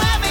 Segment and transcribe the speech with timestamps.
[0.00, 0.27] Everyone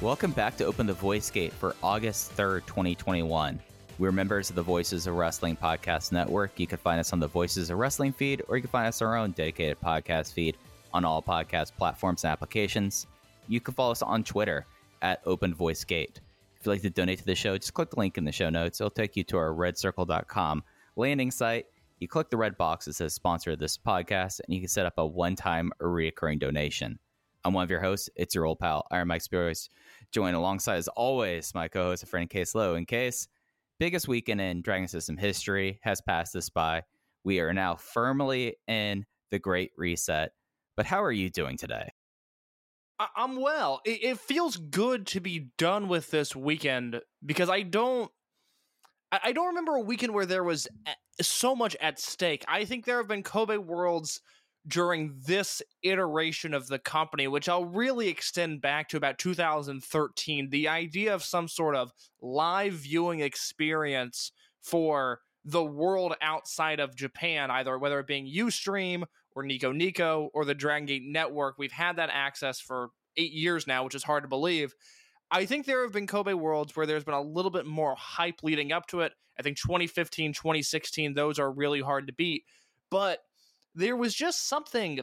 [0.00, 3.58] Welcome back to Open the Voice Gate for August 3rd, 2021.
[3.98, 6.52] We're members of the Voices of Wrestling Podcast Network.
[6.60, 9.02] You can find us on the Voices of Wrestling feed, or you can find us
[9.02, 10.56] on our own dedicated podcast feed
[10.94, 13.08] on all podcast platforms and applications.
[13.48, 14.66] You can follow us on Twitter
[15.02, 16.20] at Open Voice Gate.
[16.60, 18.50] If you'd like to donate to the show, just click the link in the show
[18.50, 18.80] notes.
[18.80, 20.62] It'll take you to our redcircle.com
[20.94, 21.66] landing site.
[21.98, 24.94] You click the red box that says sponsor this podcast, and you can set up
[24.98, 27.00] a one time or reoccurring donation.
[27.44, 28.08] I'm one of your hosts.
[28.16, 29.70] It's your old pal, Iron Mike Spears,
[30.12, 32.74] joined alongside, as always, my co host, a friend, Case Lowe.
[32.74, 33.28] In case,
[33.78, 36.82] biggest weekend in Dragon System history has passed us by.
[37.24, 40.32] We are now firmly in the Great Reset.
[40.76, 41.90] But how are you doing today?
[43.16, 43.80] I'm well.
[43.84, 48.10] It, feels good to be done with this weekend because I don't.
[49.10, 50.68] I don't remember a weekend where there was
[51.20, 52.44] so much at stake.
[52.46, 54.20] I think there have been Kobe Worlds
[54.68, 60.50] during this iteration of the company, which I'll really extend back to about 2013.
[60.50, 64.30] The idea of some sort of live viewing experience
[64.60, 70.44] for the world outside of Japan, either whether it being Ustream or Nico Nico or
[70.44, 71.58] the Dragon Gate Network.
[71.58, 74.74] We've had that access for eight years now, which is hard to believe.
[75.30, 78.42] I think there have been Kobe Worlds where there's been a little bit more hype
[78.42, 79.12] leading up to it.
[79.38, 82.44] I think 2015, 2016, those are really hard to beat.
[82.90, 83.20] But
[83.78, 85.00] there was just something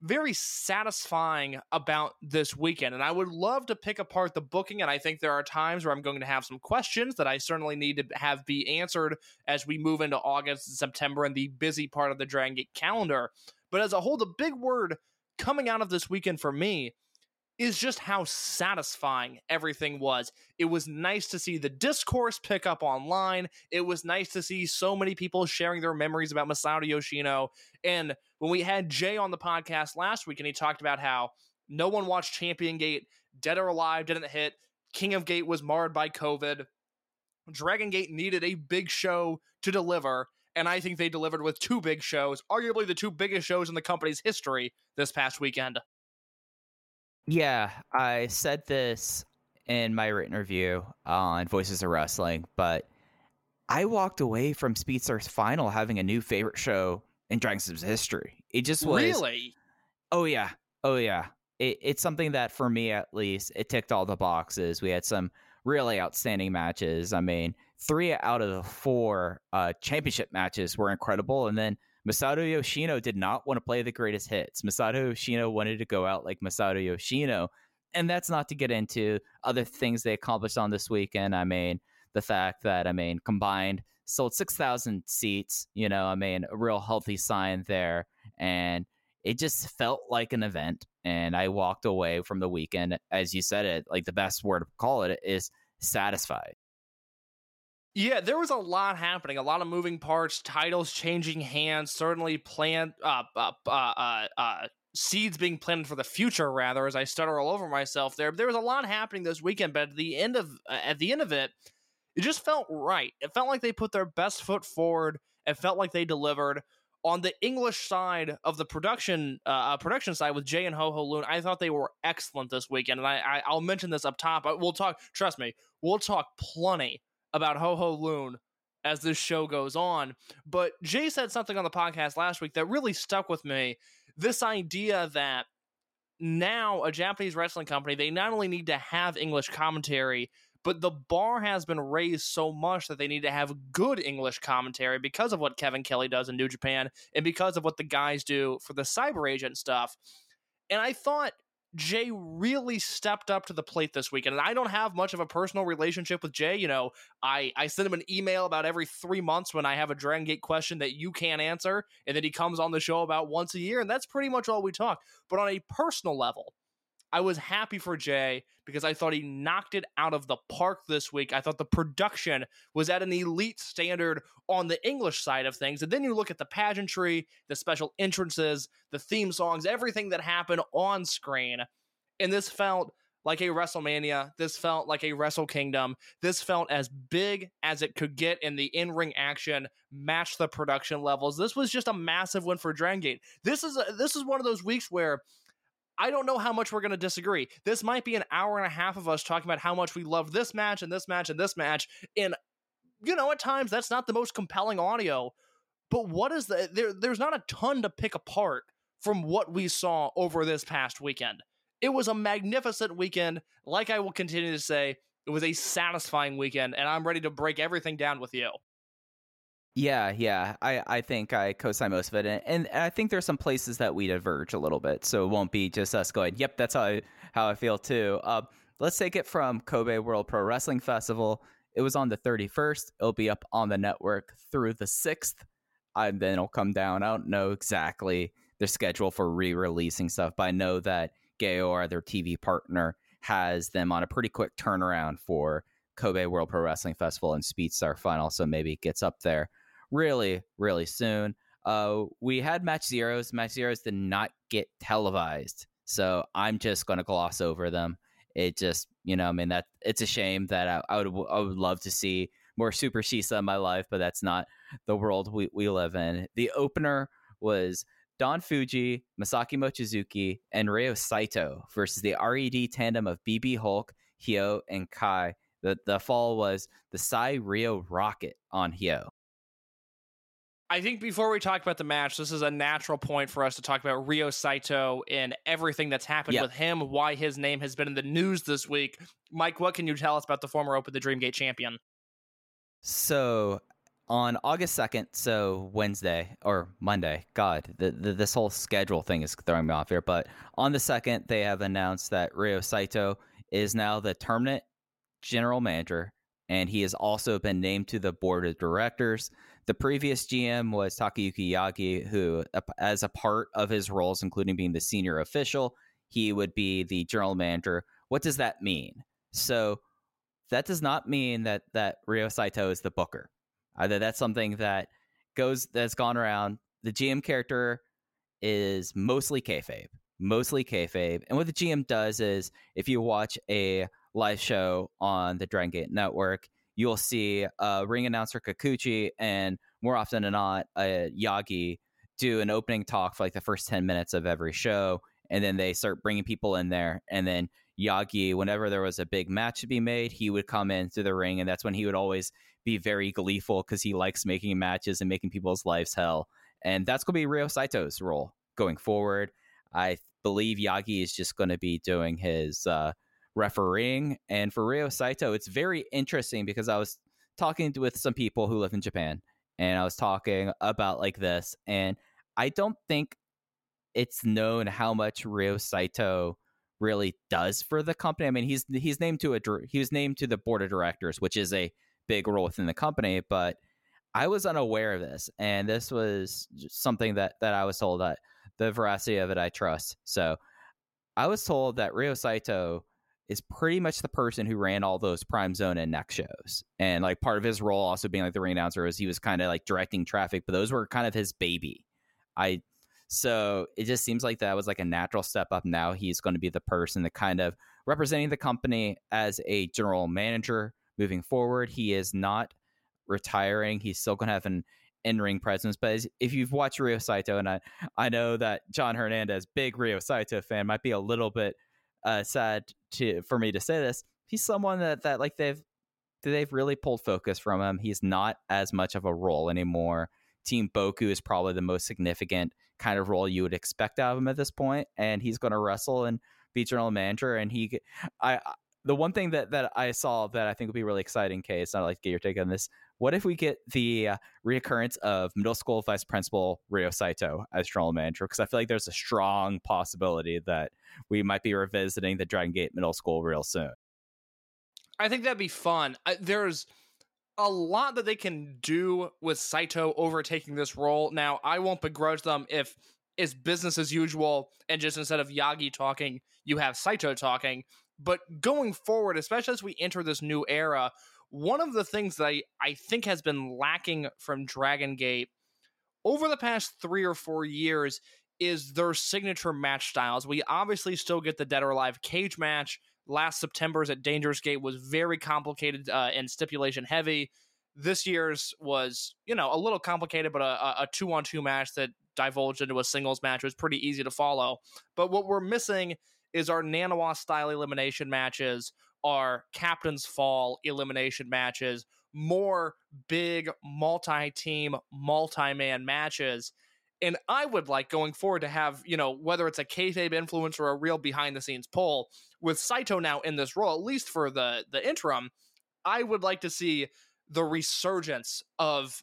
[0.00, 2.94] very satisfying about this weekend.
[2.94, 4.82] And I would love to pick apart the booking.
[4.82, 7.38] And I think there are times where I'm going to have some questions that I
[7.38, 9.16] certainly need to have be answered
[9.46, 12.70] as we move into August and September and the busy part of the Dragon Gate
[12.74, 13.30] calendar.
[13.70, 14.96] But as a whole, the big word
[15.38, 16.94] coming out of this weekend for me
[17.62, 20.32] is just how satisfying everything was.
[20.58, 23.48] It was nice to see the discourse pick up online.
[23.70, 27.50] It was nice to see so many people sharing their memories about Masato Yoshino.
[27.84, 31.30] And when we had Jay on the podcast last week and he talked about how
[31.68, 33.06] no one watched Champion Gate,
[33.40, 34.54] Dead or Alive didn't hit,
[34.92, 36.66] King of Gate was marred by COVID,
[37.50, 40.26] Dragon Gate needed a big show to deliver.
[40.56, 43.74] And I think they delivered with two big shows, arguably the two biggest shows in
[43.74, 45.78] the company's history this past weekend.
[47.26, 49.24] Yeah, I said this
[49.66, 52.88] in my written review on Voices of Wrestling, but
[53.68, 58.44] I walked away from Speedstar's final having a new favorite show in Dragon history.
[58.50, 59.54] It just was Really?
[60.10, 60.50] Oh yeah,
[60.84, 61.26] oh yeah.
[61.58, 64.82] It, it's something that for me at least it ticked all the boxes.
[64.82, 65.30] We had some
[65.64, 67.12] really outstanding matches.
[67.12, 71.78] I mean, three out of the four uh, championship matches were incredible, and then
[72.08, 74.62] Masato Yoshino did not want to play the greatest hits.
[74.62, 77.48] Masato Yoshino wanted to go out like Masato Yoshino,
[77.94, 81.34] and that's not to get into other things they accomplished on this weekend.
[81.34, 81.80] I mean,
[82.14, 85.66] the fact that I mean combined sold six thousand seats.
[85.74, 88.06] You know, I mean, a real healthy sign there,
[88.38, 88.84] and
[89.24, 90.84] it just felt like an event.
[91.04, 94.60] And I walked away from the weekend, as you said it, like the best word
[94.60, 96.54] to call it is satisfied.
[97.94, 102.38] Yeah, there was a lot happening, a lot of moving parts, titles changing hands, certainly
[102.38, 106.50] plant uh, uh, uh, uh, uh, seeds being planted for the future.
[106.50, 109.74] Rather, as I stutter all over myself, there there was a lot happening this weekend,
[109.74, 111.50] but at the end of uh, at the end of it,
[112.16, 113.12] it just felt right.
[113.20, 115.18] It felt like they put their best foot forward.
[115.46, 116.62] It felt like they delivered.
[117.04, 121.04] On the English side of the production uh, production side with Jay and Ho Ho
[121.04, 124.16] Lun, I thought they were excellent this weekend, and I, I I'll mention this up
[124.16, 124.44] top.
[124.44, 124.98] But we'll talk.
[125.12, 127.02] Trust me, we'll talk plenty
[127.32, 128.38] about Ho Ho Lun
[128.84, 130.14] as this show goes on.
[130.46, 133.78] But Jay said something on the podcast last week that really stuck with me.
[134.16, 135.46] This idea that
[136.20, 140.30] now a Japanese wrestling company, they not only need to have English commentary,
[140.64, 144.38] but the bar has been raised so much that they need to have good English
[144.38, 147.84] commentary because of what Kevin Kelly does in New Japan and because of what the
[147.84, 149.96] guys do for the cyber agent stuff.
[150.70, 151.32] And I thought
[151.74, 154.34] Jay really stepped up to the plate this weekend.
[154.34, 156.56] And I don't have much of a personal relationship with Jay.
[156.56, 156.90] You know,
[157.22, 160.24] I, I send him an email about every three months when I have a Dragon
[160.24, 161.84] Gate question that you can't answer.
[162.06, 163.80] And then he comes on the show about once a year.
[163.80, 165.00] And that's pretty much all we talk.
[165.30, 166.52] But on a personal level,
[167.12, 170.80] I was happy for Jay because I thought he knocked it out of the park
[170.88, 171.32] this week.
[171.32, 172.44] I thought the production
[172.74, 175.82] was at an elite standard on the English side of things.
[175.82, 180.20] And then you look at the pageantry, the special entrances, the theme songs, everything that
[180.20, 181.58] happened on screen.
[182.20, 182.92] And this felt
[183.24, 184.32] like a WrestleMania.
[184.36, 185.94] This felt like a Wrestle Kingdom.
[186.22, 190.48] This felt as big as it could get in the in ring action, matched the
[190.48, 191.36] production levels.
[191.36, 193.20] This was just a massive win for Dragon Gate.
[193.44, 195.20] This is a, this is one of those weeks where
[195.98, 197.48] I don't know how much we're going to disagree.
[197.64, 200.04] This might be an hour and a half of us talking about how much we
[200.04, 201.88] love this match and this match and this match.
[202.16, 202.34] And,
[203.04, 205.32] you know, at times that's not the most compelling audio.
[205.90, 206.70] But what is the.
[206.72, 208.64] There, there's not a ton to pick apart
[209.00, 211.42] from what we saw over this past weekend.
[211.80, 213.42] It was a magnificent weekend.
[213.66, 214.96] Like I will continue to say,
[215.26, 218.50] it was a satisfying weekend, and I'm ready to break everything down with you.
[219.74, 220.56] Yeah, yeah.
[220.60, 223.78] I, I think I co-sign most of it, and, and I think there's some places
[223.78, 226.74] that we diverge a little bit, so it won't be just us going, "Yep, that's
[226.74, 227.02] how I,
[227.32, 228.42] how I feel too." Uh,
[228.80, 231.42] let's take it from Kobe World Pro Wrestling Festival.
[231.74, 232.92] It was on the 31st.
[233.00, 235.36] It'll be up on the network through the 6th,
[235.96, 237.02] and then it'll come down.
[237.02, 242.02] I don't know exactly the schedule for re-releasing stuff, but I know that Gaora, their
[242.02, 245.64] TV partner, has them on a pretty quick turnaround for
[245.96, 249.48] Kobe World Pro Wrestling Festival and Speedstar Final, so maybe it gets up there
[249.92, 251.36] really, really soon.
[251.64, 253.32] Uh, we had match zeros.
[253.32, 257.96] Match zeros did not get televised, so I'm just going to gloss over them.
[258.34, 261.38] It just, you know, I mean that it's a shame that I, I would I
[261.38, 264.46] would love to see more Super Shisa in my life, but that's not
[264.86, 266.26] the world we, we live in.
[266.34, 267.08] The opener
[267.40, 267.84] was
[268.18, 274.60] Don Fuji, Masaki Mochizuki, and Ryo Saito versus the RED tandem of BB Hulk, Hyo,
[274.68, 275.34] and Kai.
[275.62, 279.08] The the fall was the Sai Rio Rocket on Hyo.
[280.72, 283.56] I think before we talk about the match, this is a natural point for us
[283.56, 286.42] to talk about Ryo Saito and everything that's happened Yep.
[286.44, 288.98] with him, why his name has been in the news this week.
[289.30, 291.78] Mike, what can you tell us about the former Open the Dreamgate champion?
[292.80, 293.60] So
[294.08, 299.36] on August 2nd, so Wednesday or Monday, God, the, the, this whole schedule thing is
[299.44, 300.00] throwing me off here.
[300.00, 303.18] But on the 2nd, they have announced that Ryo Saito
[303.50, 304.62] is now the permanent
[305.20, 306.14] general manager,
[306.48, 309.30] and he has also been named to the board of directors.
[309.66, 312.44] The previous GM was Takayuki Yagi, who,
[312.78, 315.76] as a part of his roles, including being the senior official,
[316.08, 317.84] he would be the general manager.
[318.08, 319.04] What does that mean?
[319.32, 319.80] So
[320.50, 323.30] that does not mean that that Ryo Saito is the booker.
[323.76, 324.88] Either that's something that
[325.36, 326.58] goes that's gone around.
[326.82, 327.80] The GM character
[328.42, 329.86] is mostly kayfabe,
[330.18, 335.38] mostly kayfabe, and what the GM does is, if you watch a live show on
[335.38, 340.66] the Dragon Gate Network, you'll see uh, ring announcer Kikuchi and more often than not,
[340.76, 341.78] uh, Yagi
[342.18, 345.56] do an opening talk for like the first ten minutes of every show, and then
[345.56, 347.48] they start bringing people in there, and then
[347.80, 351.14] Yagi, whenever there was a big match to be made, he would come into the
[351.14, 352.30] ring, and that's when he would always
[352.64, 356.28] be very gleeful because he likes making matches and making people's lives hell.
[356.64, 359.30] And that's going to be Ryo Saito's role going forward.
[359.74, 362.92] I believe Yagi is just going to be doing his uh,
[363.34, 364.18] refereeing.
[364.28, 366.98] And for Ryo Saito, it's very interesting because I was
[367.38, 369.22] talking with some people who live in Japan,
[369.58, 371.96] and I was talking about like this, and
[372.36, 373.16] I don't think
[373.94, 376.38] it's known how much Ryo Saito
[376.80, 378.26] really does for the company.
[378.26, 381.20] I mean, he's he's named to a he was named to the board of directors,
[381.20, 381.72] which is a
[382.08, 383.22] big role within the company.
[383.28, 383.56] But
[384.14, 388.18] I was unaware of this, and this was something that that I was told that
[388.58, 389.96] the veracity of it I trust.
[390.04, 390.36] So
[391.16, 392.84] I was told that Ryo Saito
[393.32, 397.02] is pretty much the person who ran all those Prime Zone and Next shows, and
[397.02, 399.42] like part of his role also being like the ring announcer was he was kind
[399.42, 401.84] of like directing traffic, but those were kind of his baby.
[402.36, 402.62] I
[403.08, 405.64] so it just seems like that was like a natural step up.
[405.66, 407.54] Now he's going to be the person that kind of
[407.86, 411.68] representing the company as a general manager moving forward.
[411.68, 412.54] He is not
[413.06, 413.80] retiring.
[413.80, 414.64] He's still going to have an
[415.04, 415.76] in-ring presence.
[415.76, 417.60] But if you've watched Ryo Saito, and I,
[417.98, 421.54] I know that John Hernandez, big Ryo Saito fan, might be a little bit
[422.04, 424.04] uh, sad to for me to say this.
[424.26, 425.62] He's someone that that like they've
[426.22, 427.78] they've really pulled focus from him.
[427.78, 430.10] He's not as much of a role anymore.
[430.44, 434.18] Team Boku is probably the most significant kind of role you would expect out of
[434.18, 436.20] him at this point, and he's going to wrestle and
[436.54, 437.36] be general manager.
[437.36, 437.80] And he,
[438.20, 438.40] I,
[438.84, 441.74] the one thing that that I saw that I think would be really exciting, case
[441.74, 442.68] I'd like to get your take on this.
[443.02, 444.16] What if we get the uh,
[444.46, 448.26] reoccurrence of middle school vice principal Ryo Saito as general manager?
[448.26, 450.70] Because I feel like there's a strong possibility that
[451.08, 453.72] we might be revisiting the Dragon Gate Middle School real soon.
[455.00, 455.96] I think that'd be fun.
[456.06, 456.64] I, there's
[457.38, 461.10] a lot that they can do with Saito overtaking this role.
[461.10, 462.76] Now, I won't begrudge them if
[463.16, 467.64] it's business as usual and just instead of Yagi talking, you have Saito talking.
[467.98, 470.92] But going forward, especially as we enter this new era,
[471.32, 475.30] one of the things that I, I think has been lacking from Dragon Gate
[476.04, 478.00] over the past three or four years
[478.38, 480.26] is their signature match styles.
[480.26, 482.78] We obviously still get the Dead or Alive cage match.
[483.06, 487.30] Last September's at Dangerous Gate was very complicated uh, and stipulation heavy.
[487.74, 491.74] This year's was, you know, a little complicated, but a, a two on two match
[491.76, 494.58] that divulged into a singles match was pretty easy to follow.
[494.96, 495.94] But what we're missing
[496.34, 498.72] is our Nanawa style elimination matches,
[499.04, 502.74] our Captain's Fall elimination matches, more
[503.08, 506.52] big multi team, multi man matches.
[507.00, 510.60] And I would like going forward to have, you know, whether it's a kayfabe influence
[510.60, 512.08] or a real behind the scenes pull,
[512.40, 515.30] with Saito now in this role, at least for the the interim,
[515.84, 516.88] I would like to see
[517.28, 519.02] the resurgence of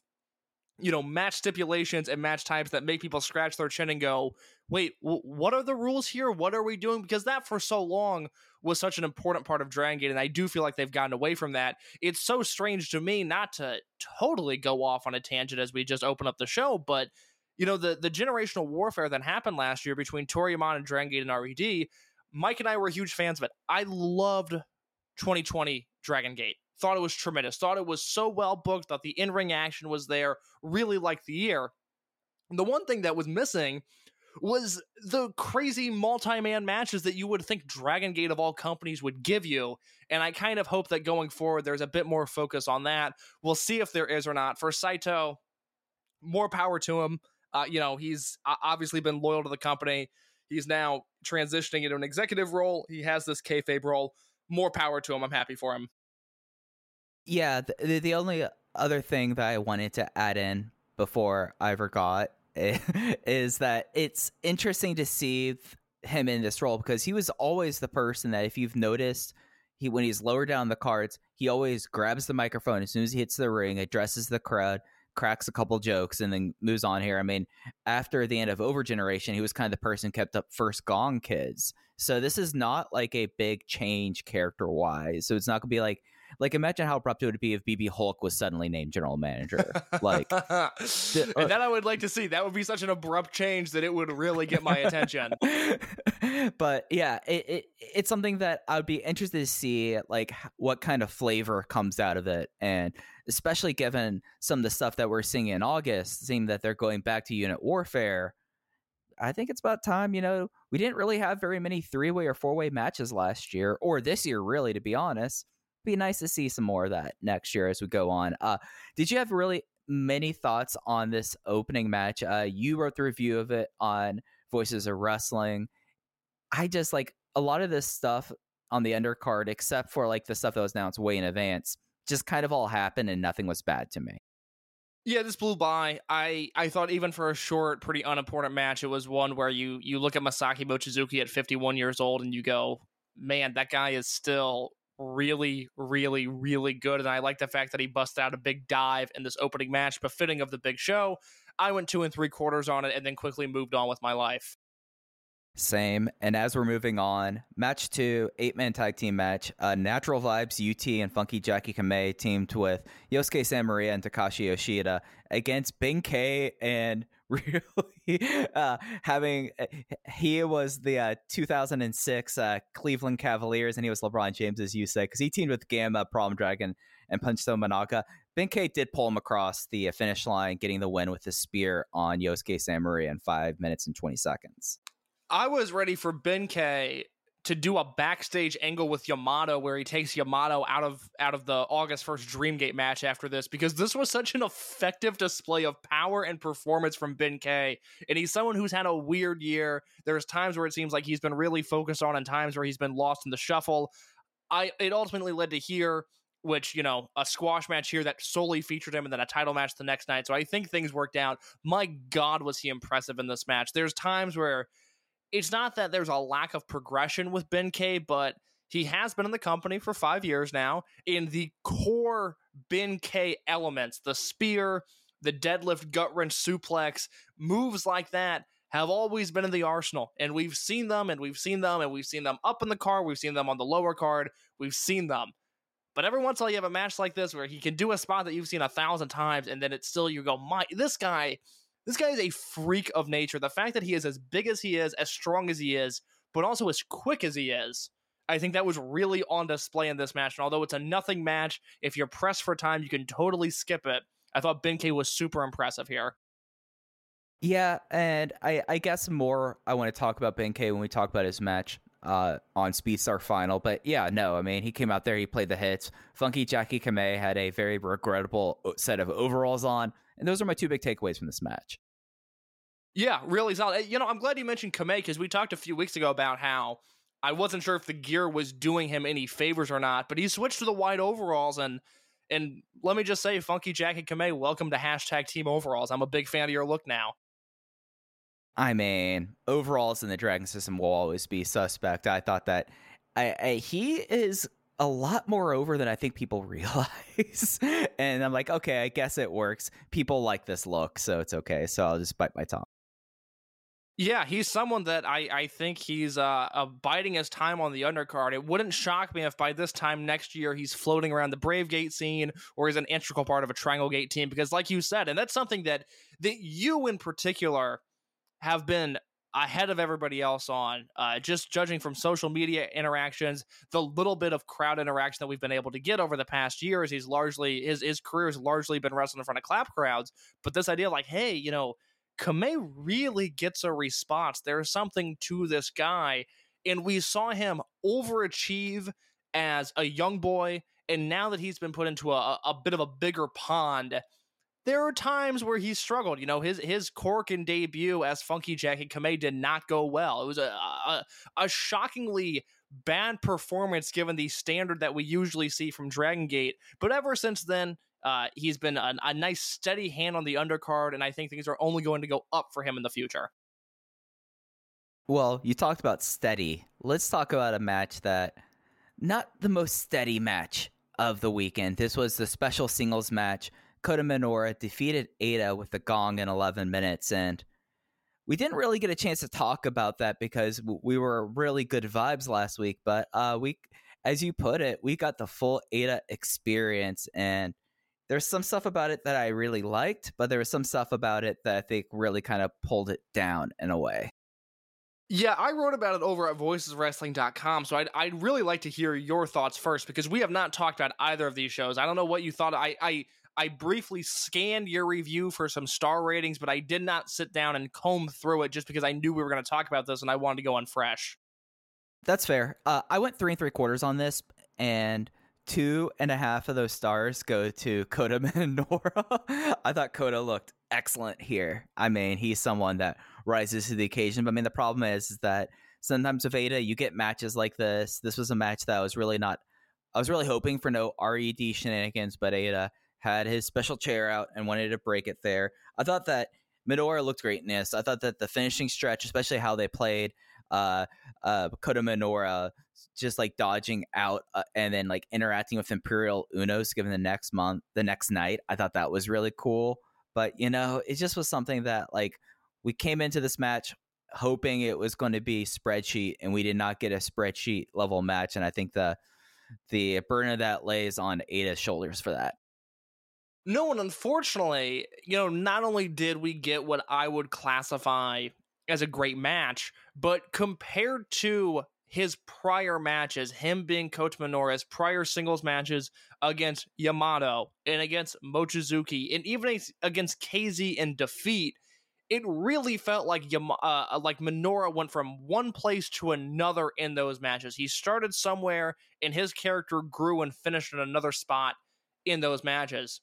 [0.77, 4.35] you know match stipulations and match types that make people scratch their chin and go
[4.69, 6.31] wait w- what are the rules here?
[6.31, 7.01] What are we doing?
[7.01, 8.29] Because that for so long
[8.61, 11.13] was such an important part of dragon gate and i do feel like they've gotten
[11.13, 11.77] away from that.
[12.01, 13.77] It's so strange to me not to
[14.19, 17.07] totally go off on a tangent as we just open up the show but
[17.57, 21.27] you know the the generational warfare that happened last year between Toryumon and Dragon Gate
[21.27, 21.87] and RED
[22.31, 23.51] mike and i were huge fans of it.
[23.67, 26.55] I loved 2020 dragon gate.
[26.79, 27.57] Thought it was tremendous.
[27.57, 28.87] Thought it was so well booked.
[28.89, 30.37] That the in-ring action was there.
[30.63, 31.71] Really liked the year.
[32.51, 33.83] The one thing that was missing
[34.41, 39.23] was the crazy multi-man matches that you would think Dragon Gate of all companies would
[39.23, 39.75] give you.
[40.09, 43.13] And I kind of hope that going forward there's a bit more focus on that.
[43.41, 44.59] We'll see if there is or not.
[44.59, 45.39] For Saito,
[46.21, 47.19] more power to him.
[47.53, 50.09] Uh, you know, he's obviously been loyal to the company.
[50.49, 52.85] He's now transitioning into an executive role.
[52.89, 54.13] He has this kayfabe role.
[54.49, 55.23] More power to him.
[55.23, 55.89] I'm happy for him.
[57.25, 62.29] Yeah, the, the- only other thing that I wanted to add in before I forgot
[62.55, 65.55] is that it's interesting to see
[66.03, 69.33] him in this role because he was always the person that if you've noticed
[69.77, 73.11] he when he's lower down the cards he always grabs the microphone as soon as
[73.11, 74.81] he hits the ring addresses the crowd
[75.15, 77.19] cracks a couple jokes and then moves on here.
[77.19, 77.45] I mean
[77.85, 80.85] after the end of over generation he was kind of the person kept up first
[80.85, 81.73] gong kids.
[81.97, 85.81] So this is not like a big change character wise so it's not gonna be
[85.81, 86.01] like
[86.39, 89.71] like imagine how abrupt it would be if bb hulk was suddenly named general manager
[90.01, 90.69] like uh,
[91.35, 92.27] and that I would like to see.
[92.27, 95.31] That would be such an abrupt change that it would really get my attention.
[96.57, 100.81] but yeah, it, it it's something that I would be interested to see, like what
[100.81, 102.93] kind of flavor comes out of it, and
[103.27, 107.01] especially given some of the stuff that we're seeing in August, seeing that they're going
[107.01, 108.33] back to unit warfare.
[109.21, 110.13] I think it's about time.
[110.13, 113.53] You know, we didn't really have very many three way or four way matches last
[113.53, 115.45] year, or this year, really, to be honest.
[115.85, 118.35] Be nice to see some more of that next year as we go on.
[118.41, 118.57] Uh,
[118.95, 122.21] did you have really many thoughts on this opening match?
[122.21, 124.21] Uh, you wrote the review of it on
[124.51, 125.67] Voices of Wrestling.
[126.51, 128.31] I just like a lot of this stuff
[128.71, 132.25] on the undercard, except for like the stuff that was announced way in advance, just
[132.25, 134.17] kind of all happened and nothing was bad to me.
[135.05, 135.99] Yeah, this blew by.
[136.09, 139.79] I I thought even for a short, pretty unimportant match, it was one where you
[139.81, 142.81] you look at Masaki Mochizuki at 51 years old and you go,
[143.17, 146.99] man, that guy is still really, really, really good.
[146.99, 149.71] And I like the fact that he busted out a big dive in this opening
[149.71, 151.17] match, befitting of the big show.
[151.57, 154.13] I went two and three quarters on it and then quickly moved on with my
[154.13, 154.57] life.
[155.55, 156.09] Same.
[156.21, 159.51] And as we're moving on, match two, eight man tag team match.
[159.59, 164.45] Uh, Natural Vibes, UT, and Funky Jackie Kamei teamed with Yosuke Santa Maria and Takashi
[164.45, 169.51] Yoshida against Ben K and really uh, having.
[170.07, 174.87] He was the uh, 2006 uh, Cleveland Cavaliers and he was LeBron James, as you
[174.87, 176.75] say, because he teamed with Gamma, Problem Dragon,
[177.09, 178.03] and Punch Tominaga.
[178.35, 181.31] Ben K did pull him across the uh, finish line, getting the win with a
[181.33, 184.79] spear on Yosuke Santa Maria in five minutes and 20 seconds.
[185.29, 187.05] I was ready for Ben K
[187.45, 191.45] to do a backstage angle with Yamato where he takes Yamato out of out of
[191.45, 195.81] the August 1st Dreamgate match after this because this was such an effective display of
[195.83, 197.79] power and performance from Ben K.
[198.07, 199.83] And he's someone who's had a weird year.
[200.05, 202.77] There's times where it seems like he's been really focused on and times where he's
[202.77, 203.91] been lost in the shuffle.
[204.49, 206.05] I it ultimately led to here
[206.41, 209.53] which you know a squash match here that solely featured him and then a title
[209.53, 213.19] match the next night so i think things worked out my god was he impressive
[213.19, 214.67] in this match there's times where
[215.31, 218.35] it's not that there's a lack of progression with Ben K, but
[218.69, 220.83] he has been in the company for five years now.
[221.05, 222.35] In the core
[222.69, 224.83] Ben K elements, the spear,
[225.21, 227.07] the deadlift, gut wrench, suplex,
[227.37, 230.11] moves like that have always been in the arsenal.
[230.19, 232.75] And we've seen them and we've seen them and we've seen them up in the
[232.75, 233.05] card.
[233.05, 234.29] We've seen them on the lower card.
[234.59, 235.31] We've seen them.
[235.95, 237.75] But every once in a while, you have a match like this where he can
[237.75, 240.37] do a spot that you've seen a thousand times, and then it's still you go,
[240.37, 241.39] my this guy,
[241.85, 243.39] this guy is a freak of nature.
[243.39, 246.01] The fact that he is as big as he is, as strong as he is,
[246.33, 247.89] but also as quick as he is,
[248.27, 250.37] I think that was really on display in this match.
[250.37, 253.87] And although it's a nothing match, if you're pressed for time, you can totally skip
[253.87, 254.03] it.
[254.35, 256.15] I thought Ben K was super impressive here.
[257.41, 260.87] Yeah, and I, I guess more I want to talk about Ben K when we
[260.87, 263.59] talk about his match uh, on Speedstar Final.
[263.59, 265.89] But yeah, no, I mean, he came out there, he played the hits.
[266.13, 269.93] Funky Jackie Kamei had a very regrettable uh, set of overalls on.
[270.19, 271.79] And those are my two big takeaways from this match.
[272.93, 273.85] Yeah, really solid.
[273.85, 276.39] You know, I'm glad you mentioned Kamei because we talked a few weeks ago about
[276.39, 276.79] how
[277.23, 280.27] I wasn't sure if the gear was doing him any favors or not, but he
[280.27, 281.79] switched to the white overalls and
[282.31, 285.89] and let me just say, Funky Jackie Kamei, welcome to hashtag Team Overalls.
[285.89, 287.13] I'm a big fan of your look now.
[288.55, 292.05] I mean, overalls in the Dragon system will always be suspect.
[292.05, 292.69] I thought that
[293.15, 294.47] I, I, he is
[294.79, 297.59] a lot more over than I think people realize.
[297.99, 299.69] and I'm like, okay, I guess it works.
[299.91, 301.67] People like this look, so it's okay.
[301.67, 302.63] So I'll just bite my tongue.
[304.01, 306.47] Yeah, he's someone that I, I think he's uh,
[306.81, 308.31] biding his time on the undercard.
[308.31, 311.67] It wouldn't shock me if by this time next year he's floating around the Brave
[311.67, 314.29] Gate scene or he's an integral part of a Triangle Gate team.
[314.29, 315.83] Because, like you said, and that's something that
[316.21, 317.81] that you in particular
[318.39, 318.97] have been
[319.35, 320.85] ahead of everybody else on.
[320.95, 325.39] Uh, just judging from social media interactions, the little bit of crowd interaction that we've
[325.39, 328.79] been able to get over the past years, he's largely his his career has largely
[328.79, 330.11] been wrestling in front of clap crowds.
[330.43, 331.75] But this idea, like, hey, you know
[332.19, 334.41] Kamei really gets a response.
[334.41, 336.25] There's something to this guy.
[336.65, 338.91] And we saw him overachieve
[339.33, 340.61] as a young boy.
[340.89, 344.01] And now that he's been put into a, a bit of a bigger pond,
[344.69, 346.19] there are times where he struggled.
[346.19, 350.21] You know, his his Korakuen debut as Funky Jackie Kamei did not go well.
[350.21, 350.53] It was a,
[350.87, 351.03] a,
[351.37, 352.45] a shockingly
[352.85, 356.57] bad performance given the standard that we usually see from Dragon Gate.
[356.79, 361.03] But ever since then, uh, he's been a nice steady hand on the undercard, and
[361.03, 363.31] I think things are only going to go up for him in the future.
[365.07, 366.67] Well, you talked about steady.
[366.83, 368.35] Let's talk about a match that
[368.99, 371.77] not the most steady match of the weekend.
[371.77, 373.49] This was the special singles match.
[373.83, 377.43] Kota Minoura defeated Eita with the gong in 11 minutes, and
[378.27, 381.85] we didn't really get a chance to talk about that because we were really good
[381.85, 382.79] vibes last week.
[382.85, 383.57] But uh, we,
[384.05, 387.53] as you put it, we got the full Eita experience, and
[388.09, 391.23] there's some stuff about it that I really liked, but there was some stuff about
[391.23, 394.09] it that I think really kind of pulled it down in a way.
[395.11, 398.93] Yeah, I wrote about it over at voiceswrestling.com, so I'd, I'd really like to hear
[398.93, 401.79] your thoughts first because we have not talked about either of these shows.
[401.79, 402.53] I don't know what you thought.
[402.53, 403.05] I, I,
[403.37, 407.55] I briefly scanned your review for some star ratings, but I did not sit down
[407.55, 410.01] and comb through it just because I knew we were going to talk about this
[410.01, 411.17] and I wanted to go on fresh.
[412.05, 412.57] That's fair.
[412.65, 414.23] Uh, I went three and three quarters on this,
[414.57, 415.09] and
[415.47, 419.55] two and a half of those stars go to Kota Minoura.
[419.65, 421.65] I thought Kota looked excellent here.
[421.75, 424.23] I mean, he's someone that rises to the occasion.
[424.23, 425.49] But I mean, the problem is, is that
[425.81, 427.99] sometimes with Eita, you get matches like this.
[427.99, 429.39] This was a match that I was really not.
[429.93, 434.27] I was really hoping for no red shenanigans, but Eita had his special chair out
[434.35, 435.51] and wanted to break it there.
[435.77, 436.29] I thought that
[436.69, 437.73] Minoura looked great in this.
[437.73, 440.13] I thought that the finishing stretch, especially how they played
[440.51, 440.85] uh,
[441.23, 442.51] uh, Kota Minoura
[442.95, 447.33] just like dodging out uh, and then like interacting with Imperial Unos given the next
[447.33, 448.39] month, the next night.
[448.49, 449.77] I thought that was really cool.
[450.15, 452.19] But, you know, it just was something that like
[452.63, 453.73] we came into this match
[454.11, 458.01] hoping it was going to be spreadsheet and we did not get a spreadsheet level
[458.01, 458.35] match.
[458.35, 458.97] And I think the,
[459.69, 462.35] the burden of that lays on Eita's shoulders for that.
[463.45, 468.27] No, and unfortunately, you know, not only did we get what I would classify
[468.67, 475.03] as a great match, but compared to his prior matches, him being Kota Minoura's prior
[475.03, 475.89] singles matches
[476.21, 481.55] against Yamato and against Mochizuki, and even against KZ in defeat,
[482.09, 486.95] it really felt like Yama- uh, like Minoura went from one place to another in
[486.95, 487.55] those matches.
[487.55, 491.55] He started somewhere, and his character grew and finished in another spot
[492.05, 493.01] in those matches.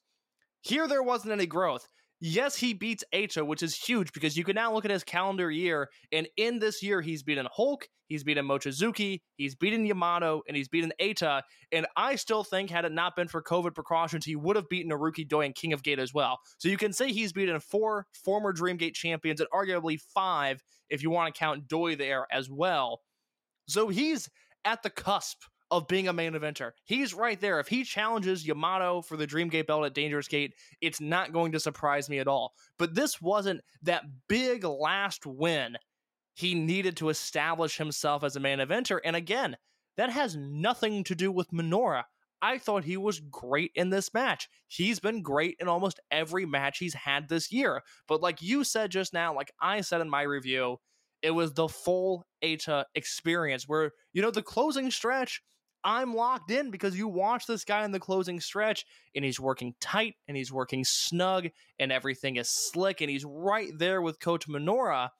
[0.67, 1.87] Here, there wasn't any growth.
[2.19, 5.49] Yes, he beats Eita, which is huge because you can now look at his calendar
[5.49, 10.57] year, and in this year, he's beaten Hulk, he's beaten Mochizuki, he's beaten Yamato, and
[10.57, 11.43] he's beaten Eita.
[11.71, 14.91] And I still think, had it not been for COVID precautions, he would have beaten
[14.91, 16.39] Naruki Doi and King of Gate as well.
[16.57, 21.09] So you can say he's beaten four former Dreamgate champions and arguably five if you
[21.11, 22.99] want to count Doi there as well.
[23.69, 24.27] So he's
[24.65, 25.37] at the cusp
[25.69, 26.71] of being a main eventer.
[26.85, 27.59] He's right there.
[27.59, 31.59] If he challenges Yamato for the Dreamgate belt at Dangerous Gate, it's not going to
[31.59, 32.53] surprise me at all.
[32.79, 35.77] But this wasn't that big last win
[36.33, 38.99] he needed to establish himself as a main eventer.
[39.03, 39.57] And again,
[39.97, 42.03] that has nothing to do with Minoura.
[42.41, 44.47] I thought he was great in this match.
[44.67, 47.81] He's been great in almost every match he's had this year.
[48.07, 50.77] But like you said just now, like I said in my review,
[51.23, 55.41] it was the full Eita experience where, you know, the closing stretch,
[55.87, 59.73] I'm locked in because you watch this guy in the closing stretch and he's working
[59.79, 61.47] tight and he's working snug
[61.79, 65.11] and everything is slick and he's right there with Kota Minoura.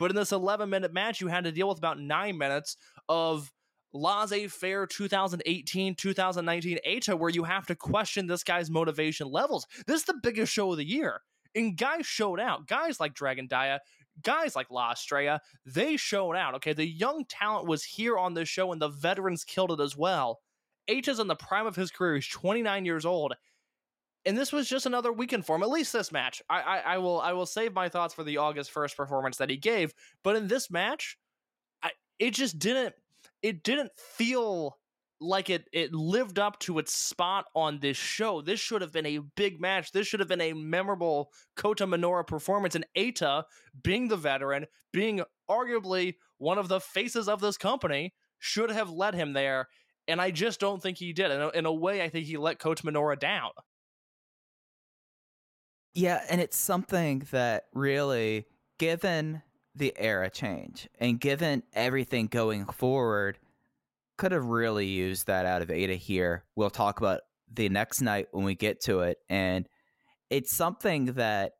[0.00, 2.76] But in this 11 minute match, you had to deal with about nine minutes
[3.08, 3.52] of
[3.92, 9.64] laissez faire 2018 2019 Eita, where you have to question this guy's motivation levels.
[9.86, 11.20] This is the biggest show of the year.
[11.54, 12.66] And guys showed out.
[12.66, 13.80] Guys like Dragon Dia,
[14.22, 16.54] guys like La Estrella, they showed out.
[16.54, 19.96] Okay, the young talent was here on this show, and the veterans killed it as
[19.96, 20.40] well.
[20.88, 22.14] H is in the prime of his career.
[22.14, 23.34] He's 29 years old.
[24.24, 25.62] And this was just another weekend for him.
[25.62, 26.42] At least this match.
[26.50, 29.50] I, I, I will I will save my thoughts for the August 1st performance that
[29.50, 29.94] he gave.
[30.24, 31.16] But in this match,
[31.82, 32.94] I, it just didn't
[33.42, 34.78] it didn't feel
[35.20, 38.42] like it it lived up to its spot on this show.
[38.42, 39.92] This should have been a big match.
[39.92, 42.74] This should have been a memorable Kota Minoura performance.
[42.74, 43.44] And Eita,
[43.82, 49.14] being the veteran, being arguably one of the faces of this company, should have led
[49.14, 49.68] him there.
[50.08, 51.30] And I just don't think he did.
[51.30, 53.50] In a, in a way, I think he let Kota Minoura down.
[55.94, 58.44] Yeah, and it's something that really,
[58.78, 59.42] given
[59.74, 63.38] the era change and given everything going forward,
[64.16, 66.44] could have really used that out of Eita here.
[66.54, 67.20] We'll talk about
[67.52, 69.18] the next night when we get to it.
[69.28, 69.68] And
[70.30, 71.52] it's something that,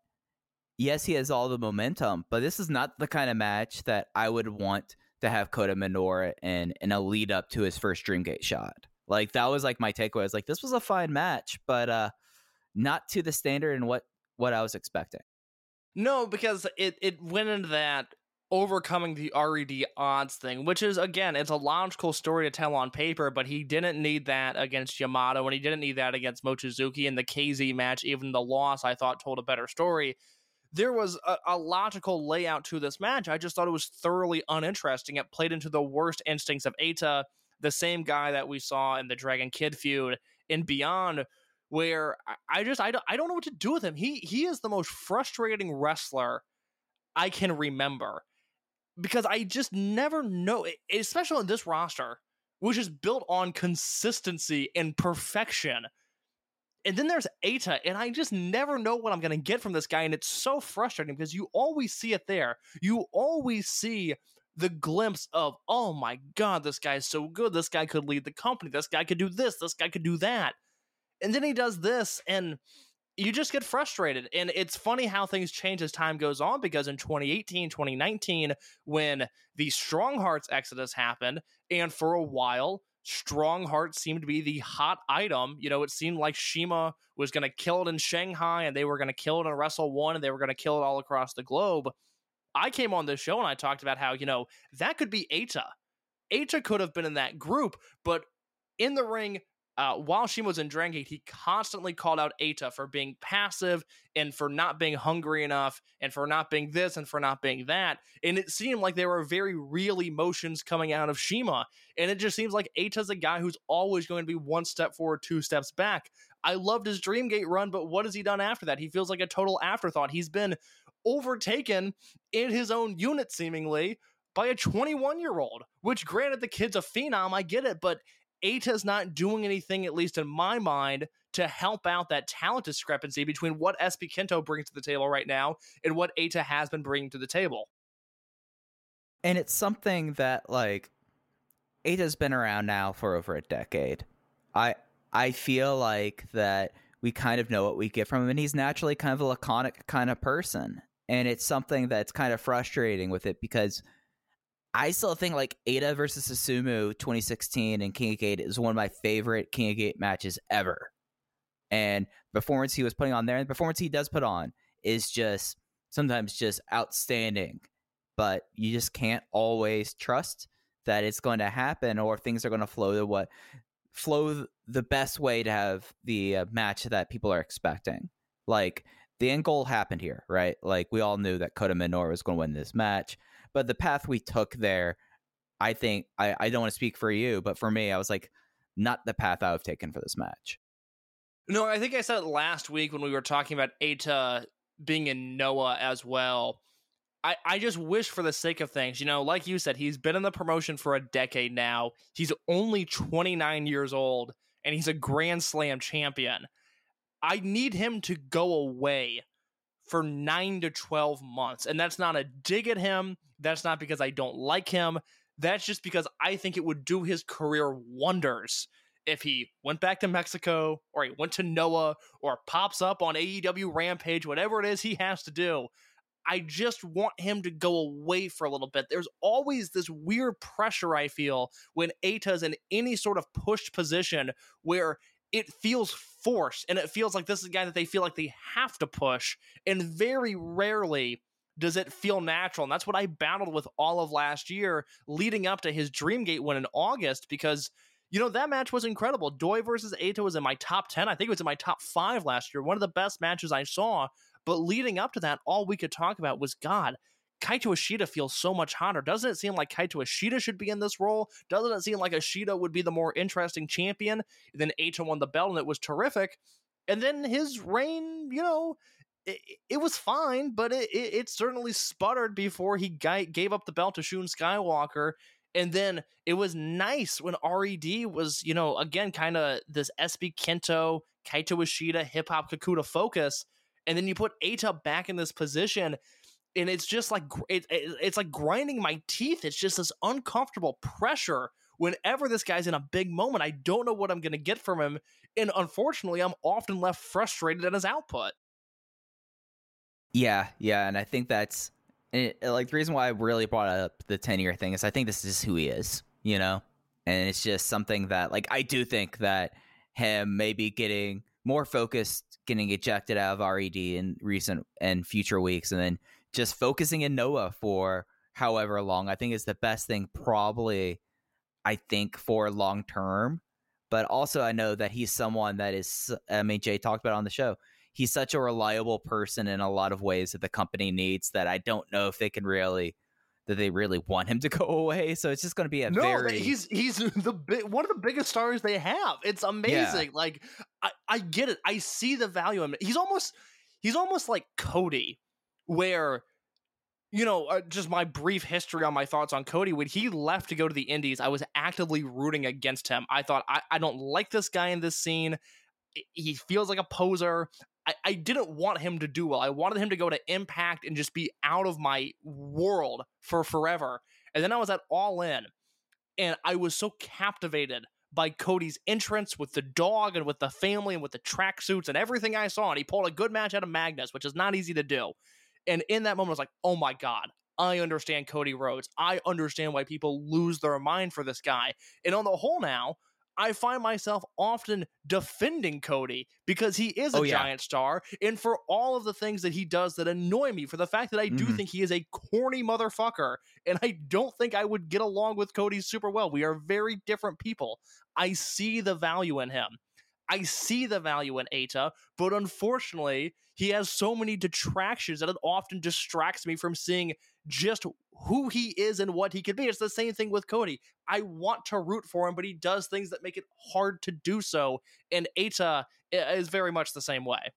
[0.78, 4.08] yes, he has all the momentum, but this is not the kind of match that
[4.14, 8.04] I would want to have Kota Minoura in in a lead up to his first
[8.04, 8.86] Dreamgate shot.
[9.08, 10.20] Like that was like my takeaway.
[10.20, 12.10] I was like, this was a fine match, but uh
[12.74, 14.02] not to the standard and what
[14.36, 15.22] what I was expecting.
[15.94, 18.14] No, because it it went into that
[18.50, 22.90] overcoming the RED odds thing, which is again, it's a logical story to tell on
[22.90, 27.06] paper, but he didn't need that against Yamato and he didn't need that against Mochizuki
[27.06, 28.04] in the KZ match.
[28.04, 30.16] Even the loss I thought told a better story.
[30.72, 33.28] There was a, a logical layout to this match.
[33.28, 35.16] I just thought it was thoroughly uninteresting.
[35.16, 37.24] It played into the worst instincts of Eita,
[37.60, 40.18] the same guy that we saw in the Dragon Kid feud
[40.50, 41.24] and beyond
[41.68, 42.16] where
[42.48, 43.96] I just I don't, I don't know what to do with him.
[43.96, 46.42] He he is the most frustrating wrestler
[47.16, 48.22] I can remember
[49.00, 52.18] because I just never know, especially in this roster,
[52.60, 55.86] which is built on consistency and perfection.
[56.84, 59.72] And then there's Eita, and I just never know what I'm going to get from
[59.72, 60.02] this guy.
[60.02, 62.58] And it's so frustrating because you always see it there.
[62.80, 64.14] You always see
[64.56, 67.52] the glimpse of, oh my God, this guy is so good.
[67.52, 68.70] This guy could lead the company.
[68.70, 69.58] This guy could do this.
[69.58, 70.54] This guy could do that.
[71.20, 72.58] And then he does this, and
[73.16, 74.28] you just get frustrated.
[74.34, 79.26] And it's funny how things change as time goes on because in 2018, 2019, when
[79.56, 84.58] the Strong Hearts exodus happened, and for a while, Strong Hearts seemed to be the
[84.58, 85.56] hot item.
[85.60, 88.84] You know, it seemed like CIMA was going to kill it in Shanghai and they
[88.84, 90.84] were going to kill it in Wrestle One and they were going to kill it
[90.84, 91.88] all across the globe.
[92.54, 94.46] I came on this show and I talked about how, you know,
[94.78, 95.64] that could be Eita.
[96.32, 98.24] Eita could have been in that group, but
[98.78, 99.38] in the ring,
[99.78, 103.84] uh, while CIMA was in Dragon Gate, he constantly called out Eita for being passive
[104.14, 107.66] and for not being hungry enough and for not being this and for not being
[107.66, 107.98] that.
[108.22, 111.66] And it seemed like there were very real emotions coming out of CIMA.
[111.98, 114.94] And it just seems like Eita's a guy who's always going to be one step
[114.94, 116.10] forward, two steps back.
[116.42, 118.78] I loved his Dreamgate run, but what has he done after that?
[118.78, 120.10] He feels like a total afterthought.
[120.10, 120.56] He's been
[121.04, 121.92] overtaken
[122.32, 123.98] in his own unit, seemingly,
[124.34, 127.98] by a 21 year old, which granted the kid's a phenom, I get it, but
[128.44, 133.24] Eita's not doing anything, at least in my mind, to help out that talent discrepancy
[133.24, 136.82] between what SB Kento brings to the table right now and what Eita has been
[136.82, 137.68] bringing to the table.
[139.22, 140.90] And it's something that like
[141.84, 144.04] Eita's been around now for over a decade.
[144.54, 144.76] I
[145.12, 146.72] I feel like that
[147.02, 149.24] we kind of know what we get from him and he's naturally kind of a
[149.24, 150.82] laconic kind of person.
[151.08, 153.82] And it's something that's kind of frustrating with it because
[154.78, 158.76] I still think like Eita versus Susumu 2016 and King of Gate is one of
[158.76, 160.90] my favorite King of Gate matches ever.
[161.70, 165.10] And performance he was putting on there and the performance he does put on is
[165.10, 165.56] just
[165.88, 167.60] sometimes just outstanding.
[168.18, 170.46] But you just can't always trust
[170.84, 173.30] that it's going to happen or things are going to flow to what
[173.92, 178.10] flow the best way to have the uh, match that people are expecting.
[178.46, 178.84] Like
[179.20, 180.56] the end goal happened here, right?
[180.62, 183.16] Like we all knew that Kota Minoura was going to win this match
[183.54, 184.96] but the path we took there
[185.60, 188.10] I think I, I don't want to speak for you, but for me, I was
[188.10, 188.30] like,
[188.76, 190.58] not the path I have taken for this match.
[191.48, 194.44] No, I think I said it last week when we were talking about Eita
[194.84, 196.60] being in Noah as well.
[197.24, 199.96] I, I just wish for the sake of things, you know, like you said, he's
[199.96, 201.92] been in the promotion for a decade now.
[202.14, 204.32] He's only 29 years old
[204.64, 206.46] and he's a Grand Slam champion.
[207.22, 209.22] I need him to go away
[209.88, 211.66] for nine to 12 months.
[211.66, 213.16] And that's not a dig at him.
[213.40, 214.98] That's not because I don't like him.
[215.38, 218.68] That's just because I think it would do his career wonders
[219.06, 223.14] if he went back to Mexico or he went to Noah or pops up on
[223.14, 225.68] AEW Rampage, whatever it is he has to do.
[226.28, 228.86] I just want him to go away for a little bit.
[228.90, 234.32] There's always this weird pressure I feel when Eita's in any sort of pushed position
[234.62, 234.98] where
[235.30, 235.92] it feels
[236.24, 238.76] forced and it feels like this is a guy that they feel like they have
[238.78, 239.36] to push.
[239.66, 241.22] And very rarely
[241.58, 242.64] does it feel natural.
[242.64, 246.40] And that's what I battled with all of last year leading up to his Dreamgate
[246.40, 247.70] win in August because
[248.10, 249.30] you know, that match was incredible.
[249.30, 251.08] Doi versus Eita was in my top 10.
[251.08, 252.62] I think it was in my top five last year.
[252.62, 254.08] One of the best matches I saw.
[254.44, 256.96] But leading up to that, all we could talk about was God,
[257.40, 259.02] Kaito Ishida feels so much hotter.
[259.02, 261.30] Doesn't it seem like Kaito Ishida should be in this role?
[261.50, 264.22] Doesn't it seem like Ishida would be the more interesting champion?
[264.54, 266.38] Then Eita won the belt and it was terrific.
[266.88, 268.76] And then his reign, you know,
[269.26, 273.72] it, it was fine, but it, it, it certainly sputtered before he gave up the
[273.72, 275.12] belt to Shun Skywalker.
[275.54, 280.34] And then it was nice when RED was, you know, again, kind of this SB
[280.34, 283.46] Kento, Kaito Ishida, hip hop Kakuta focus.
[283.86, 285.96] And then you put Eita back in this position.
[286.54, 289.44] And it's just like it, it's like grinding my teeth.
[289.44, 293.42] It's just this uncomfortable pressure whenever this guy's in a big moment.
[293.42, 294.98] I don't know what I'm going to get from him,
[295.36, 298.32] and unfortunately, I'm often left frustrated at his output.
[300.16, 301.70] Yeah, yeah, and I think that's
[302.10, 304.88] it, like the reason why I really brought up the 10 year thing is I
[304.88, 306.62] think this is who he is, you know?
[307.04, 309.52] And it's just something that, like, I do think that
[309.92, 315.70] him maybe getting more focused, getting ejected out of RED in recent and future weeks,
[315.70, 315.98] and then
[316.32, 320.98] just focusing in Noah for however long, I think is the best thing, probably,
[321.66, 323.42] I think, for long term.
[323.90, 327.24] But also, I know that he's someone that is, I mean, Jay talked about on
[327.24, 327.56] the show
[327.96, 331.46] he's such a reliable person in a lot of ways that the company needs that
[331.46, 332.94] I don't know if they can really
[333.46, 335.14] that they really want him to go away.
[335.14, 337.88] So it's just going to be a no, very he's he's the big, one of
[337.88, 339.16] the biggest stars they have.
[339.24, 340.10] It's amazing.
[340.10, 340.10] Yeah.
[340.12, 340.42] Like
[340.82, 341.56] I, I get it.
[341.64, 342.76] I see the value in him.
[342.82, 343.34] He's almost
[343.80, 345.18] he's almost like Cody,
[345.64, 346.22] where
[347.12, 349.72] you know, uh, just my brief history on my thoughts on Cody.
[349.72, 353.06] When he left to go to the Indies, I was actively rooting against him.
[353.08, 355.38] I thought I, I don't like this guy in this scene.
[356.12, 357.48] He feels like a poser.
[357.86, 359.40] I, I didn't want him to do well.
[359.40, 363.44] I wanted him to go to Impact and just be out of my world for
[363.44, 364.00] forever.
[364.34, 365.44] And then I was at All In,
[366.18, 370.94] and I was so captivated by Cody's entrance with the dog and with the family
[370.94, 372.70] and with the tracksuits and everything I saw.
[372.70, 375.12] And he pulled a good match out of Magnus, which is not easy to do.
[375.66, 378.88] And in that moment, I was like, oh my God, I understand Cody Rhodes.
[378.98, 381.74] I understand why people lose their mind for this guy.
[382.04, 382.96] And on the whole, now,
[383.38, 387.38] I find myself often defending Cody because he is a oh, yeah.
[387.38, 390.76] giant star and for all of the things that he does that annoy me, for
[390.76, 391.56] the fact that I do mm-hmm.
[391.56, 395.54] think he is a corny motherfucker and I don't think I would get along with
[395.54, 396.30] Cody super well.
[396.30, 397.80] We are very different people.
[398.16, 399.68] I see the value in him.
[400.28, 405.36] I see the value in Eita, but unfortunately, he has so many detractions that it
[405.42, 407.14] often distracts me from seeing
[407.46, 407.84] just
[408.26, 409.64] who he is and what he could be.
[409.64, 410.80] It's the same thing with Cody.
[411.08, 414.10] I want to root for him, but he does things that make it hard to
[414.10, 414.80] do so.
[415.12, 417.52] And Eita is very much the same way.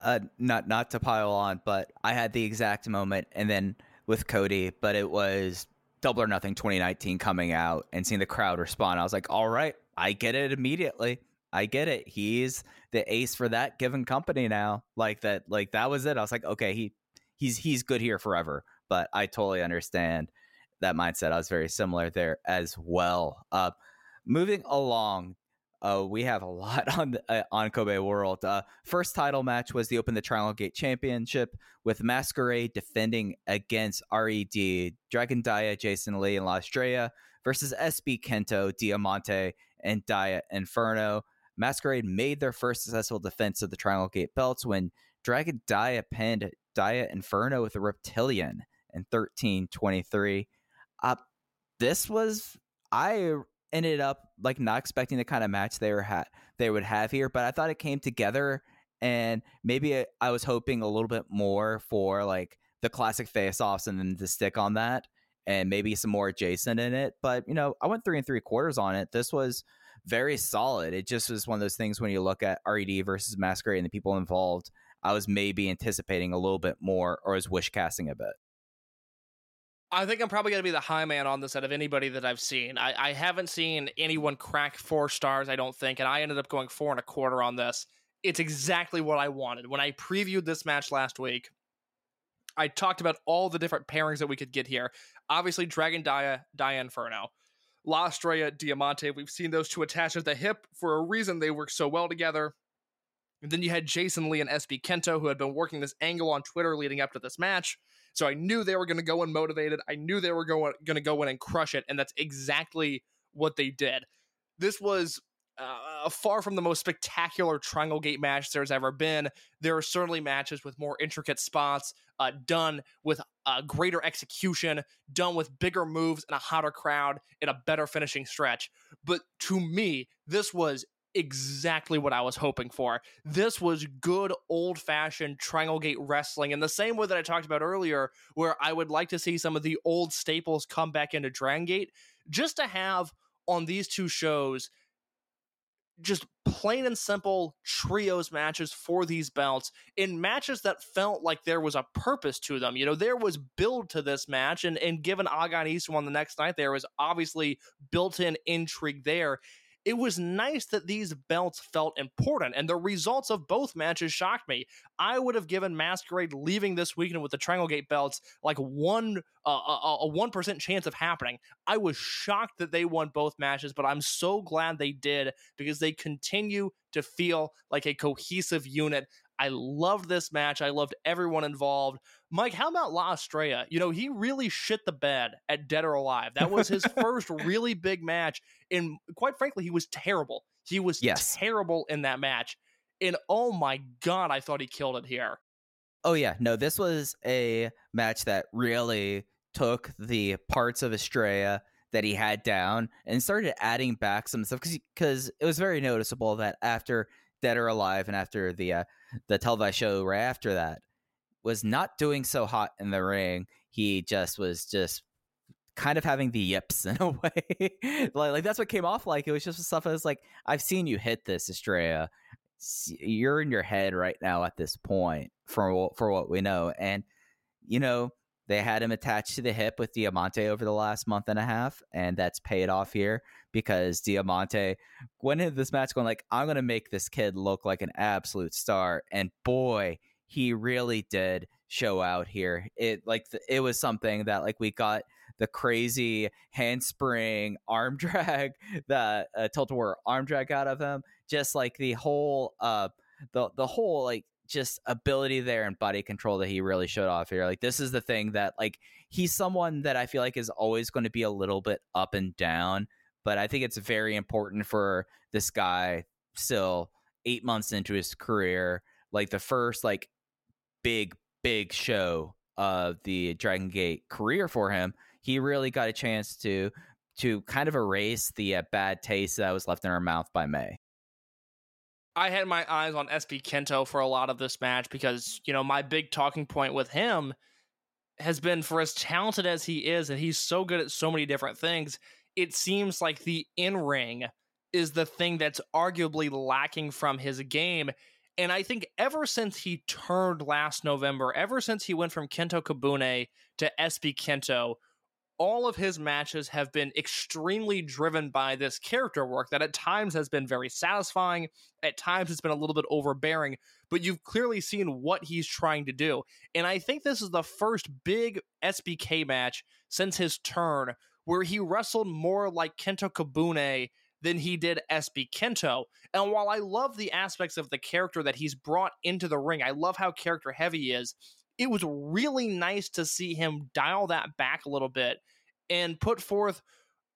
[0.00, 3.74] Uh, not not to pile on, but I had the exact moment, and then
[4.06, 5.66] with Cody, but it was
[6.02, 9.00] Double or Nothing 2019 coming out and seeing the crowd respond.
[9.00, 11.20] I was like, all right, I get it immediately.
[11.52, 12.06] I get it.
[12.06, 14.84] He's the ace for that given company now.
[14.96, 16.18] Like that, like that was it.
[16.18, 16.92] I was like, okay, he
[17.44, 18.64] he's he's good here forever.
[18.88, 20.30] But I totally understand
[20.80, 21.32] that mindset.
[21.32, 23.44] I was very similar there as well.
[23.52, 23.70] Uh,
[24.26, 25.36] moving along,
[25.82, 28.44] uh, we have a lot on the, uh, on Kobe World.
[28.44, 34.02] Uh, first title match was the Open the Triangle Gate Championship with Masquerade defending against
[34.12, 37.10] RED, Dragon Dia, Jason Lee, and La Estrella
[37.44, 39.52] versus SB Kento, Diamante,
[39.82, 41.22] and Dia Inferno.
[41.56, 44.90] Masquerade made their first successful defense of the Triangle Gate belts when
[45.22, 50.48] Dragon Dia pinned Dia Inferno with a Reptilian in 1323.
[51.02, 51.16] Uh,
[51.80, 52.56] this was,
[52.92, 53.34] I
[53.72, 56.24] ended up like not expecting the kind of match they were ha-
[56.58, 58.62] they would have here, but I thought it came together
[59.00, 63.86] and maybe I was hoping a little bit more for like the classic face offs
[63.86, 65.06] and then to stick on that.
[65.46, 67.14] and maybe some more Jason in it.
[67.22, 69.10] But you know, I went three and three quarters on it.
[69.12, 69.64] This was
[70.06, 70.94] very solid.
[70.94, 73.86] It just was one of those things when you look at RED versus Masquerade and
[73.86, 74.70] the people involved.
[75.04, 78.32] I was maybe anticipating a little bit more, or was wish casting a bit.
[79.92, 82.08] I think I'm probably going to be the high man on this out of anybody
[82.08, 82.78] that I've seen.
[82.78, 86.48] I, I haven't seen anyone crack four stars, I don't think, and I ended up
[86.48, 87.86] going four and a quarter on this.
[88.24, 89.68] It's exactly what I wanted.
[89.68, 91.50] When I previewed this match last week,
[92.56, 94.90] I talked about all the different pairings that we could get here.
[95.28, 97.28] Obviously, Dragon Dia, Dia Inferno.
[97.84, 99.10] La Estrella, Diamante.
[99.10, 102.08] We've seen those two attached at the hip for a reason they work so well
[102.08, 102.54] together.
[103.44, 106.30] And then you had Jason Lee and SB Kento, who had been working this angle
[106.30, 107.78] on Twitter leading up to this match.
[108.14, 109.80] So I knew they were going to go in motivated.
[109.86, 113.04] I knew they were going to go in and crush it, and that's exactly
[113.34, 114.04] what they did.
[114.58, 115.20] This was
[115.58, 119.28] uh, far from the most spectacular Triangle Gate match there's ever been.
[119.60, 124.80] There are certainly matches with more intricate spots, uh, done with uh, greater execution,
[125.12, 128.70] done with bigger moves and a hotter crowd and a better finishing stretch.
[129.04, 133.00] But to me, this was exactly what I was hoping for.
[133.24, 137.46] This was good old fashioned Triangle Gate wrestling in the same way that I talked
[137.46, 141.14] about earlier, where I would like to see some of the old staples come back
[141.14, 141.92] into Dragon Gate,
[142.28, 143.12] just to have
[143.46, 144.70] on these two shows
[146.00, 151.60] just plain and simple trios matches for these belts in matches that felt like there
[151.60, 152.76] was a purpose to them.
[152.76, 156.10] You know, there was build to this match, and, and given and Issa on the
[156.10, 157.58] next night, there was obviously
[157.90, 159.38] built in intrigue there.
[159.84, 164.48] It was nice that these belts felt important, and the results of both matches shocked
[164.48, 164.66] me.
[164.98, 169.20] I would have given Masquerade leaving this weekend with the Triangle Gate belts like one
[169.46, 169.60] uh,
[170.00, 171.38] a one percent chance of happening.
[171.66, 175.78] I was shocked that they won both matches, but I'm so glad they did because
[175.78, 179.06] they continue to feel like a cohesive unit.
[179.38, 180.62] I loved this match.
[180.62, 181.98] I loved everyone involved.
[182.30, 183.66] Mike, how about La Estrella?
[183.68, 186.32] You know, he really shit the bed at Dead or Alive.
[186.34, 188.40] That was his first really big match.
[188.70, 190.44] And quite frankly, he was terrible.
[190.64, 191.36] He was Yes.
[191.36, 192.56] terrible in that match.
[193.00, 195.38] And oh my God, I thought he killed it here.
[196.04, 202.04] Oh yeah, no, this was a match that really took the parts of Estrella that
[202.04, 204.60] he had down and started adding back some stuff
[204.94, 207.08] because it was very noticeable that after
[207.40, 208.84] Dead or Alive and after the uh,
[209.28, 210.82] the televised show right after that
[211.42, 213.46] was not doing so hot in the ring.
[213.70, 215.02] He just was just
[215.76, 218.10] kind of having the yips in a way.
[218.14, 219.28] like, like that's what came off like.
[219.28, 222.10] It was just stuff that was like, I've seen you hit this, Estrella.
[222.98, 227.02] You're in your head right now at this point for for what we know, and
[227.66, 228.10] you know
[228.46, 231.44] they had him attached to the hip with Diamante over the last month and a
[231.44, 233.22] half, and that's paid off here
[233.54, 234.74] because Diamante
[235.22, 238.52] went into this match going like, I'm gonna make this kid look like an absolute
[238.52, 242.68] star, and boy, he really did show out here.
[242.76, 245.02] It like th- it was something that like we got
[245.38, 248.52] the crazy handspring arm drag
[248.88, 252.88] that uh, Tilt-a-Whirl arm drag out of him, just like the whole uh
[253.32, 257.30] the the whole like just ability there and body control that he really showed off
[257.30, 257.44] here.
[257.44, 260.90] Like this is the thing that like he's someone that I feel like is always
[260.90, 262.88] going to be a little bit up and down,
[263.24, 266.90] but I think it's very important for this guy still
[267.24, 268.82] 8 months into his career,
[269.12, 270.08] like the first like
[270.82, 276.36] big big show of the Dragon Gate career for him, he really got a chance
[276.36, 276.70] to
[277.18, 280.46] to kind of erase the uh, bad taste that was left in our mouth by
[280.46, 280.78] May.
[282.16, 285.52] I had my eyes on SB Kento for a lot of this match because, you
[285.52, 287.34] know, my big talking point with him
[288.18, 291.26] has been for as talented as he is, and he's so good at so many
[291.26, 291.98] different things,
[292.36, 294.24] it seems like the in ring
[294.72, 297.90] is the thing that's arguably lacking from his game.
[298.36, 302.60] And I think ever since he turned last November, ever since he went from Kento
[302.60, 304.74] Kabune to SB Kento,
[305.38, 310.14] all of his matches have been extremely driven by this character work that at times
[310.14, 311.48] has been very satisfying,
[311.82, 313.56] at times it's been a little bit overbearing,
[313.90, 316.22] but you've clearly seen what he's trying to do.
[316.54, 321.58] And I think this is the first big SBK match since his turn where he
[321.58, 323.90] wrestled more like Kento Kabune
[324.22, 325.84] than he did SB Kento.
[326.12, 329.62] And while I love the aspects of the character that he's brought into the ring,
[329.62, 331.14] I love how character heavy he is.
[331.58, 335.18] It was really nice to see him dial that back a little bit
[335.70, 336.62] and put forth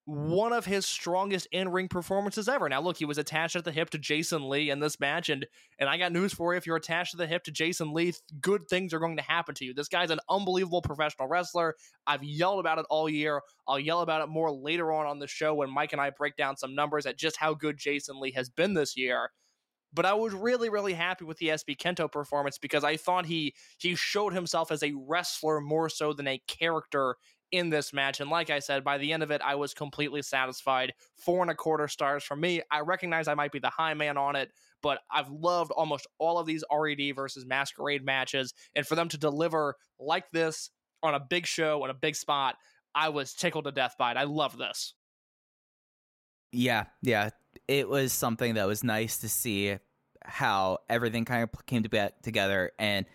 [0.09, 2.67] one of his strongest in-ring performances ever.
[2.67, 5.47] Now, look, he was attached at the hip to Jason Lee in this match, and
[5.79, 8.15] and I got news for you: if you're attached to the hip to Jason Lee,
[8.41, 9.75] good things are going to happen to you.
[9.75, 11.75] This guy's an unbelievable professional wrestler.
[12.07, 13.43] I've yelled about it all year.
[13.67, 16.37] I'll yell about it more later on on the show when Mike and I break
[16.37, 19.31] down some numbers at just how good Jason Lee has been this year.
[19.93, 23.55] But I was really, really happy with the SB Kento performance because I thought he
[23.77, 27.17] he showed himself as a wrestler more so than a character
[27.53, 28.21] in this match.
[28.21, 30.93] And like I said, by the end of it, I was completely satisfied.
[31.17, 32.63] Four and a quarter stars from me.
[32.71, 34.51] I recognize I might be the high man on it,
[34.83, 38.55] but I've loved almost all of these RED versus Masquerade matches.
[38.75, 40.71] And for them to deliver like this
[41.03, 42.57] on a big show, on a big spot,
[42.95, 44.17] I was tickled to death by it.
[44.17, 44.95] I love this.
[46.53, 47.31] Yeah, yeah.
[47.67, 49.77] It was something that was nice to see
[50.25, 52.73] how everything kind of came to be together.
[52.79, 53.07] And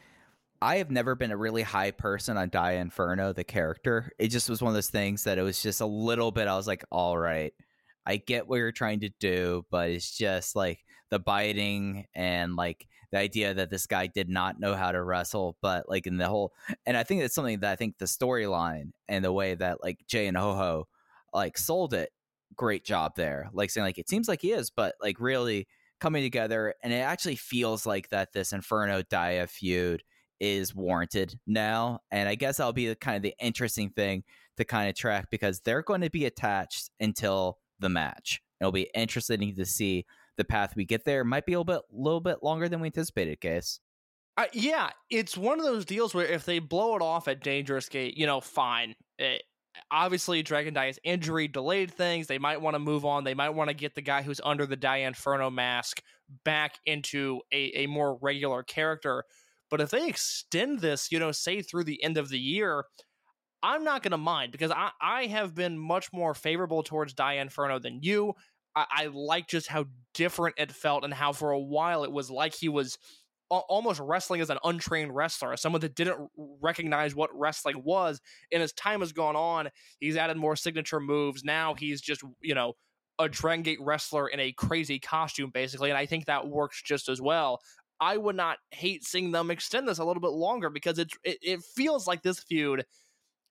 [0.63, 4.13] I have never been a really high person on Dia Inferno, the character.
[4.17, 6.55] It just was one of those things that it was just a little bit, I
[6.55, 7.53] was like, all right,
[8.05, 12.87] I get what you're trying to do, but it's just like the biting and like
[13.11, 16.29] the idea that this guy did not know how to wrestle, but like in the
[16.29, 16.53] whole,
[16.85, 19.99] and I think that's something that I think the storyline and the way that like
[20.07, 20.87] Jay and Ho Ho
[21.33, 22.09] like sold it
[22.55, 23.49] great job there.
[23.51, 25.67] Like saying like it seems like he is, but like really
[25.99, 30.03] coming together and it actually feels like that this Inferno Dia feud
[30.39, 31.99] is warranted now.
[32.11, 34.23] And I guess that'll be the kind of the interesting thing
[34.57, 38.41] to kind of track because they're going to be attached until the match.
[38.59, 40.05] It'll be interesting to see
[40.37, 41.23] the path we get there.
[41.23, 43.79] Might be a little bit little bit longer than we anticipated, case.
[44.35, 47.87] Uh, yeah, it's one of those deals where if they blow it off at Dangerous
[47.87, 48.95] Gate, you know, fine.
[49.19, 49.43] It,
[49.91, 52.25] obviously, Dragon Dia's injury delayed things.
[52.25, 53.23] They might want to move on.
[53.23, 56.01] They might want to get the guy who's under the Dia Inferno mask
[56.43, 59.23] back into a, a more regular character.
[59.73, 62.85] But if they extend this, you know, say through the end of the year,
[63.63, 67.41] I'm not going to mind because I, I have been much more favorable towards Dia
[67.41, 68.35] Inferno than you.
[68.75, 72.29] I, I like just how different it felt and how for a while it was
[72.29, 72.99] like he was
[73.49, 76.29] almost wrestling as an untrained wrestler, as someone that didn't
[76.61, 78.21] recognize what wrestling was.
[78.51, 79.69] And as time has gone on,
[79.99, 81.43] he's added more signature moves.
[81.43, 82.73] Now he's just, you know,
[83.19, 85.89] a Dragon Gate wrestler in a crazy costume, basically.
[85.89, 87.59] And I think that works just as well.
[87.99, 91.37] I would not hate seeing them extend this a little bit longer because it, it,
[91.41, 92.85] it feels like this feud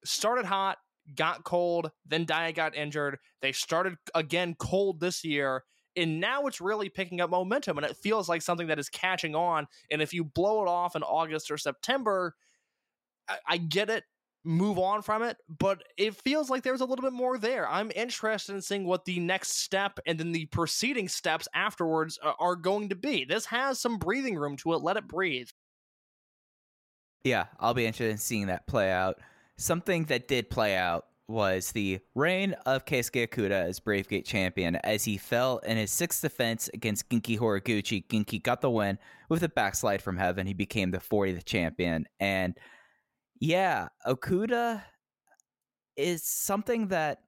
[0.04, 0.78] started hot,
[1.14, 3.18] got cold, then Dia got injured.
[3.40, 5.64] They started again cold this year
[5.96, 9.34] and now it's really picking up momentum and it feels like something that is catching
[9.34, 12.34] on and if you blow it off in august or september
[13.28, 14.04] I, I, get it
[14.44, 17.92] move on from it but it feels like there's a little bit more there i'm
[17.94, 22.56] interested in seeing what the next step and then the preceding steps afterwards are, are
[22.56, 25.48] going to be this has some breathing room to it let it breathe
[27.22, 29.20] yeah i'll be interested in seeing that play out
[29.56, 34.76] something that did play out was the reign of Keisuke Okuda as Brave Gate champion
[34.76, 38.06] as he fell in his sixth defense against Genki Horiguchi.
[38.06, 40.46] Genki got the win with a backslide from heaven.
[40.46, 42.06] He became the 40th champion.
[42.20, 42.58] And
[43.42, 44.84] yeah, Okuda
[45.96, 47.18] is something that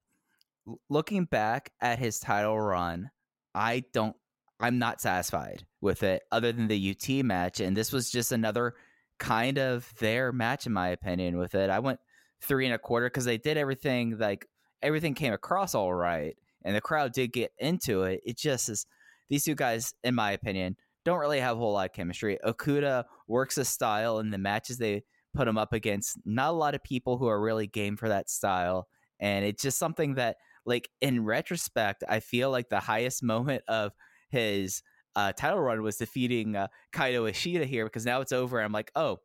[0.88, 3.10] looking back at his title run,
[3.52, 4.14] I don't
[4.60, 8.74] I'm not satisfied with it other than the UT match and this was just another
[9.18, 11.68] kind of their match in my opinion with it.
[11.68, 11.98] I went
[12.40, 14.46] three and a quarter because they did everything like
[14.82, 18.20] everything came across all right and the crowd did get into it.
[18.24, 18.86] It just is
[19.28, 22.38] these two guys, in my opinion, don't really have a whole lot of chemistry.
[22.44, 25.02] Okuda works a style in the matches they
[25.34, 26.18] put him up against.
[26.24, 28.88] Not a lot of people who are really game for that style.
[29.20, 33.92] And it's just something that, like, in retrospect, I feel like the highest moment of
[34.28, 34.82] his
[35.16, 38.60] uh, title run was defeating uh, Kaito Ishida here because now it's over.
[38.60, 39.18] I'm like, oh,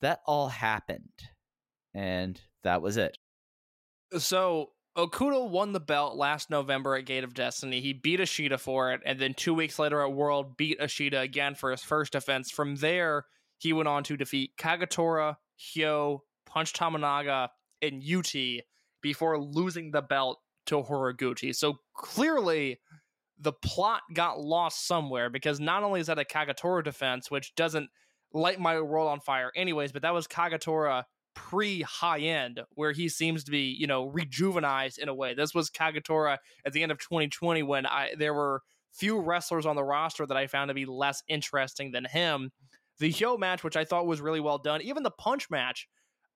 [0.00, 1.12] that all happened
[1.94, 3.16] and that was it.
[4.18, 7.80] So Okuda won the belt last November at Gate of Destiny.
[7.80, 11.54] He beat Ishida for it, and then two weeks later at World, beat Ishida again
[11.54, 12.50] for his first defense.
[12.50, 13.26] From there,
[13.58, 17.48] he went on to defeat Kagatora, Hyo, Punch Tominaga,
[17.82, 18.34] and UT
[19.02, 21.54] before losing the belt to Horiguchi.
[21.54, 22.80] So clearly,
[23.38, 27.90] the plot got lost somewhere because not only is that a Kagatora defense, which doesn't
[28.32, 33.08] light my world on fire anyways, but that was Kagatora pre high end where he
[33.08, 35.34] seems to be, you know, rejuvenized in a way.
[35.34, 39.76] This was Kagatora at the end of 2020 when I there were few wrestlers on
[39.76, 42.52] the roster that I found to be less interesting than him.
[42.98, 45.88] The Hyo match, which I thought was really well done, even the punch match,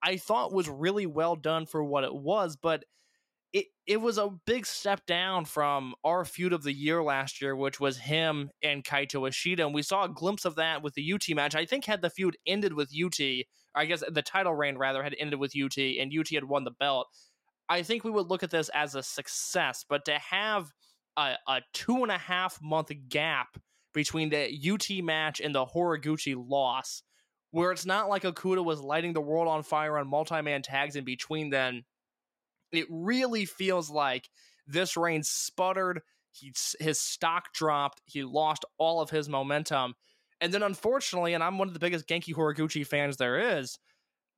[0.02, 2.84] I thought was really well done for what it was, but
[3.52, 7.56] it it was a big step down from our feud of the year last year,
[7.56, 11.12] which was him and Kaito Ishida, and we saw a glimpse of that with the
[11.12, 11.54] UT match.
[11.54, 13.18] I think had the feud ended with UT,
[13.74, 16.70] I guess the title reign rather had ended with UT, and UT had won the
[16.72, 17.09] belt.
[17.68, 20.72] I think we would look at this as a success, but to have
[21.16, 23.59] a, a two and a half month gap
[23.99, 27.03] between the UT match and the Horiguchi loss,
[27.51, 30.94] where it's not like Okuda was lighting the world on fire on multi man tags
[30.96, 31.84] in between then
[32.72, 34.28] it really feels like
[34.66, 36.01] this reign sputtered.
[36.30, 38.01] He, his stock dropped.
[38.05, 39.94] He lost all of his momentum.
[40.40, 43.78] And then, unfortunately, and I'm one of the biggest Genki Horiguchi fans there is,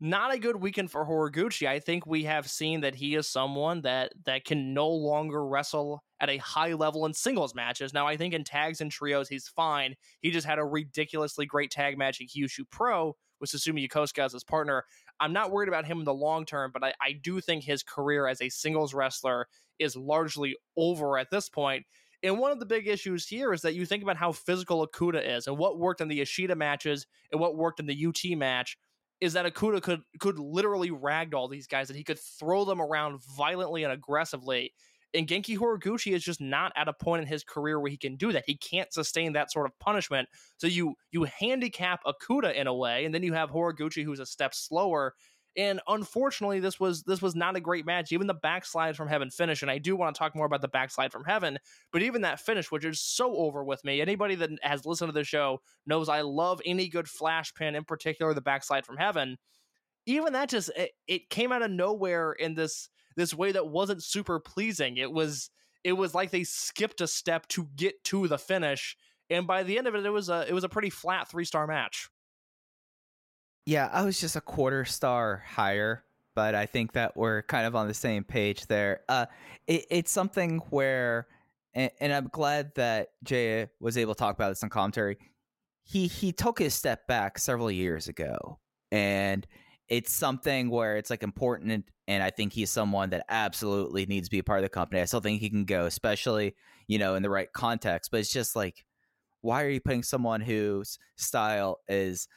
[0.01, 1.69] not a good weekend for Horiguchi.
[1.69, 6.03] I think we have seen that he is someone that that can no longer wrestle
[6.21, 7.93] at a high level in singles matches.
[7.93, 9.95] Now, I think in tags and trios he's fine.
[10.21, 14.33] He just had a ridiculously great tag match in Kyushu Pro with Susumu Yokosuka as
[14.33, 14.85] his partner.
[15.19, 17.83] I'm not worried about him in the long term, but I, I do think his
[17.83, 19.49] career as a singles wrestler
[19.79, 21.85] is largely over at this point.
[22.23, 25.37] And one of the big issues here is that you think about how physical Okuda
[25.37, 28.77] is and what worked in the Ishida matches and what worked in the UT match
[29.21, 33.21] is that Okuda could could literally ragdoll these guys, that he could throw them around
[33.37, 34.73] violently and aggressively.
[35.13, 38.17] And Genki Horiguchi is just not at a point in his career where he can
[38.17, 38.45] do that.
[38.47, 40.29] He can't sustain that sort of punishment.
[40.57, 44.27] So you you handicap Okuda in a way, and then you have Horiguchi who's a
[44.27, 45.15] step slower.
[45.57, 48.13] And unfortunately, this was this was not a great match.
[48.13, 50.69] Even the backslide from heaven finish, and I do want to talk more about the
[50.69, 51.59] backslide from heaven,
[51.93, 54.01] but even that finish, which is so over with me.
[54.01, 57.85] Anybody that has listened to the show knows I love any good flash pin, in
[57.85, 59.39] particular the backslide from heaven.
[60.07, 64.05] Even that just it, it came out of nowhere in this this way that wasn't
[64.05, 64.99] super pleasing.
[64.99, 65.51] It was
[65.83, 68.97] it was like they skipped a step to get to the finish,
[69.29, 71.45] and by the end of it, it was a it was a pretty flat three
[71.45, 72.09] star match.
[73.67, 76.05] Yeah, I was just a quarter star higher,
[76.35, 79.01] but I think that we're kind of on the same page there.
[79.09, 79.27] Uh,
[79.67, 81.27] it, it's something where,
[81.75, 85.19] and, and I'm glad that Jay was able to talk about this on commentary.
[85.85, 88.59] He he took his step back several years ago,
[88.91, 89.47] and
[89.89, 94.31] it's something where it's like important, and I think he's someone that absolutely needs to
[94.31, 95.01] be a part of the company.
[95.01, 96.55] I still think he can go, especially
[96.87, 98.11] you know in the right context.
[98.11, 98.85] But it's just like,
[99.43, 102.29] why are you putting someone whose style is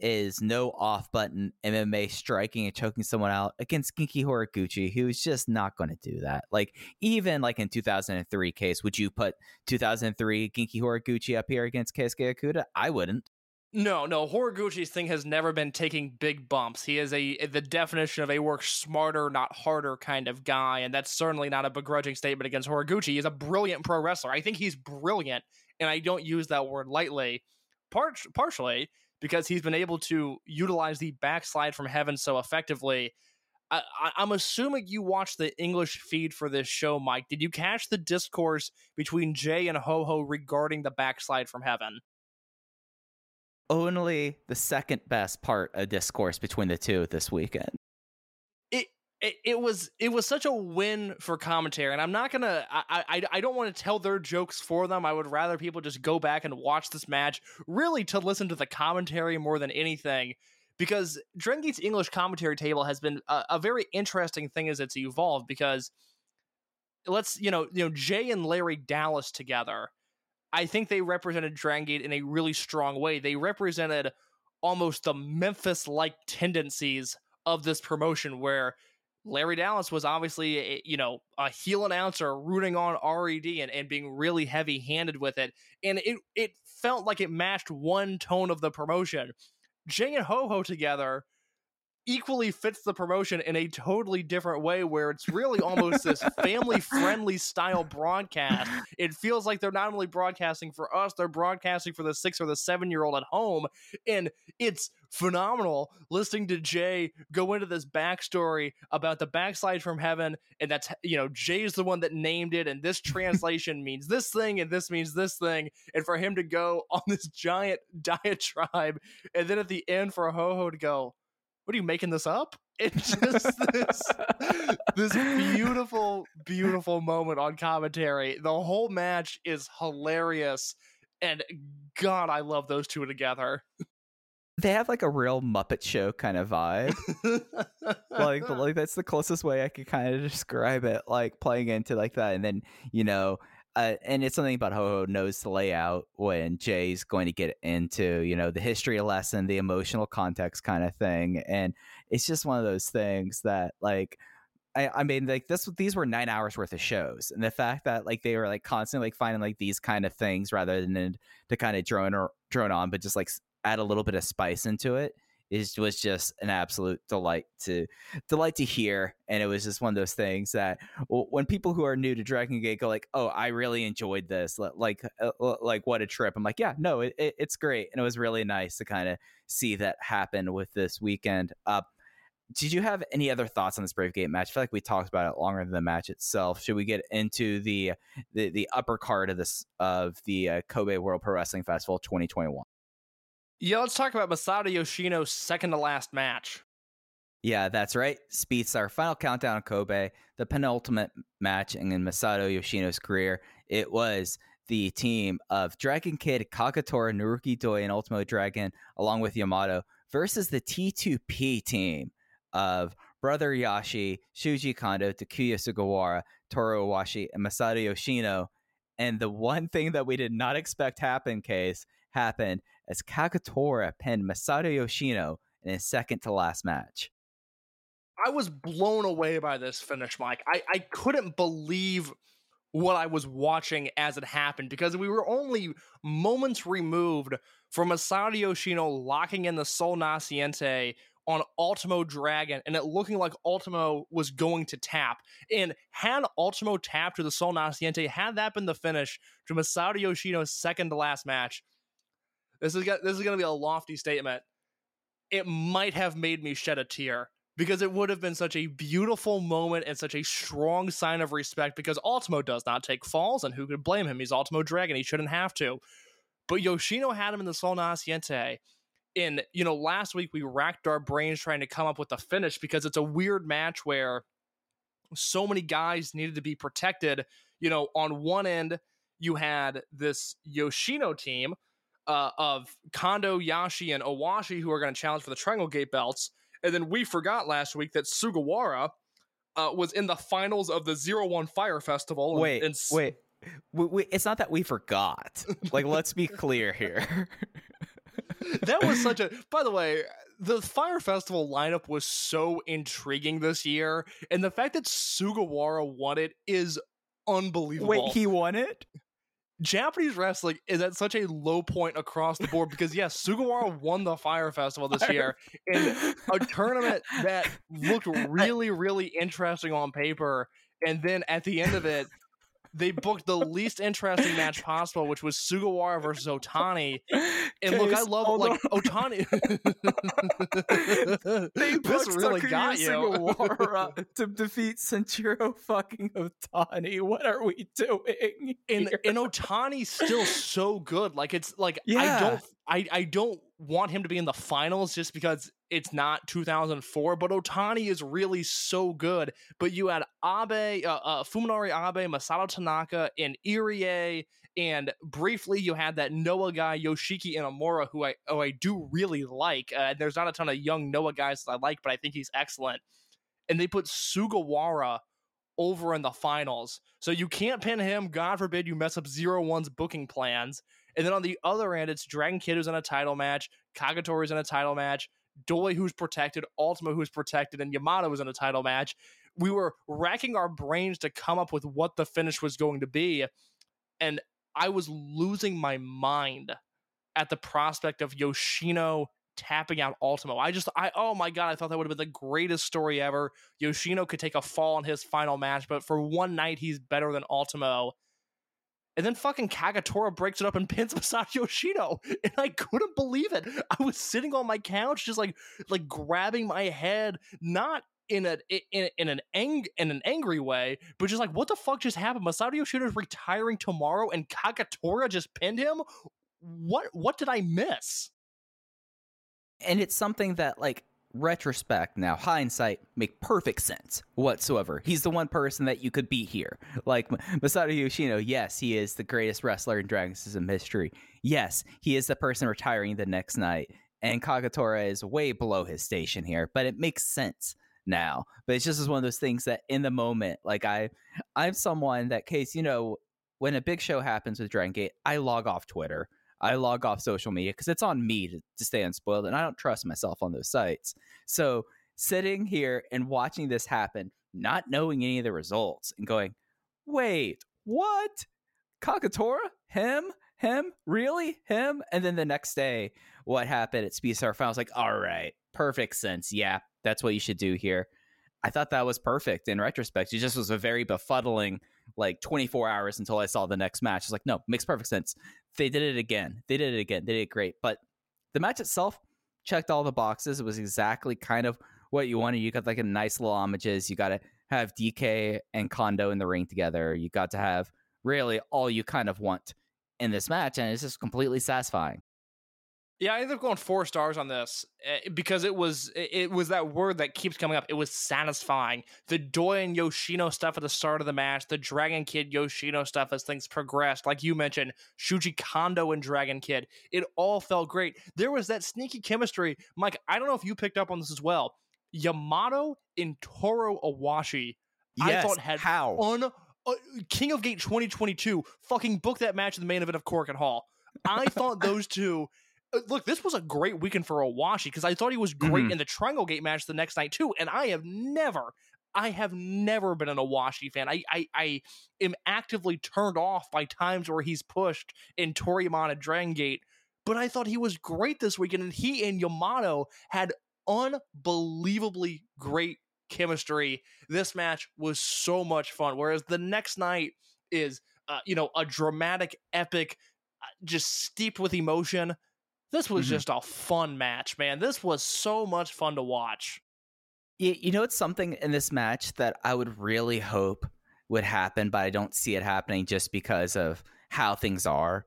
[0.00, 5.48] is no off button MMA striking and choking someone out against Genki Horiguchi, who's just
[5.48, 6.44] not going to do that.
[6.50, 9.34] Like even like in 2003 case, would you put
[9.66, 12.64] 2003 Genki Horiguchi up here against Keisuke Okuda?
[12.74, 13.28] I wouldn't.
[13.72, 16.84] No, no, Horiguchi's thing has never been taking big bumps.
[16.84, 20.92] He is a the definition of a work smarter, not harder kind of guy, and
[20.92, 23.14] that's certainly not a begrudging statement against Horiguchi.
[23.14, 24.32] He's a brilliant pro wrestler.
[24.32, 25.44] I think he's brilliant,
[25.78, 27.44] and I don't use that word lightly.
[27.92, 28.90] Part partially
[29.20, 33.14] because he's been able to utilize the backslide from heaven so effectively.
[33.70, 33.82] I,
[34.18, 37.26] am assuming you watched the English feed for this show, Mike.
[37.30, 42.00] Did you catch the discourse between Jay and Ho Ho regarding the backslide from heaven?
[43.68, 47.76] Only the second best part of discourse between the two this weekend
[49.22, 53.22] it, was it was such a win for commentary and i'm not gonna i i,
[53.32, 55.04] I don't want to tell their jokes for them.
[55.04, 58.54] I would rather people just go back and watch this match really to listen to
[58.54, 60.34] the commentary more than anything
[60.78, 64.96] because Dragon Gate's English commentary table has been a, a very interesting thing as it's
[64.96, 65.90] evolved because
[67.06, 69.90] let's you know you know Jay and Larry Dallas together
[70.52, 73.20] I think they represented Dragon Gate in a really strong way.
[73.20, 74.10] They represented
[74.60, 77.16] almost the Memphis like tendencies
[77.46, 78.74] of this promotion where
[79.24, 84.10] Larry Dallas was obviously, you know, a heel announcer rooting on RED and, and being
[84.10, 85.52] really heavy handed with it.
[85.84, 89.32] And it, it felt like it matched one tone of the promotion.
[89.88, 91.24] Jay and Ho Ho together
[92.06, 96.80] equally fits the promotion in a totally different way where it's really almost this family
[96.80, 98.70] friendly style broadcast.
[98.98, 102.46] It feels like they're not only broadcasting for us, they're broadcasting for the six or
[102.46, 103.66] the seven year old at home.
[104.06, 110.36] And it's phenomenal listening to Jay go into this backstory about the backslide from heaven.
[110.60, 112.68] And that's, you know, Jay's the one that named it.
[112.68, 115.70] And this translation means this thing and this means this thing.
[115.94, 119.00] And for him to go on this giant diatribe.
[119.34, 121.14] And then at the end for Ho Ho to go,
[121.70, 122.56] what are you making this up?
[122.80, 124.02] It's just this,
[124.96, 128.38] this beautiful, beautiful moment on commentary.
[128.42, 130.74] The whole match is hilarious,
[131.20, 131.44] and
[132.00, 133.62] God, I love those two together.
[134.60, 136.94] They have like a real Muppet Show kind of vibe.
[138.10, 141.00] like, like that's the closest way I could kind of describe it.
[141.06, 142.60] Like playing into like that, and then
[142.92, 143.38] you know,
[143.76, 147.56] uh, and it's something about Ho Ho knows the layout when Jay's going to get
[147.62, 151.42] into, you know, the history lesson, the emotional context kind of thing.
[151.46, 151.74] And
[152.10, 154.18] it's just one of those things that, like,
[154.76, 157.84] I, I mean, like this, these were nine hours worth of shows, and the fact
[157.84, 161.16] that like they were like constantly like finding like these kind of things rather than
[161.48, 163.30] to kind of drone or drone on, but just like
[163.64, 165.14] add a little bit of spice into it
[165.50, 167.86] is was just an absolute delight to
[168.28, 170.78] delight to hear and it was just one of those things that
[171.08, 174.58] when people who are new to dragon gate go like oh i really enjoyed this
[174.58, 178.00] like uh, like what a trip i'm like yeah no it, it, it's great and
[178.00, 181.82] it was really nice to kind of see that happen with this weekend uh,
[182.52, 184.50] did you have any other thoughts on this Brave Gate match?
[184.50, 186.60] I feel like we talked about it longer than the match itself.
[186.60, 187.92] Should we get into the
[188.32, 192.64] the, the upper card of this of the uh, Kobe World Pro Wrestling Festival 2021?
[193.62, 196.64] Yeah, let's talk about Masato Yoshino's second to last match.
[197.42, 198.18] Yeah, that's right.
[198.32, 203.42] Speedstar's final countdown on Kobe, the penultimate match in Masato Yoshino's career.
[203.68, 204.38] It was
[204.68, 210.48] the team of Dragon Kid, Kagatora, Naruki Doi, and Ultimo Dragon, along with Yamato, versus
[210.48, 212.12] the T2P team
[212.54, 218.50] of Brother Yashi, Shuji Kondo, Takuya Sugawara, Toru Owashi, and Masato Yoshino.
[218.98, 224.24] And the one thing that we did not expect happen, case happened as Kagatora pinned
[224.24, 227.10] Masato Yoshino in his second to last match.
[228.24, 230.42] I was blown away by this finish, Mike.
[230.46, 232.12] I, I couldn't believe
[232.72, 235.70] what I was watching as it happened because we were only
[236.04, 237.34] moments removed
[237.70, 240.94] from Masato Yoshino locking in the Sol Naciente
[241.26, 245.18] on Ultimo Dragon and it looking like Ultimo was going to tap.
[245.54, 249.98] And had Ultimo tapped to the Sol Naciente, had that been the finish to Masato
[249.98, 251.62] Yoshino's second to last match,
[252.60, 254.42] this is, this is going to be a lofty statement.
[255.30, 258.66] It might have made me shed a tear because it would have been such a
[258.66, 263.44] beautiful moment and such a strong sign of respect because Ultimo does not take falls,
[263.44, 264.18] and who could blame him?
[264.18, 264.96] He's Ultimo Dragon.
[264.96, 265.78] He shouldn't have to.
[266.48, 268.58] But Yoshino had him in the Sol Naciente.
[269.16, 272.16] And, you know, last week we racked our brains trying to come up with a
[272.16, 274.22] finish because it's a weird match where
[275.14, 277.24] so many guys needed to be protected.
[277.60, 278.78] You know, on one end,
[279.18, 281.54] you had this Yoshino team
[282.10, 285.90] uh, of Kondo, Yashi, and Owashi who are going to challenge for the Triangle Gate
[285.92, 286.30] belts.
[286.64, 288.90] And then we forgot last week that Sugawara
[289.56, 292.32] uh, was in the finals of the Zero One Fire Festival.
[292.32, 293.14] and- Wait, and s- wait.
[293.72, 295.44] We, we, it's not that we forgot.
[295.72, 297.26] Like, let's be clear here.
[298.62, 299.30] that was such a.
[299.50, 300.02] By the way,
[300.38, 306.18] the Fire Festival lineup was so intriguing this year, and the fact that Sugawara won
[306.18, 306.78] it is
[307.26, 307.88] unbelievable.
[307.88, 308.84] Wait, he won it?
[309.60, 314.04] Japanese wrestling is at such a low point across the board because yes, Sugawara won
[314.04, 315.36] the Fire Festival this year
[315.66, 315.94] in
[316.32, 320.48] a tournament that looked really, really interesting on paper,
[320.86, 322.06] and then at the end of it,
[322.72, 327.00] they booked the least interesting match possible, which was Sugawara versus Otani.
[327.62, 329.26] And look, I love like Otani.
[331.54, 332.88] They this booked really Takuya got you.
[332.88, 337.00] Sugawara to defeat Shinjiro fucking Otani.
[337.00, 338.54] What are we doing?
[338.68, 339.00] and here?
[339.04, 341.16] and Otani's still so good.
[341.16, 344.94] Like it's like I don't I I don't want him to be in the finals
[344.94, 347.16] just because it's not 2004.
[347.16, 349.32] But Otani is really so good.
[349.58, 354.26] But you had Abe, uh, uh, Fuminori Abe, Masato Tanaka, and Irie.
[354.56, 359.24] And briefly, you had that Noah guy Yoshiki Inamura, who I oh I do really
[359.24, 359.72] like.
[359.76, 362.14] Uh, there's not a ton of young Noah guys that I like, but I think
[362.14, 362.80] he's excellent.
[363.48, 364.98] And they put Sugawara
[365.56, 366.80] over in the finals.
[367.00, 368.08] So you can't pin him.
[368.08, 370.62] God forbid you mess up Zero One's booking plans.
[370.96, 374.30] And then on the other end, it's Dragon Kid who's in a title match, Kagatora's
[374.30, 375.08] in a title match,
[375.46, 378.96] Doi who's protected, Ultimo who's protected, and Yamato was in a title match.
[379.36, 382.86] We were racking our brains to come up with what the finish was going to
[382.86, 383.24] be.
[384.00, 384.20] And
[384.54, 386.52] I was losing my mind
[387.16, 390.36] at the prospect of Yoshino tapping out Ultimo.
[390.36, 393.00] I just, I, oh my God, I thought that would have been the greatest story
[393.00, 393.30] ever.
[393.58, 397.12] Yoshino could take a fall in his final match, but for one night, he's better
[397.12, 397.92] than Ultimo.
[398.96, 403.32] And then fucking Kagatora breaks it up and pins Masato Yoshino, and I couldn't believe
[403.32, 403.46] it.
[403.70, 405.36] I was sitting on my couch, just like
[405.68, 408.38] like grabbing my head, not in a
[408.72, 411.96] in, in an ang in an angry way, but just like what the fuck just
[411.96, 412.26] happened?
[412.26, 415.82] Masato is retiring tomorrow, and Kagatora just pinned him.
[416.40, 418.10] What what did I miss?
[419.66, 420.84] and it's something that like
[421.14, 424.82] retrospect now hindsight make perfect sense whatsoever.
[424.84, 426.58] He's the one person that you could beat here.
[426.84, 430.92] Like masato yoshino yes he is the greatest wrestler in dragon system history.
[431.22, 433.70] Yes he is the person retiring the next night
[434.02, 437.56] and kagatora is way below his station here but it makes sense
[437.86, 438.24] now.
[438.46, 440.90] But it's just one of those things that in the moment like i
[441.36, 442.96] i'm someone that case you know
[443.38, 446.08] when a big show happens with dragon gate i log off twitter
[446.40, 449.42] I log off social media because it's on me to, to stay unspoiled, and I
[449.42, 450.94] don't trust myself on those sites.
[451.26, 451.64] So
[451.96, 456.34] sitting here and watching this happen, not knowing any of the results, and going,
[456.86, 458.26] "Wait, what?
[458.82, 459.50] Kagatora?
[459.68, 460.04] Him?
[460.38, 460.72] Him?
[460.86, 461.38] Really?
[461.46, 462.92] Him?" And then the next day,
[463.24, 466.32] what happened at Speed Star I was like, "All right, perfect sense.
[466.32, 467.88] Yeah, that's what you should do here."
[468.42, 470.12] I thought that was perfect in retrospect.
[470.12, 471.58] It just was a very befuddling
[471.96, 474.04] like 24 hours until I saw the next match.
[474.04, 475.14] It's like, no, makes perfect sense.
[475.56, 476.42] They did it again.
[476.48, 477.04] They did it again.
[477.04, 477.56] They did it great.
[477.62, 477.78] But
[478.34, 478.98] the match itself
[479.44, 480.40] checked all the boxes.
[480.40, 481.58] It was exactly kind of
[481.90, 482.38] what you wanted.
[482.38, 483.90] You got like a nice little homages.
[483.90, 484.20] You got to
[484.50, 486.94] have DK and Kondo in the ring together.
[486.94, 487.70] You got to have
[488.04, 489.54] really all you kind of want
[489.98, 492.02] in this match, and it's just completely satisfying.
[493.00, 496.48] Yeah, I ended up going four stars on this eh, because it was it was
[496.48, 497.64] that word that keeps coming up.
[497.70, 498.84] It was satisfying.
[499.08, 502.84] The Doi and Yoshino stuff at the start of the match, the Dragon Kid Yoshino
[502.84, 506.66] stuff as things progressed, like you mentioned, Shuji Kondo and Dragon Kid.
[506.92, 507.96] It all felt great.
[508.16, 509.56] There was that sneaky chemistry.
[509.76, 511.54] Mike, I don't know if you picked up on this as well.
[511.92, 514.56] Yamato and Toru Owashi,
[515.00, 515.98] I thought had how?
[515.98, 516.72] un uh,
[517.08, 520.66] King of Gate 2022 fucking booked that match in the main event of Korakuen Hall.
[521.04, 522.28] I thought those two.
[522.72, 525.68] Uh, Look, this was a great weekend for Owashi because I thought he was great
[525.68, 525.72] Mhm.
[525.72, 527.34] in the Triangle Gate match the next night too.
[527.38, 528.54] And I have never,
[528.94, 530.88] I have never been an Owashi fan.
[530.88, 531.62] I, I, I
[532.00, 536.62] am actively turned off by times where he's pushed in Toryumon and Dragon Gate.
[537.06, 540.32] But I thought he was great this weekend, and he and Yamato had
[540.68, 543.82] unbelievably great chemistry.
[544.08, 545.96] This match was so much fun.
[545.96, 547.12] Whereas the next night
[547.50, 549.96] is, uh, you know, a dramatic, epic,
[550.42, 552.14] uh, just steeped with emotion.
[552.72, 553.10] This was Mhm.
[553.10, 554.58] just a fun match, man.
[554.58, 556.62] This was so much fun to watch.
[557.38, 560.66] You, you know, it's something in this match that I would really hope
[561.08, 565.06] would happen, but I don't see it happening just because of how things are.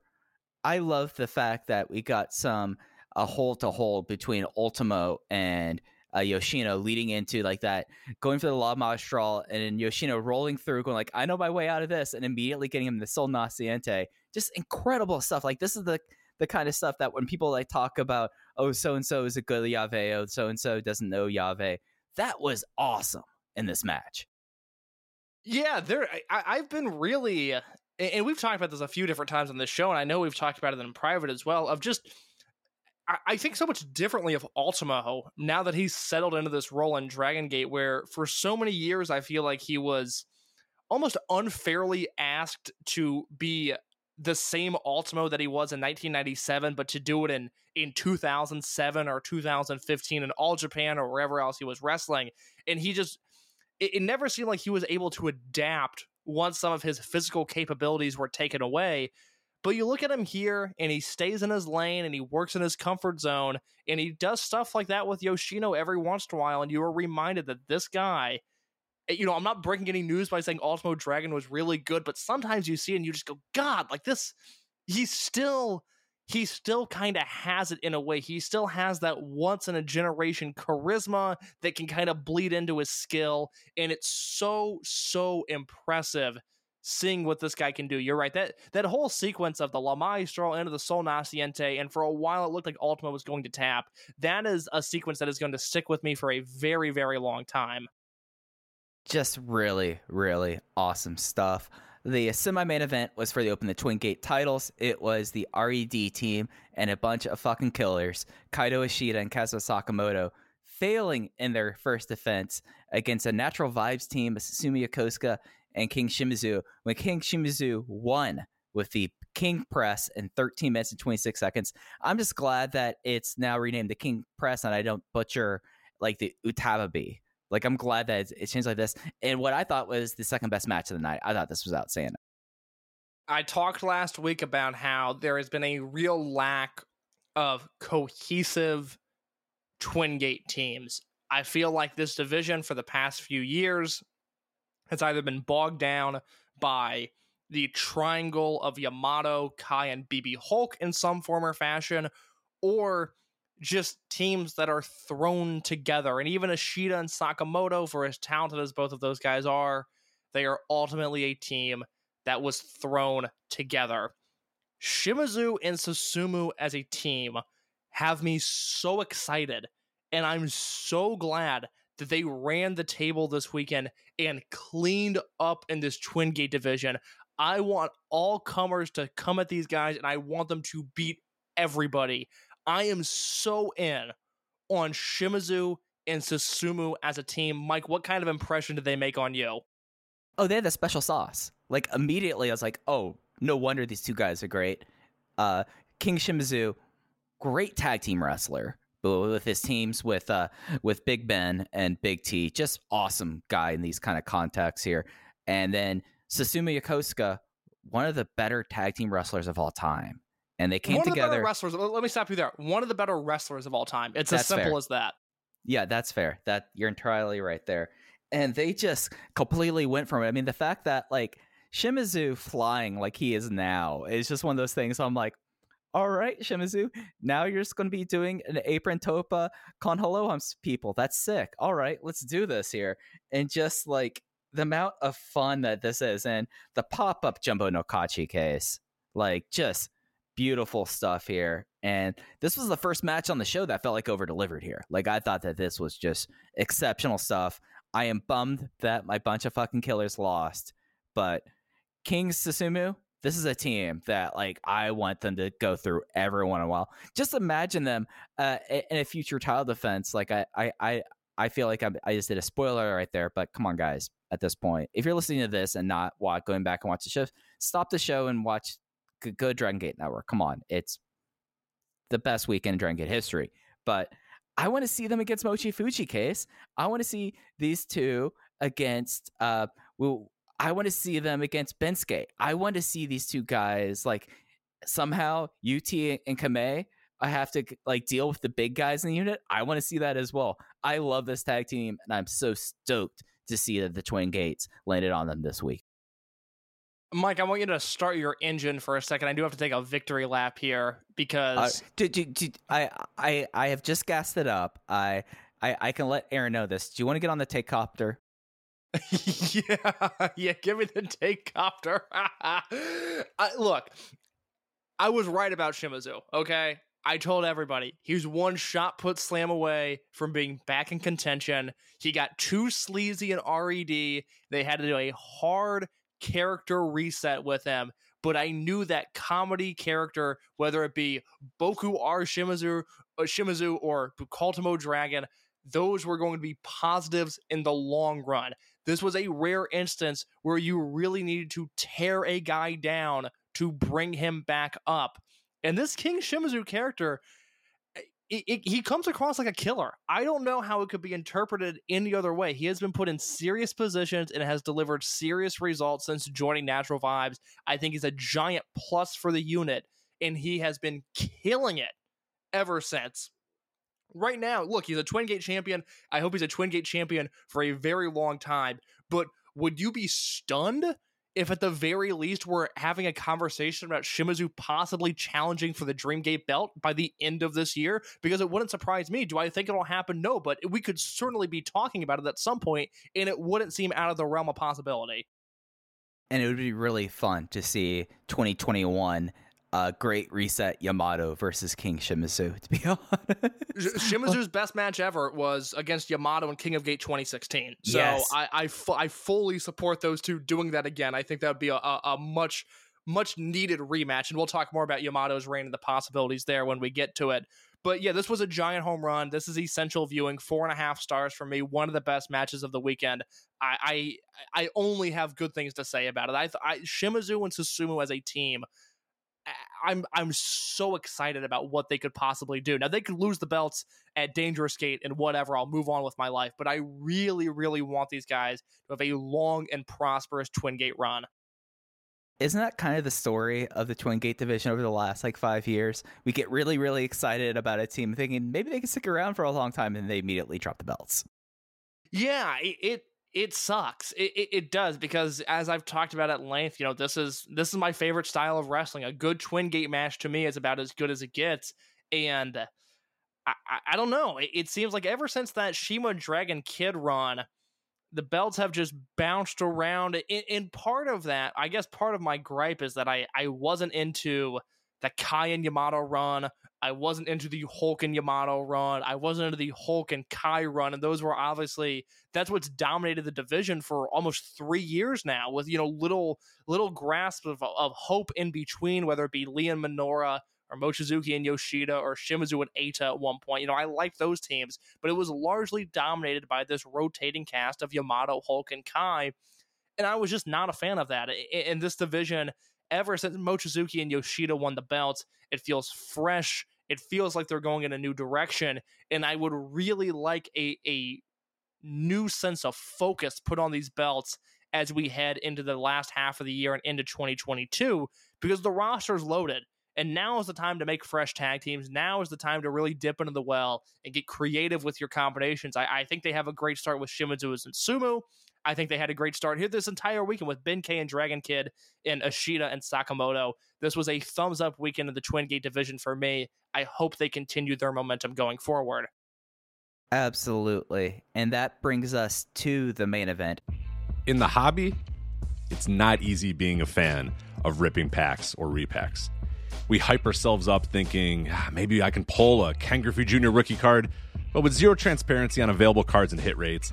[0.62, 2.76] I love the fact that we got some
[3.16, 5.80] a hole to hold between Ultimo and
[6.14, 7.86] uh, Yoshino leading into like that,
[8.20, 11.50] going for the La Magistral and then Yoshino rolling through, going like, I know my
[11.50, 14.06] way out of this, and immediately getting him the Sol Naciente.
[14.32, 15.44] Just incredible stuff.
[15.44, 16.00] Like this is the
[16.38, 19.36] the kind of stuff that when people like talk about, oh, so and so is
[19.36, 21.78] a good llave, oh, so and so doesn't know llave.
[22.16, 23.22] That was awesome
[23.56, 24.26] in this match.
[25.44, 26.08] Yeah, there.
[26.30, 27.62] I- I've been really, and-
[27.98, 30.20] and we've talked about this a few different times on this show, and I know
[30.20, 31.68] we've talked about it in private as well.
[31.68, 32.00] Of just,
[33.06, 36.96] I, I think so much differently of Ultimo now that he's settled into this role
[36.96, 40.24] in Dragon Gate, where for so many years I feel like he was
[40.88, 43.74] almost unfairly asked to be
[44.18, 49.08] the same Ultimo that he was in 1997, but to do it in in 2007
[49.08, 52.30] or 2015 in All Japan or wherever else he was wrestling,
[52.66, 53.18] and he just
[53.80, 57.44] it, it never seemed like he was able to adapt once some of his physical
[57.44, 59.10] capabilities were taken away.
[59.62, 62.54] But you look at him here, and he stays in his lane, and he works
[62.54, 63.58] in his comfort zone,
[63.88, 66.82] and he does stuff like that with Yoshino every once in a while, and you
[66.82, 68.40] are reminded that this guy.
[69.08, 72.04] Eh, You know, I'm not breaking any news by saying Ultimo Dragon was really good,
[72.04, 74.34] but sometimes you see and you just go, God, like this,
[74.86, 75.84] he's still
[76.26, 78.18] he still kind of has it in a way.
[78.18, 82.78] He still has that once in a generation charisma that can kind of bleed into
[82.78, 83.50] his skill.
[83.76, 86.36] And it's so, so impressive
[86.80, 87.98] seeing what this guy can do.
[87.98, 88.32] You're right.
[88.32, 92.12] That that whole sequence of the La Maestro into the Sol Naciente, and for a
[92.12, 93.86] while it looked like Ultimo was going to tap.
[94.18, 97.18] That is a sequence that is going to stick with me for a very, very
[97.18, 97.86] long time.
[99.04, 101.68] Just really, really awesome stuff.
[102.06, 104.70] The semi main event was for the Open the Twin Gate titles.
[104.78, 109.56] It was the RED team and a bunch of fucking killers, Kaito Ishida and Kazma
[109.56, 110.30] Sakamoto,
[110.66, 115.38] failing in their first defense against a Natural Vibes team, Susumu Yokosuka
[115.74, 118.44] and King Shimizu, when King Shimizu won
[118.74, 121.72] with the King Press in 13 minutes and 26 seconds.
[122.00, 125.62] I'm just glad that it's now renamed the King Press and I don't butcher
[126.00, 127.20] like the Utababi.
[127.54, 128.96] Like I'm glad that it's changed like this.
[129.22, 131.20] And what I thought was the second best match of the night.
[131.22, 132.16] I thought this was outstanding.
[133.28, 136.82] I talked last week about how there has been a real lack
[137.36, 138.98] of cohesive
[139.78, 141.00] Twin Gate teams.
[141.30, 144.02] I feel like this division for the past few years
[144.88, 146.20] has either been bogged down
[146.58, 147.10] by
[147.50, 152.08] the triangle of Yamato, Kai, and BB Hulk in some form or fashion,
[152.62, 153.14] or
[153.60, 156.20] just teams that are thrown together.
[156.20, 159.86] And even Ishida and Sakamoto, for as talented as both of those guys are,
[160.32, 161.84] they are ultimately a team
[162.26, 164.10] that was thrown together.
[164.82, 167.36] Shimizu and Susumu as a team
[167.90, 169.66] have me so excited,
[170.10, 175.80] and I'm so glad that they ran the table this weekend and cleaned up in
[175.80, 176.98] this Twin Gate division.
[177.38, 181.18] I want all comers to come at these guys, and I want them to beat
[181.56, 182.28] everybody.
[182.66, 184.10] I am so in
[184.68, 187.56] on Shimizu and Susumu as a team.
[187.56, 189.60] Mike, what kind of impression did they make on you?
[190.38, 191.52] Oh, they had the special sauce.
[191.68, 194.84] Like immediately, I was like, oh, no wonder these two guys are great.
[195.38, 195.64] Uh,
[196.00, 196.74] King Shimizu,
[197.40, 200.48] great tag team wrestler, with his teams with uh
[200.82, 205.06] with Big Ben and Big T, just awesome guy in these kind of contexts here.
[205.46, 207.38] And then Susumu Yokosuka,
[207.90, 210.20] one of the better tag team wrestlers of all time.
[210.58, 211.74] And they came One of the better wrestlers.
[211.74, 212.52] Let me stop you there.
[212.56, 214.12] One of the better wrestlers of all time.
[214.14, 214.78] It's as simple fair.
[214.78, 215.14] as that.
[215.64, 216.40] Yeah, that's fair.
[216.46, 217.90] That you're entirely right there.
[218.30, 220.28] And they just completely went from it.
[220.28, 221.38] I mean, the fact that like
[221.72, 224.96] Shimizu flying like he is now is just one of those things.
[224.98, 225.34] So I'm like,
[225.92, 226.88] all right, Shimizu,
[227.22, 229.32] now you're just going to be doing an apron tope
[229.80, 230.92] con hilo humps people.
[230.96, 231.54] That's sick.
[231.58, 232.96] All right, let's do this here.
[233.30, 234.20] And just like
[234.52, 238.80] the amount of fun that this is, and the pop up Jumbo Nokachi case,
[239.14, 239.88] like just
[240.36, 241.66] beautiful stuff here.
[241.82, 244.84] And this was the first match on the show that felt like over delivered here.
[244.90, 247.60] Like I thought that this was just exceptional stuff.
[247.92, 250.72] I am bummed that my bunch of fucking killers lost,
[251.14, 251.42] but
[252.04, 256.44] King Susumu, this is a team that like I want them to go through every
[256.44, 256.90] one in a while.
[257.16, 258.06] Just imagine them
[258.38, 260.12] uh, in a future title defense.
[260.12, 261.02] Like I, I, I,
[261.38, 263.30] I feel like I'm, I just did a spoiler right there.
[263.34, 266.12] But come on, guys, at this point, if you're listening to this and not
[266.46, 267.26] going back and watch the show,
[267.60, 268.76] stop the show and watch
[269.32, 270.26] good Dragon Gate Network.
[270.26, 270.98] Come on, it's
[272.10, 273.50] the best weekend in Dragon Gate history.
[273.84, 274.12] But
[274.56, 276.46] I want to see them against Mochi Fuji case.
[276.76, 279.66] I want to see these two against uh
[279.98, 282.26] well, I want to see them against Bensuke.
[282.38, 284.28] I want to see these two guys like
[284.86, 285.92] somehow UT
[286.26, 286.86] and Kamei
[287.24, 289.40] I have to like deal with the big guys in the unit.
[289.48, 290.58] I want to see that as well.
[290.82, 294.68] I love this tag team, and I'm so stoked to see that the Twin Gates
[294.84, 295.84] landed on them this week.
[297.14, 299.28] Mike, I want you to start your engine for a second.
[299.28, 302.90] I do have to take a victory lap here Uh, because do, do, do, I,
[303.16, 304.80] I, I have just gassed it up.
[304.88, 305.22] I,
[305.62, 306.90] I, I can let Aaron know this.
[306.90, 308.18] Do you want to get on the take copter?
[309.52, 312.02] yeah, yeah, give me the take copter.
[312.12, 313.90] I, look,
[314.98, 316.78] I was right about Shimizu, okay?
[317.04, 321.74] I told everybody he was one shot put slam away from being back in contention.
[322.00, 323.86] He got too sleazy in RED.
[324.50, 325.86] They had to do a hard
[326.32, 327.92] character reset with him.
[328.22, 331.22] But I knew that comedy character, whether it be
[331.60, 332.84] Boku R Shimizu,
[333.18, 335.26] uh, Shimizu or Bukaltamo Dragon,
[335.70, 338.52] those were going to be positives in the long run.
[338.86, 343.70] This was a rare instance where you really needed to tear a guy down to
[343.70, 345.18] bring him back up.
[345.62, 347.20] And this King Shimizu character,
[348.30, 349.92] it, it, he comes across like a killer.
[350.08, 352.54] I don't know how it could be interpreted any other way.
[352.54, 357.00] He has been put in serious positions and has delivered serious results since joining Natural
[357.00, 357.38] Vibes.
[357.66, 359.84] I think he's a giant plus for the unit,
[360.20, 361.92] and he has been killing it
[362.52, 363.30] ever since.
[364.14, 365.82] Right now, look, he's a Twin Gate champion.
[366.10, 368.78] I hope he's a Twin Gate champion for a very long time.
[369.10, 370.84] But would you be stunned
[371.34, 375.94] if at the very least we're having a conversation about Shimizu possibly challenging for the
[375.94, 378.02] Dreamgate belt by the end of this year?
[378.22, 379.24] Because it wouldn't surprise me.
[379.24, 380.20] Do I think it'll happen?
[380.20, 383.72] No, but we could certainly be talking about it at some point, and it wouldn't
[383.72, 385.26] seem out of the realm of possibility.
[386.30, 389.32] And it would be really fun to see 2021
[389.74, 393.96] uh, Great Reset Yamato versus King Shimizu, to be honest.
[393.98, 397.74] Shimizu's best match ever was against Yamato and King of Gate 2016.
[397.82, 398.24] So Yes.
[398.32, 401.16] I I, fu- I fully support those two doing that again.
[401.16, 402.66] I think that would be a, a, a much
[403.04, 406.78] much needed rematch, and we'll talk more about Yamato's reign and the possibilities there when
[406.78, 407.44] we get to it.
[407.82, 409.28] But yeah, this was a giant home run.
[409.28, 410.38] This is essential viewing.
[410.38, 411.60] Four and a half stars for me.
[411.62, 413.24] One of the best matches of the weekend.
[413.60, 413.76] I
[414.54, 416.34] I, I only have good things to say about it.
[416.36, 418.64] I, I Shimizu and Susumu as a team.
[419.84, 422.78] I'm I'm so excited about what they could possibly do.
[422.78, 423.84] Now they could lose the belts
[424.16, 425.56] at Dangerous Gate and whatever.
[425.56, 429.02] I'll move on with my life, but I really, really want these guys to have
[429.02, 431.24] a long and prosperous Twin Gate run.
[432.40, 435.36] Isn't that kind of the story of the Twin Gate division over the last like
[435.36, 436.02] five years?
[436.24, 439.44] We get really, really excited about a team thinking maybe they can stick around for
[439.44, 441.24] a long time and they immediately drop the belts.
[442.10, 443.02] Yeah, it it,
[443.34, 444.12] it sucks.
[444.12, 447.46] It, it it does because as I've talked about at length, you know, this is
[447.52, 449.04] this is my favorite style of wrestling.
[449.04, 451.74] A good Twin Gate match to me is about as good as it gets,
[452.12, 452.56] and
[453.46, 453.52] I
[453.86, 454.38] I, don't know.
[454.38, 457.40] It, it seems like ever since that Shima Dragon Kid run.
[458.16, 460.14] The belts have just bounced around.
[460.14, 463.48] And, in part of that, I guess part of my gripe is that I, I
[463.48, 464.60] wasn't into
[465.02, 466.48] the Kai and Yamato run.
[466.84, 469.02] I wasn't into the Hulk and Yamato run.
[469.02, 470.92] I wasn't into the Hulk and Kai run.
[470.92, 472.04] And those were obviously
[472.34, 476.90] that's what's dominated the division for almost three years now, with you know little little
[476.90, 481.46] grasp of, of hope in between, whether it be Lee and Minoura or Mochizuki and
[481.46, 483.62] Yoshida or Shimizu and Eita at one point.
[483.62, 487.80] You know, I liked those teams, but it was largely dominated by this rotating cast
[487.80, 489.32] of Yamato, Hulk, and Kai.
[489.96, 491.30] And I was just not a fan of that.
[491.50, 492.50] In this division,
[492.90, 496.66] ever since Mochizuki and Yoshida won the belts, it feels fresh.
[496.88, 498.80] It feels like they're going in a new direction.
[499.10, 501.20] And I would really like a, a
[501.82, 504.38] new sense of focus put on these belts
[504.72, 508.08] as we head into the last half of the year and into 2022
[508.40, 509.62] because the roster is loaded.
[509.96, 511.88] And now is the time to make fresh tag teams.
[511.88, 515.08] Now is the time to really dip into the well and get creative with your
[515.08, 515.76] combinations.
[515.76, 518.22] I, I think they have a great start with Shimizu and Sumo.
[518.64, 521.08] I think they had a great start here this entire weekend with Ben K and
[521.08, 521.70] Dragon Kid
[522.06, 523.52] and Ishida and Sakamoto.
[523.80, 526.48] This was a thumbs up weekend in the Twin Gate division for me.
[526.72, 529.06] I hope they continue their momentum going forward.
[530.12, 531.24] Absolutely.
[531.34, 533.60] And that brings us to the main event.
[534.26, 534.94] In the hobby,
[535.70, 537.32] it's not easy being a fan
[537.64, 539.28] of ripping packs or repacks.
[539.88, 543.50] We hype ourselves up thinking "Ah, maybe I can pull a Ken Griffey Jr.
[543.50, 544.08] rookie card,
[544.52, 546.92] but with zero transparency on available cards and hit rates,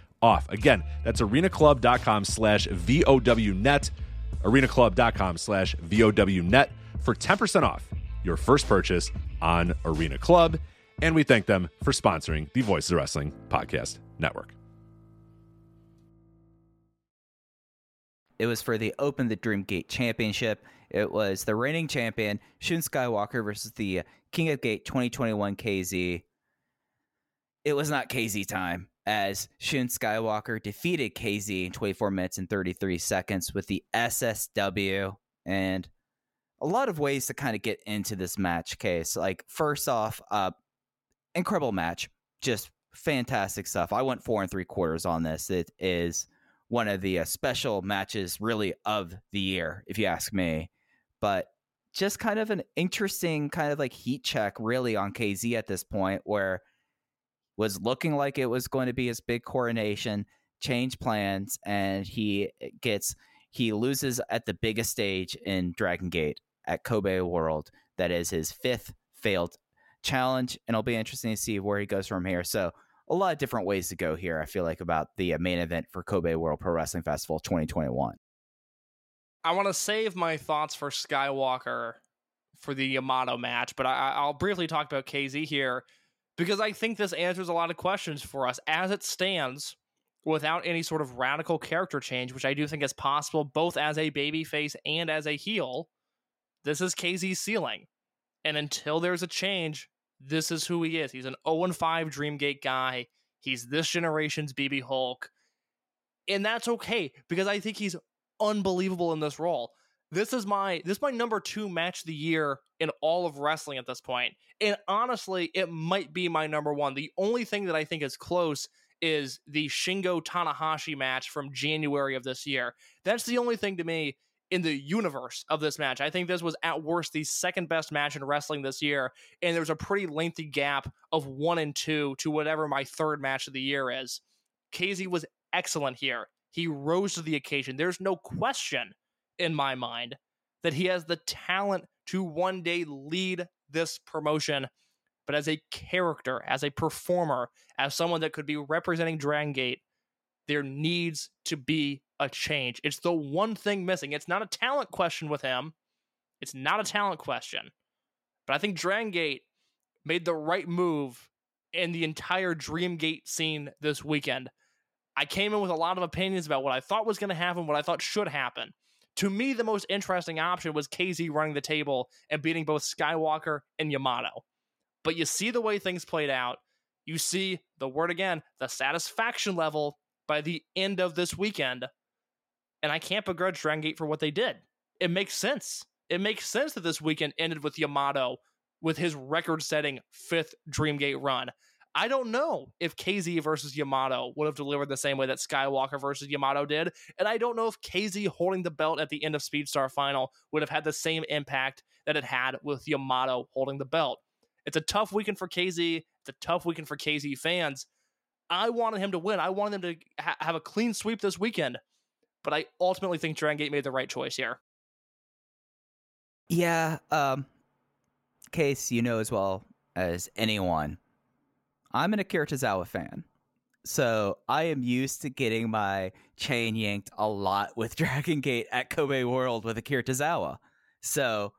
[0.21, 0.47] off.
[0.49, 3.91] Again, that's arenaclub.com slash VOWnet.
[4.43, 6.69] arenaclub.com slash VOWnet
[6.99, 7.89] for 10% off
[8.23, 9.11] your first purchase
[9.41, 10.57] on Arena Club.
[11.01, 14.53] And we thank them for sponsoring the Voices of Wrestling Podcast Network.
[18.37, 20.65] It was for the Open the Dream Gate Championship.
[20.89, 24.01] It was the reigning champion, Shun Skywalker, versus the
[24.31, 26.23] King of Gate 2021 KZ.
[27.63, 32.97] It was not KZ time, as Shun Skywalker defeated KZ in 24 minutes and 33
[32.97, 35.15] seconds with the SSW.
[35.45, 35.87] And
[36.61, 39.15] a lot of ways to kind of get into this match Case.
[39.15, 40.51] Like, first off, uh,
[41.33, 42.09] incredible match.
[42.41, 43.93] Just fantastic stuff.
[43.93, 45.49] I went four and three quarters on this.
[45.49, 46.27] It is
[46.67, 50.69] one of the uh, special matches, really, of the year, if you ask me.
[51.19, 51.47] But
[51.93, 55.83] just kind of an interesting kind of like heat check, really, on KZ at this
[55.83, 56.61] point, where
[57.57, 60.25] was looking like it was going to be his big coronation,
[60.61, 62.49] change plans, and he
[62.81, 63.15] gets
[63.51, 67.69] he loses at the biggest stage in Dragon Gate at Kobe World.
[67.97, 69.55] That is his fifth failed
[70.03, 72.43] challenge, and it'll be interesting to see where he goes from here.
[72.43, 72.71] So
[73.09, 74.39] a lot of different ways to go here.
[74.39, 78.15] I feel like about the uh, main event for Kobe World Pro Wrestling Festival 2021.
[79.43, 81.93] I want to save my thoughts for Skywalker
[82.59, 85.83] for the Yamato match, but I, I'll briefly talk about KZ here
[86.37, 89.75] because I think this answers a lot of questions for us as it stands
[90.23, 93.97] without any sort of radical character change, which I do think is possible both as
[93.97, 95.89] a babyface and as a heel.
[96.63, 97.85] This is KZ's ceiling.
[98.45, 101.11] And until there's a change, this is who he is.
[101.11, 103.07] He's an 0 5 Dreamgate guy.
[103.39, 105.29] He's this generation's BB Hulk.
[106.27, 107.95] And that's okay because I think he's
[108.39, 109.71] unbelievable in this role.
[110.11, 113.37] This is my this is my number 2 match of the year in all of
[113.37, 114.33] wrestling at this point.
[114.59, 116.93] And honestly, it might be my number 1.
[116.93, 118.67] The only thing that I think is close
[119.01, 122.75] is the Shingo Tanahashi match from January of this year.
[123.05, 124.17] That's the only thing to me
[124.51, 126.01] in the universe of this match.
[126.01, 129.55] I think this was at worst the second best match in wrestling this year, and
[129.55, 133.53] there's a pretty lengthy gap of one and two to whatever my third match of
[133.53, 134.21] the year is.
[134.73, 136.27] KZ was excellent here.
[136.51, 137.77] He rose to the occasion.
[137.77, 138.91] There's no question
[139.41, 140.15] in my mind
[140.63, 144.67] that he has the talent to one day lead this promotion.
[145.27, 149.79] But as a character, as a performer, as someone that could be representing Dragon Gate,
[150.47, 152.81] there needs to be a change.
[152.83, 154.11] It's the one thing missing.
[154.11, 155.73] It's not a talent question with him.
[156.41, 157.69] It's not a talent question.
[158.47, 159.43] But I think Dragon Gate
[160.05, 161.29] made the right move
[161.73, 164.49] in the entire Dreamgate scene this weekend.
[165.15, 167.35] I came in with a lot of opinions about what I thought was going to
[167.35, 168.71] happen, what I thought should happen.
[169.17, 173.59] To me, the most interesting option was KZ running the table and beating both Skywalker
[173.77, 174.29] and Yamato.
[175.03, 176.57] But you see the way things played out.
[177.05, 179.97] You see the word again, the satisfaction level
[180.27, 181.85] by the end of this weekend.
[182.83, 184.57] And I can't begrudge Dragon Gate for what they did.
[184.99, 185.83] It makes sense.
[186.09, 188.37] It makes sense that this weekend ended with Yamato
[188.81, 191.49] with his record setting fifth Dreamgate run.
[191.93, 195.99] I don't know if KZ versus Yamato would have delivered the same way that Skywalker
[195.99, 196.91] versus Yamato did.
[197.19, 200.31] And I don't know if KZ holding the belt at the end of Speedstar Final
[200.51, 204.19] would have had the same impact that it had with Yamato holding the belt.
[204.65, 205.97] It's a tough weekend for KZ.
[205.97, 207.87] It's a tough weekend for KZ fans.
[208.49, 209.39] I wanted him to win.
[209.39, 211.77] I wanted them to ha- have a clean sweep this weekend.
[212.43, 214.59] But I ultimately think Dragon Gate made the right choice here.
[216.49, 217.45] Yeah, um,
[218.51, 219.63] Case you know as well
[219.95, 220.97] as anyone,
[221.93, 223.23] I'm an Akira Tozawa fan.
[223.85, 228.89] So I am used to getting my chain yanked a lot with Dragon Gate at
[228.89, 230.57] Kobe World with Akira Tozawa.
[231.01, 231.53] So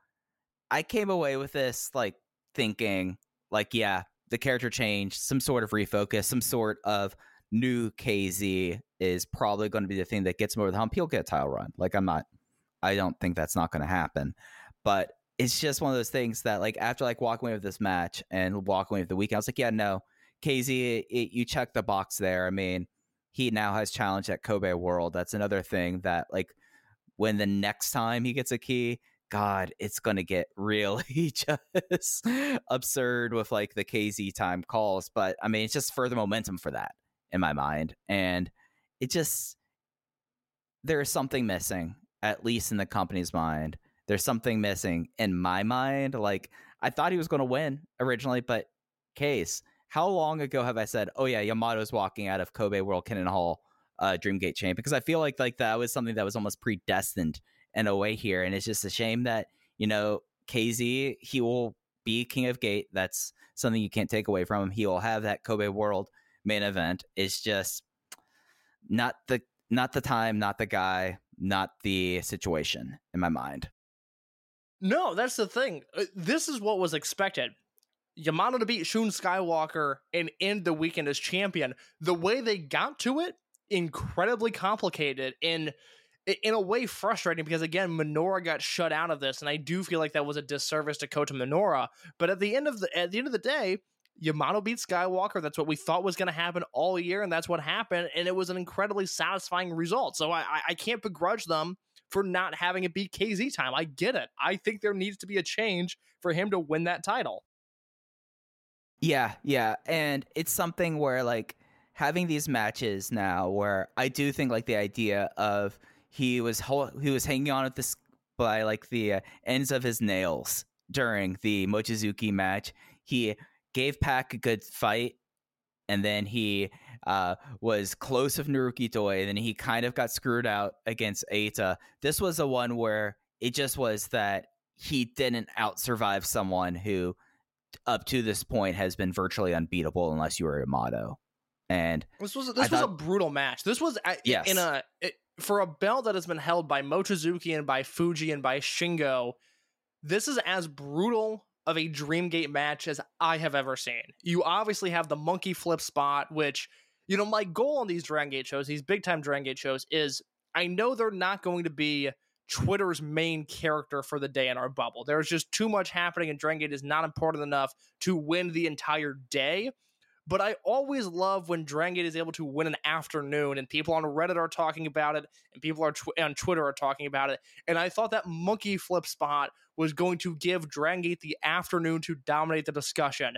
[0.70, 2.14] I came away with this like
[2.54, 3.18] thinking,
[3.50, 7.14] like, yeah, the character change, some sort of refocus, some sort of
[7.50, 10.94] new KZ is probably going to be the thing that gets him over the hump.
[10.94, 11.72] He'll get a title run.
[11.76, 12.24] Like I'm not,
[12.82, 14.34] I don't think that's not going to happen.
[14.84, 17.80] But it's just one of those things that like after like walking away with this
[17.80, 20.00] match and walking away with the weekend, I was like, yeah, no,
[20.42, 22.46] KZ, it, you check the box there.
[22.46, 22.86] I mean,
[23.30, 25.12] he now has challenged at Kobe World.
[25.12, 26.52] That's another thing that like
[27.16, 32.26] when the next time he gets a key, God, it's gonna get really just
[32.68, 35.10] absurd with like the KZ time calls.
[35.14, 36.92] But I mean, it's just further momentum for that
[37.30, 38.50] in my mind, and
[39.00, 39.56] it just
[40.84, 43.78] there is something missing, at least in the company's mind.
[44.08, 46.14] There's something missing in my mind.
[46.14, 46.50] Like
[46.82, 48.66] I thought he was going to win originally, but
[49.14, 49.62] Case
[49.92, 53.26] how long ago have I said, "Oh yeah, Yamato's walking out of Kobe World Kinen
[53.28, 53.60] Hall
[53.98, 54.74] uh, Dreamgate Chain"?
[54.74, 57.42] Because I feel like like that was something that was almost predestined
[57.74, 61.76] in a way here, and it's just a shame that you know KZ he will
[62.04, 62.88] be King of Gate.
[62.94, 64.70] That's something you can't take away from him.
[64.70, 66.08] He will have that Kobe World
[66.42, 67.04] main event.
[67.14, 67.82] It's just
[68.88, 73.68] not the not the time, not the guy, not the situation in my mind.
[74.80, 75.82] No, that's the thing.
[75.94, 77.50] Uh, This is what was expected.
[78.14, 81.74] Yamato to beat Shun Skywalker and end the weekend as champion.
[82.00, 83.34] The way they got to it,
[83.70, 85.72] incredibly complicated and
[86.42, 89.82] in a way frustrating because again, Minoura got shut out of this, and I do
[89.82, 91.88] feel like that was a disservice to Kota Minoura.
[92.18, 93.78] But at the end of the at the end of the day,
[94.18, 95.42] Yamato beat Skywalker.
[95.42, 98.08] That's what we thought was going to happen all year, and that's what happened.
[98.14, 100.16] And it was an incredibly satisfying result.
[100.16, 101.76] So I, I, I can't begrudge them
[102.10, 103.74] for not having it be KZ time.
[103.74, 104.28] I get it.
[104.40, 107.42] I think there needs to be a change for him to win that title.
[109.02, 111.56] Yeah, yeah, and it's something where like
[111.92, 115.76] having these matches now, where I do think like the idea of
[116.08, 117.96] he was hol- he was hanging on at this
[118.38, 122.72] by like the uh, ends of his nails during the Mochizuki match.
[123.02, 123.34] He
[123.74, 125.16] gave Pac a good fight,
[125.88, 126.70] and then he
[127.04, 131.24] uh, was close of Naruki Doi, and then he kind of got screwed out against
[131.32, 131.76] Eita.
[132.02, 134.46] This was the one where it just was that
[134.76, 137.16] he didn't out survive someone who
[137.86, 141.18] up to this point has been virtually unbeatable unless you were Yamato.
[141.68, 143.64] And This was this I was a brutal match.
[143.64, 144.50] This was a, Yes.
[144.50, 148.30] in a it, for a belt that has been held by Mochizuki and by Fuji
[148.30, 149.32] and by Shingo.
[150.02, 154.02] This is as brutal of a Dreamgate match as I have ever seen.
[154.22, 156.68] You obviously have the monkey flip spot, which
[157.06, 159.86] you know my goal on these Dragon Gate shows, these big time Dragon Gate shows,
[159.90, 160.20] is
[160.54, 162.10] I know they're not going to be
[162.52, 165.04] Twitter's main character for the day in our bubble.
[165.04, 168.66] There's just too much happening, and Dragon Gate is not important enough to win the
[168.66, 169.70] entire day.
[170.26, 173.94] But I always love when Dragon Gate is able to win an afternoon, and people
[173.94, 175.24] on Reddit are talking about it,
[175.54, 177.40] and people are tw- on Twitter are talking about it.
[177.66, 182.02] And I thought that monkey flip spot was going to give Dragon Gate the afternoon
[182.02, 183.36] to dominate the discussion.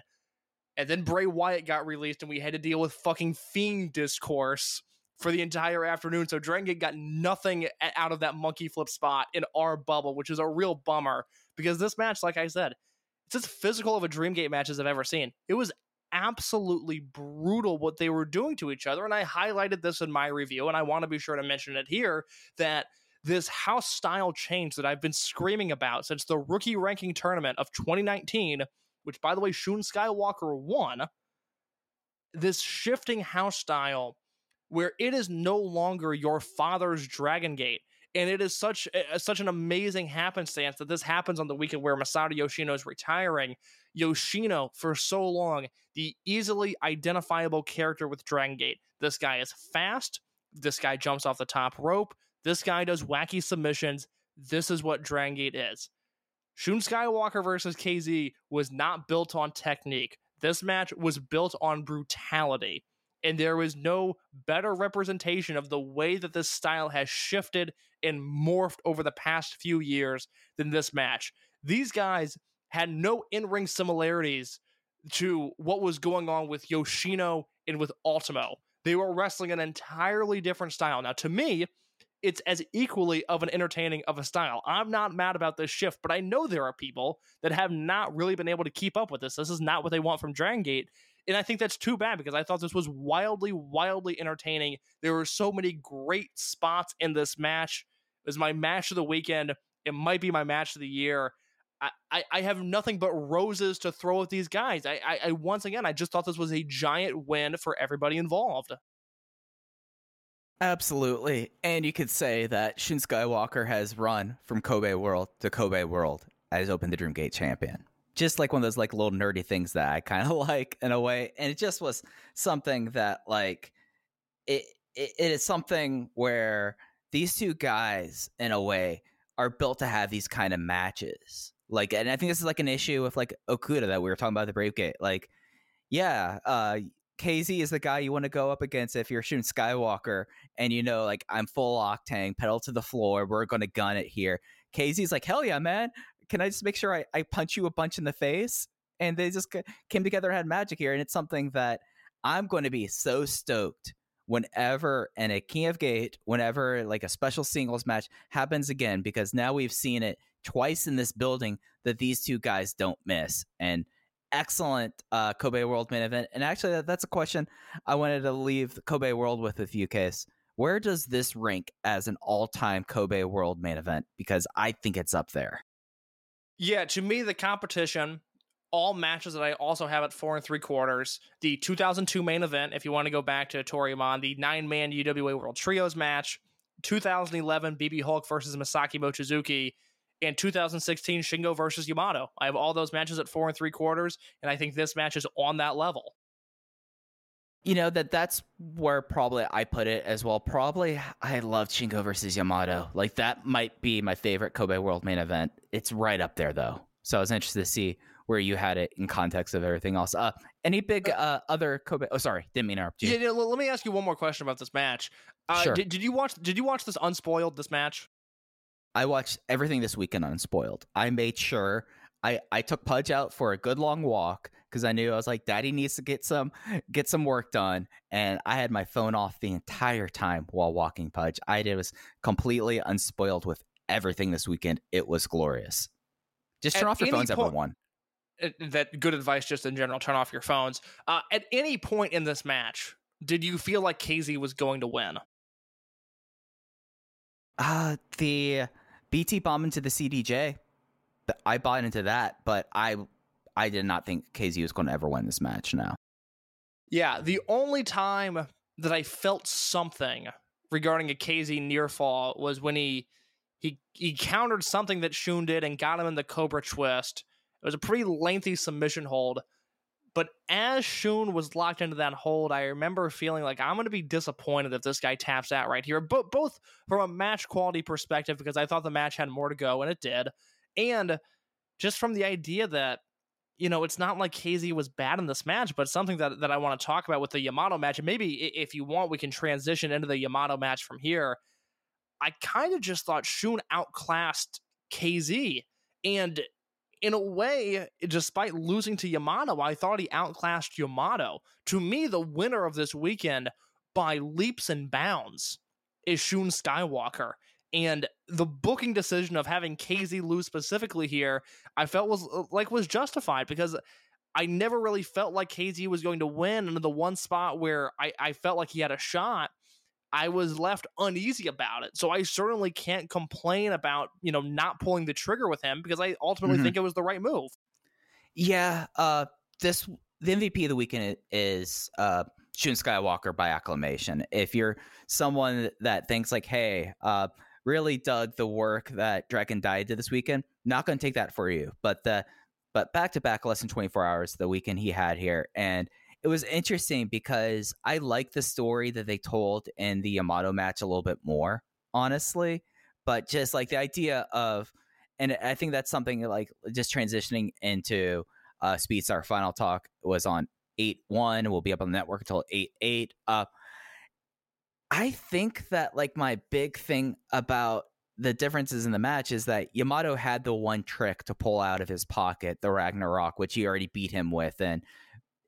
[0.76, 4.82] And then Bray Wyatt got released, and we had to deal with fucking Fiend discourse
[5.18, 6.28] for the entire afternoon.
[6.28, 10.30] So Dragon Gate got nothing out of that monkey flip spot in our bubble, which
[10.30, 11.26] is a real bummer
[11.56, 12.74] because this match, like I said,
[13.26, 15.32] it's as physical of a Dreamgate match as I've ever seen.
[15.48, 15.72] It was
[16.12, 19.04] absolutely brutal what they were doing to each other.
[19.04, 21.76] And I highlighted this in my review, and I want to be sure to mention
[21.76, 22.24] it here
[22.58, 22.86] that
[23.24, 27.72] this house style change that I've been screaming about since the rookie ranking tournament of
[27.72, 28.62] 2019,
[29.04, 31.02] which by the way, Shun Skywalker won,
[32.34, 34.16] this shifting house style
[34.68, 37.82] where it is no longer your father's Dragon Gate.
[38.16, 41.82] And it is such uh, such an amazing happenstance that this happens on the weekend
[41.82, 43.56] where Masato Yoshino is retiring.
[43.92, 48.78] Yoshino, for so long, the easily identifiable character with Dragon Gate.
[49.00, 50.20] This guy is fast.
[50.52, 52.14] This guy jumps off the top rope.
[52.44, 54.06] This guy does wacky submissions.
[54.36, 55.90] This is what Dragon Gate is.
[56.54, 60.18] Shun Skywalker versus KZ was not built on technique.
[60.40, 62.84] This match was built on brutality.
[63.24, 64.14] And there was no
[64.46, 67.72] better representation of the way that this style has shifted
[68.02, 70.28] and morphed over the past few years
[70.58, 71.32] than this match.
[71.62, 72.36] These guys
[72.68, 74.60] had no in ring similarities
[75.12, 78.56] to what was going on with Yoshino and with Ultimo.
[78.84, 81.00] They were wrestling an entirely different style.
[81.00, 81.66] Now, to me,
[82.22, 84.62] it's as equally of an entertaining of a style.
[84.66, 88.16] I'm not mad about this shift, but I know there are people that have not
[88.16, 89.36] really been able to keep up with this.
[89.36, 90.88] This is not what they want from Dragon Gate.
[91.26, 94.76] And I think that's too bad because I thought this was wildly, wildly entertaining.
[95.02, 97.86] There were so many great spots in this match.
[98.24, 99.54] It was my match of the weekend.
[99.84, 101.32] It might be my match of the year.
[102.10, 104.86] I, I, have nothing but roses to throw at these guys.
[104.86, 108.16] I, I, I once again, I just thought this was a giant win for everybody
[108.16, 108.72] involved.
[110.60, 111.50] Absolutely.
[111.62, 116.24] And you could say that Shun Skywalker has run from Kobe World to Kobe World
[116.50, 117.84] as Open the Dreamgate champion.
[118.14, 120.92] Just like one of those like little nerdy things that I kind of like in
[120.92, 121.32] a way.
[121.38, 122.02] And it just was
[122.34, 123.72] something that like
[124.46, 124.64] it,
[124.94, 126.76] it it is something where
[127.12, 129.02] these two guys in a way
[129.38, 131.52] are built to have these kind of matches.
[131.68, 134.16] Like and I think this is like an issue with like Okuda that we were
[134.16, 134.96] talking about the Brave Gate.
[135.00, 135.28] Like,
[135.90, 136.78] yeah, uh
[137.18, 140.24] KZ is the guy you want to go up against if you're shooting Skywalker
[140.58, 143.96] and you know, like, I'm full octane, pedal to the floor, we're going to gun
[143.96, 144.40] it here.
[144.74, 145.90] KZ's like, hell yeah, man.
[146.28, 148.68] Can I just make sure I, I punch you a bunch in the face?
[149.00, 149.54] And they just
[149.90, 150.92] came together and had magic here.
[150.92, 151.80] And it's something that
[152.22, 153.94] I'm going to be so stoked
[154.26, 159.34] whenever and a King of Gate, whenever like a special singles match happens again, because
[159.34, 163.44] now we've seen it twice in this building that these two guys don't miss.
[163.58, 163.84] And
[164.32, 166.28] excellent uh, Kobe World main event.
[166.32, 167.48] And actually, that, that's a question
[167.86, 170.26] I wanted to leave Kobe World with with you, Case.
[170.56, 174.06] Where does this rank as an all-time Kobe World main event?
[174.16, 175.64] Because I think it's up there.
[176.58, 178.20] Yeah, to me, the competition,
[178.70, 182.74] all matches that I also have at four and three quarters, the 2002 main event,
[182.74, 186.40] if you want to go back to Toryumon, the nine man UWA World Trios match,
[186.82, 189.74] 2011 BB Hulk versus Masaaki Mochizuki,
[190.22, 192.30] and 2016 Shingo versus Yamato.
[192.38, 195.16] I have all those matches at four and three quarters, and I think this match
[195.16, 196.14] is on that level.
[197.64, 200.38] You know that that's where probably I put it as well.
[200.38, 202.90] Probably I love Shingo versus Yamato.
[202.92, 205.50] Like that might be my favorite Kobe World main event.
[205.72, 206.82] It's right up there though.
[207.02, 210.14] So I was interested to see where you had it in context of everything else.
[210.14, 210.32] Uh,
[210.64, 212.06] any big uh, other Kobe?
[212.10, 213.10] Oh, sorry, didn't mean to interrupt you.
[213.10, 215.10] Yeah, yeah, let me ask you one more question about this match.
[215.48, 215.74] Uh, Sure.
[215.74, 216.34] did, did you watch?
[216.34, 217.56] Did you watch this unspoiled?
[217.56, 218.08] This match?
[218.94, 220.86] I watched everything this weekend unspoiled.
[220.94, 221.86] I made sure
[222.22, 225.28] I I took Pudge out for a good long walk because I knew I was
[225.28, 226.50] like, Daddy needs to get some
[226.90, 231.10] get some work done, and I had my phone off the entire time while walking
[231.10, 231.38] Pudge.
[231.46, 231.92] I did was
[232.24, 234.80] completely unspoiled with everything this weekend.
[234.90, 235.88] It was glorious.
[236.62, 237.74] Just turn At off your phones, point- everyone.
[238.42, 240.00] Uh, That good advice, just in general.
[240.00, 240.80] Turn off your phones.
[241.06, 244.88] Uh, at any point in this match, did you feel like KZ was going to
[244.88, 245.18] win?
[247.58, 248.64] Uh the
[249.10, 250.56] BT bomb into the CDJ.
[251.46, 252.96] I bought into that, but I
[253.56, 255.74] I did not think KZ was going to ever win this match.
[255.74, 255.94] Now.
[256.90, 258.46] Yeah, the only time
[258.78, 260.26] that I felt something
[260.70, 263.06] regarding a KZ near fall was when he
[263.60, 267.24] he he countered something that Shun did and got him in the Cobra twist.
[267.62, 269.40] It was a pretty lengthy submission hold.
[270.14, 273.90] But as Shun was locked into that hold, I remember feeling like I'm going to
[273.90, 276.00] be disappointed if this guy taps out right here.
[276.00, 276.56] But both
[276.88, 279.90] from a match quality perspective, because I thought the match had more to go, and
[279.90, 280.28] it did,
[280.76, 281.18] and
[281.80, 283.00] just from the idea that
[283.56, 286.50] you know, it's not like KZ was bad in this match, but something that, that
[286.50, 287.98] I want to talk about with the Yamato match.
[287.98, 291.36] And maybe if you want, we can transition into the Yamato match from here.
[292.20, 294.60] I kind of just thought Shun outclassed
[294.92, 295.62] KZ.
[296.04, 296.40] And
[297.00, 301.40] in a way, despite losing to Yamato, I thought he outclassed Yamato.
[301.66, 303.50] To me, the winner of this weekend
[303.94, 305.58] by leaps and bounds
[306.06, 307.32] is Shun Skywalker.
[307.74, 311.42] And the booking decision of having KZ lose specifically here
[311.76, 313.76] I felt was uh, like was justified because
[314.34, 316.68] I never really felt like KZ was going to win.
[316.68, 319.50] And the one spot where I, I felt like he had a shot,
[320.12, 321.96] I was left uneasy about it.
[321.96, 326.00] So I certainly can't complain about, you know, not pulling the trigger with him because
[326.00, 326.60] I ultimately Mhm.
[326.60, 327.50] think it was the right move.
[328.34, 329.26] Yeah, uh,
[329.60, 329.88] this
[330.20, 332.24] the MVP of the weekend is uh,
[332.56, 334.24] Shun Skywalker by acclamation.
[334.32, 334.76] If you're
[335.08, 337.28] someone that thinks like, "Hey, uh,
[337.64, 341.34] really dug the work that Dragon Dye did this weekend," not going to take that
[341.34, 341.72] for you.
[341.82, 342.24] But the
[342.72, 345.88] but back to back, less than 24 hours the weekend he had here, and
[346.22, 350.80] it was interesting because I like the story that they told in the Yamato match
[350.80, 351.62] a little bit more,
[351.92, 352.64] honestly.
[353.04, 354.72] But just like the idea of
[355.18, 358.24] and I think that's something like just transitioning into
[358.60, 361.50] uh, Speedstar Final Talk was on eight one.
[361.50, 363.12] We'll be up on the network until eight eight.
[363.28, 363.44] Uh,
[364.96, 369.70] I think that like my big thing about the differences in the match is that
[369.72, 373.66] Yamato had the one trick to pull out of his pocket, the Ragnarok, which he
[373.66, 374.84] already beat him with, and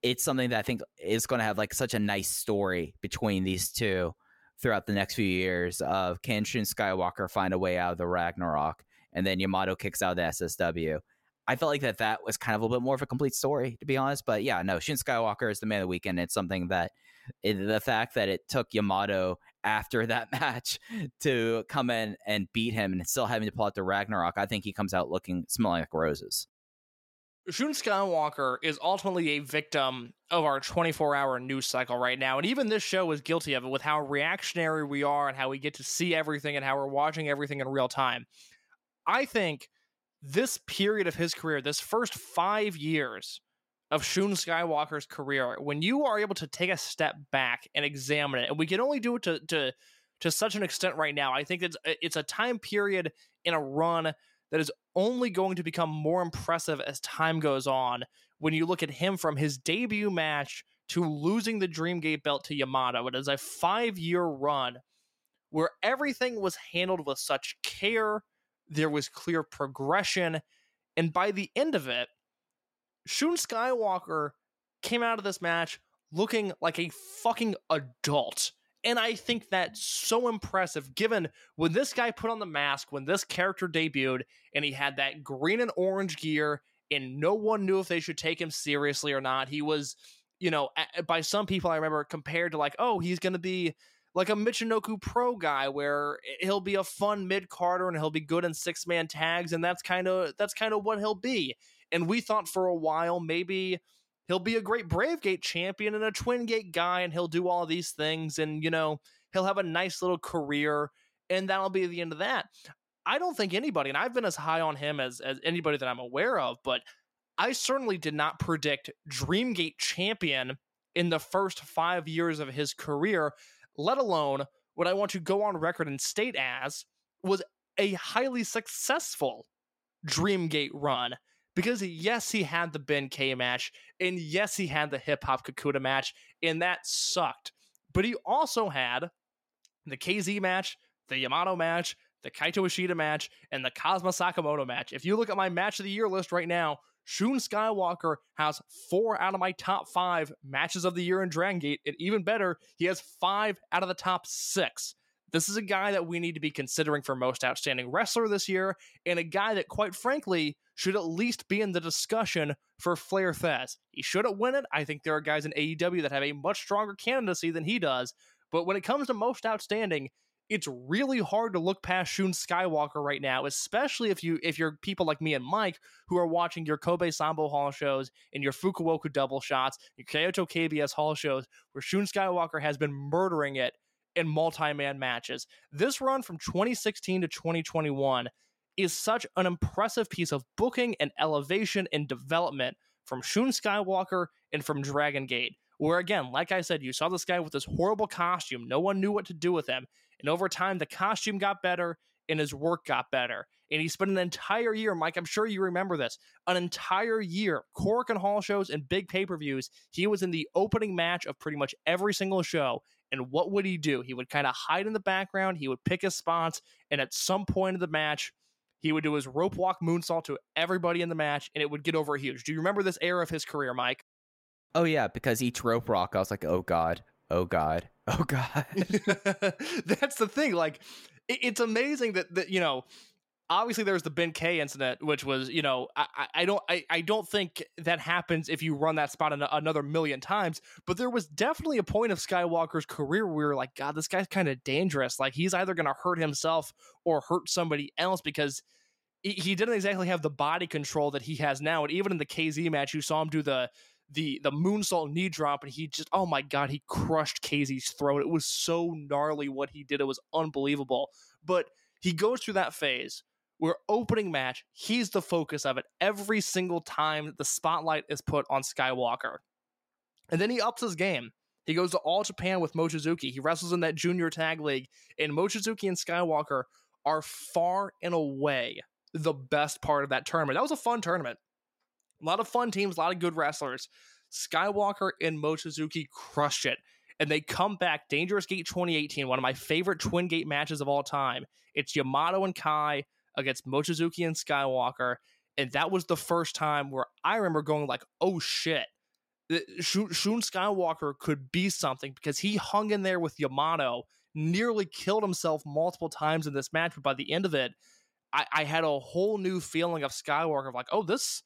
[0.02, 3.44] it's something that I think is going to have like such a nice story between
[3.44, 4.16] these two
[4.60, 8.06] throughout the next few years of can Shun Skywalker find a way out of the
[8.06, 8.82] Ragnarok
[9.12, 10.98] and then Yamato kicks out the SSW.
[11.48, 13.34] I felt like that that was kind of a little bit more of a complete
[13.34, 14.24] story, to be honest.
[14.26, 16.18] But yeah, no, Shun Skywalker is the man of the weekend.
[16.18, 16.90] It's something that
[17.44, 20.78] eh, it, the fact that it took Yamato after that match
[21.20, 24.46] to come in and beat him and still having to pull out the Ragnarok, I
[24.46, 26.48] think he comes out looking smelling like roses.
[27.48, 32.38] Shun Skywalker is ultimately a victim of our 24 hour news cycle right now.
[32.38, 35.48] And even this show is guilty of it with how reactionary we are and how
[35.50, 38.26] we get to see everything and how we're watching everything in real time.
[39.06, 39.68] I think
[40.32, 43.40] this period of his career, this first five years
[43.90, 48.40] of Shun Skywalker's career, when you are able to take a step back and examine
[48.40, 49.72] it, and we can only do it to, to,
[50.20, 53.12] to such an extent right now, I think it's, it's a time period
[53.44, 54.12] in a run
[54.50, 58.04] that is only going to become more impressive as time goes on
[58.38, 62.54] when you look at him from his debut match to losing the Dreamgate belt to
[62.54, 63.06] Yamato.
[63.08, 64.78] It is a five year run
[65.50, 68.22] where everything was handled with such care,
[68.68, 70.40] there was clear progression,
[70.96, 72.08] and by the end of it,
[73.06, 74.30] Shun Skywalker
[74.82, 75.80] came out of this match
[76.12, 76.90] looking like a
[77.22, 78.52] fucking adult.
[78.84, 83.04] And I think that's so impressive given when this guy put on the mask, when
[83.04, 84.22] this character debuted,
[84.54, 88.18] and he had that green and orange gear, and no one knew if they should
[88.18, 89.48] take him seriously or not.
[89.48, 89.96] He was,
[90.38, 90.68] you know,
[91.06, 93.74] by some people I remember compared to like, oh, he's going to be
[94.16, 98.20] like a Michinoku Pro guy where he'll be a fun mid carder and he'll be
[98.20, 101.54] good in six man tags, and that's kind of that's kind of what he'll be.
[101.92, 103.78] And we thought for a while maybe
[104.26, 107.46] he'll be a great Brave Gate champion and a Twin Gate guy, and he'll do
[107.46, 109.00] all these things, and you know
[109.34, 110.90] he'll have a nice little career,
[111.28, 112.46] and that'll be the end of that.
[113.04, 115.88] I don't think anybody, and I've been as high on him as as anybody that
[115.88, 116.80] I'm aware of, but
[117.36, 120.56] I certainly did not predict Dreamgate champion
[120.94, 123.32] in the first five years of his career,
[123.76, 124.44] let alone
[124.74, 126.84] what I want to go on record and state as
[127.22, 127.42] was
[127.78, 129.46] a highly successful
[130.06, 131.16] Dreamgate run.
[131.54, 135.46] Because yes, he had the Ben K match, and yes, he had the hip hop
[135.46, 136.12] Kakuta match,
[136.42, 137.52] and that sucked.
[137.94, 139.10] But he also had
[139.86, 140.76] the KZ match,
[141.08, 144.92] the Yamato match, the Kaito Ishida match, and the Kazma Sakamoto match.
[144.92, 148.60] If you look at my match of the year list right now, Shun Skywalker has
[148.90, 152.24] four out of my top five matches of the year in Dragon Gate, and even
[152.24, 154.96] better, he has five out of the top six.
[155.32, 158.48] This is a guy that we need to be considering for most outstanding wrestler this
[158.48, 158.76] year,
[159.06, 163.32] and a guy that, quite frankly, should at least be in the discussion for Flair
[163.32, 163.76] Thesz.
[163.92, 164.64] He shouldn't win it.
[164.72, 167.78] I think there are guys in AEW that have a much stronger candidacy than he
[167.78, 168.14] does.
[168.50, 170.10] But when it comes to most outstanding,
[170.48, 174.78] it's really hard to look past Shun Skywalker right now, especially if you if you're
[174.82, 175.78] people like me and Mike
[176.08, 180.46] who are watching your Kobe Sambo Hall shows and your Fukuoka double shots, your Kyoto
[180.46, 183.74] KBS Hall shows, where Shun Skywalker has been murdering it
[184.14, 185.46] in multi-man matches.
[185.72, 188.28] This run from 2016 to 2021
[188.76, 194.64] is such an impressive piece of booking and elevation and development from Shun Skywalker and
[194.64, 195.56] from Dragon Gate.
[195.78, 198.66] Where again, like I said, you saw this guy with this horrible costume.
[198.66, 199.86] No one knew what to do with him.
[200.20, 201.98] And over time, the costume got better
[202.28, 203.46] and his work got better.
[203.70, 207.62] And he spent an entire year, Mike, I'm sure you remember this, an entire year,
[207.76, 209.70] Korakuen Hall shows and big pay per views.
[209.90, 212.82] He was in the opening match of pretty much every single show.
[213.12, 214.02] And what would he do?
[214.02, 216.60] He would kind of hide in the background, he would pick his spots,
[216.90, 218.32] and at some point of the match,
[218.80, 221.82] he would do his rope walk moonsault to everybody in the match, and it would
[221.82, 222.44] get over huge.
[222.44, 224.04] Do you remember this era of his career, Mike?
[224.74, 228.66] Oh yeah, because each rope rock, I was like, oh god, oh god, oh god.
[229.86, 230.52] That's the thing.
[230.54, 230.80] Like,
[231.28, 232.84] it, it's amazing that that you know
[233.48, 236.84] obviously there's the Ben K incident, which was, you know, I, I- I don't, I,
[236.90, 240.60] I don't think that happens if you run that spot an- another million times.
[240.84, 244.08] But there was definitely a point of Skywalker's career where we were like, God, this
[244.08, 245.20] guy's kind of dangerous.
[245.20, 246.72] Like he's either going to hurt himself
[247.04, 248.62] or hurt somebody else because
[249.22, 251.84] he, he didn't exactly have the body control that he has now.
[251.84, 253.70] And even in the KZ match, you saw him do the
[254.10, 258.22] the the moonsault knee drop, and he just, oh my God, he crushed KZ's throat.
[258.22, 260.00] It was so gnarly what he did.
[260.00, 261.10] It was unbelievable.
[261.44, 261.66] But
[262.00, 263.22] he goes through that phase
[263.58, 268.44] where opening match, he's the focus of it every single time the spotlight is put
[268.50, 269.38] on Skywalker.
[270.28, 271.30] And then he ups his game.
[271.64, 273.32] He goes to All Japan with Mochizuki.
[273.32, 274.86] He wrestles in that junior tag league,
[275.18, 276.64] and Mochizuki and Skywalker
[277.04, 278.80] are far and away
[279.14, 280.56] the best part of that tournament.
[280.56, 281.38] That was a fun tournament.
[282.22, 283.88] A lot of fun teams, a lot of good wrestlers.
[284.32, 286.78] Skywalker and Mochizuki crushed it.
[287.18, 288.08] And they come back.
[288.08, 291.44] Dangerous Gate 2018, one of my favorite Twin Gate matches of all time.
[291.74, 293.04] It's Yamato and Kai
[293.36, 295.16] against Mochizuki and Skywalker.
[295.56, 298.86] And that was the first time where I remember going like, oh shit.
[299.80, 304.02] Shun Skywalker could be something because he hung in there with Yamato,
[304.34, 307.72] nearly killed himself multiple times in this match, but by the end of it,
[308.32, 311.42] I, I had a whole new feeling of Skywalker of like, oh, this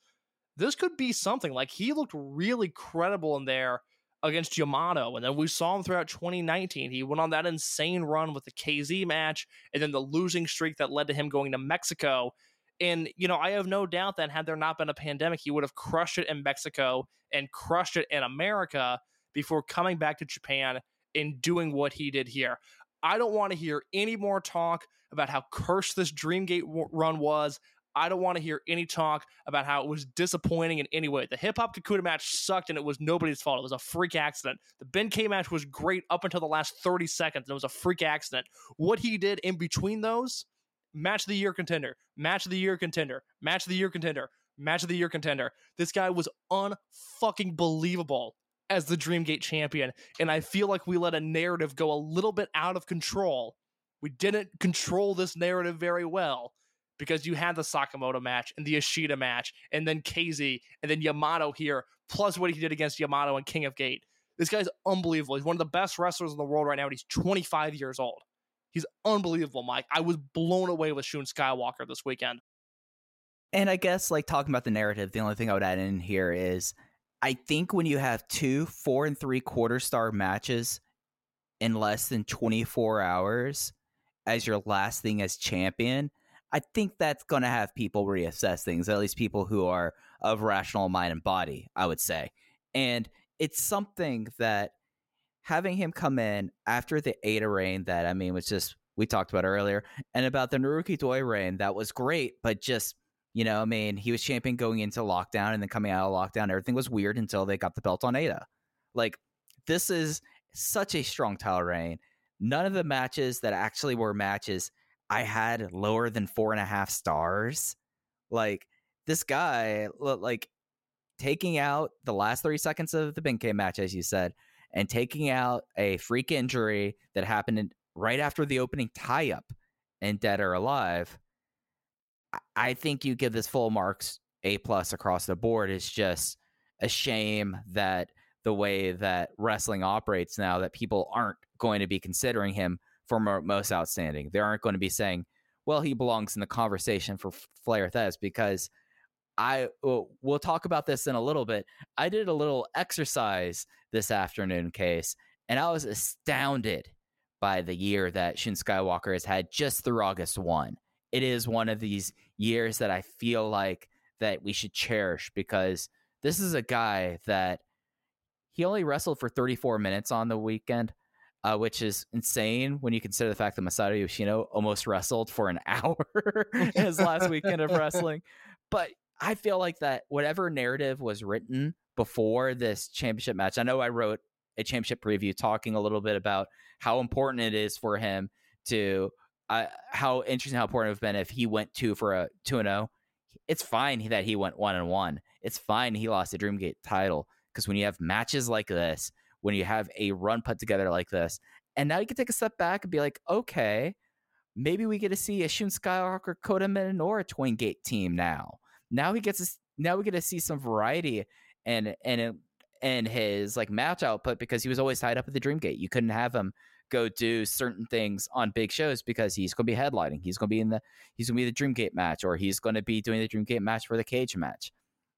[0.57, 1.53] this could be something.
[1.53, 3.81] Like he looked really credible in there
[4.23, 5.17] against Yamato.
[5.17, 6.91] And then we saw him throughout 2019.
[6.91, 10.77] He went on that insane run with the KZ match and then the losing streak
[10.77, 12.33] that led to him going to Mexico.
[12.81, 15.51] And, you know, I have no doubt that had there not been a pandemic, he
[15.51, 18.99] would have crushed it in Mexico and crushed it in America
[19.33, 20.81] before coming back to Japan
[21.15, 22.59] and doing what he did here.
[23.03, 26.63] I don't want to hear any more talk about how cursed this Dreamgate
[26.93, 27.59] run was.
[27.95, 31.27] I don't want to hear any talk about how it was disappointing in any way.
[31.31, 33.59] The hip hop Kakuta match sucked and it was nobody's fault.
[33.59, 34.59] It was a freak accident.
[34.79, 37.65] The Ben K match was great up until the last 30 seconds and it was
[37.65, 38.47] a freak accident.
[38.77, 40.47] What he did in between those,
[40.95, 44.31] match of the year contender, match of the year contender, match of the year contender,
[44.59, 45.53] match of the year contender.
[45.79, 48.37] This guy was unfucking believable
[48.69, 49.93] as the Dreamgate champion.
[50.21, 53.57] And I feel like we let a narrative go a little bit out of control.
[54.01, 56.53] We didn't control this narrative very well
[57.01, 61.01] because you had the Sakamoto match and the Ishida match, and then KZ, and then
[61.01, 64.05] Yamato here, plus what he did against Yamato and King of Gate.
[64.39, 65.35] This guy's unbelievable.
[65.35, 67.99] He's one of the best wrestlers in the world right now, and he's 25 years
[67.99, 68.23] old.
[68.71, 69.87] He's unbelievable, Mike.
[69.91, 72.41] I was blown away with Shun Skywalker this weekend.
[73.53, 75.99] And I guess like talking about the narrative, the only thing I would add in
[75.99, 76.75] here is
[77.21, 80.81] I think when you have two four and three quarter star matches
[81.59, 83.73] in less than 24 hours
[84.27, 86.11] as your last thing as champion,
[86.53, 90.43] I think that's going to have people reassess things, at least people who are of
[90.43, 92.33] rational mind and body, I would say.
[92.75, 93.09] And
[93.39, 94.73] it's something that
[95.43, 99.33] having him come in after the Eita reign that I mean was just we talked
[99.33, 102.97] about earlier, and about the Naruki Doi reign that was great, but just
[103.33, 106.13] you know, I mean, he was champion going into lockdown and then coming out of
[106.13, 106.51] lockdown.
[106.51, 108.43] Everything was weird until they got the belt on Eita.
[108.93, 109.17] Like,
[109.67, 110.21] this is
[110.53, 111.99] such a strong title reign.
[112.41, 114.73] None of the matches that actually were matches
[115.11, 117.77] I had lower than four and a half stars.
[118.31, 118.67] Like,
[119.07, 120.49] this guy, like,
[121.19, 124.33] taking out the last 30 seconds of the Ben K match, as you said,
[124.73, 129.45] and taking out a freak injury that happened right after the opening tie up
[130.01, 131.19] in Dead or Alive.
[132.55, 135.71] I think you give this full marks A plus across the board.
[135.71, 136.39] It's just
[136.81, 138.11] a shame that
[138.45, 142.79] the way that wrestling operates now that people aren't going to be considering him
[143.11, 144.31] for most outstanding.
[144.33, 145.27] They aren't going to be saying,
[145.67, 147.33] "Well, he belongs in the conversation for
[147.65, 148.71] Flair Thesz," because
[149.37, 151.67] I we'll talk about this in a little bit.
[151.99, 155.17] I did a little exercise this afternoon, Case,
[155.49, 156.89] and I was astounded
[157.41, 160.77] by the year that Shun Skywalker has had just through August one
[161.13, 163.89] it is one of these years that I feel like
[164.21, 165.89] that we should cherish because
[166.23, 167.61] this is a guy that
[168.53, 170.93] he only wrestled for 34 minutes on the weekend,
[171.45, 175.49] uh, which is insane when you consider the fact that Masato Yoshino almost wrestled for
[175.49, 175.97] an hour
[176.55, 178.23] in his last weekend of wrestling.
[178.71, 178.91] But
[179.21, 183.89] I feel like that whatever narrative was written before this championship match, I know I
[183.89, 184.21] wrote
[184.59, 186.49] a championship preview talking a little bit about
[186.79, 188.31] how important it is for him
[188.67, 189.11] to
[189.49, 192.29] uh, how interesting how important it would have been if he went two for a
[192.45, 192.91] two and zero.
[193.49, 195.21] It's fine that he went one and one.
[195.43, 199.11] It's fine he lost the Dreamgate title because when you have matches like this,
[199.41, 201.41] when you have a run put together like this,
[201.77, 203.95] and now you can take a step back and be like, okay,
[204.57, 208.59] maybe we get to see a Shun Skywalker, Kota Minoura Twin Gate team now.
[208.91, 211.25] Now he gets to, now we get to see some variety
[211.67, 212.39] and and
[212.83, 215.79] and his like match output because he was always tied up at the Dreamgate.
[215.79, 216.53] You couldn't have him
[216.91, 220.21] go do certain things on big shows because he's going to be headlining.
[220.23, 220.81] He's going to be in the
[221.15, 223.61] he's going to be the Dreamgate match or he's going to be doing the Dreamgate
[223.61, 224.73] match for the cage match.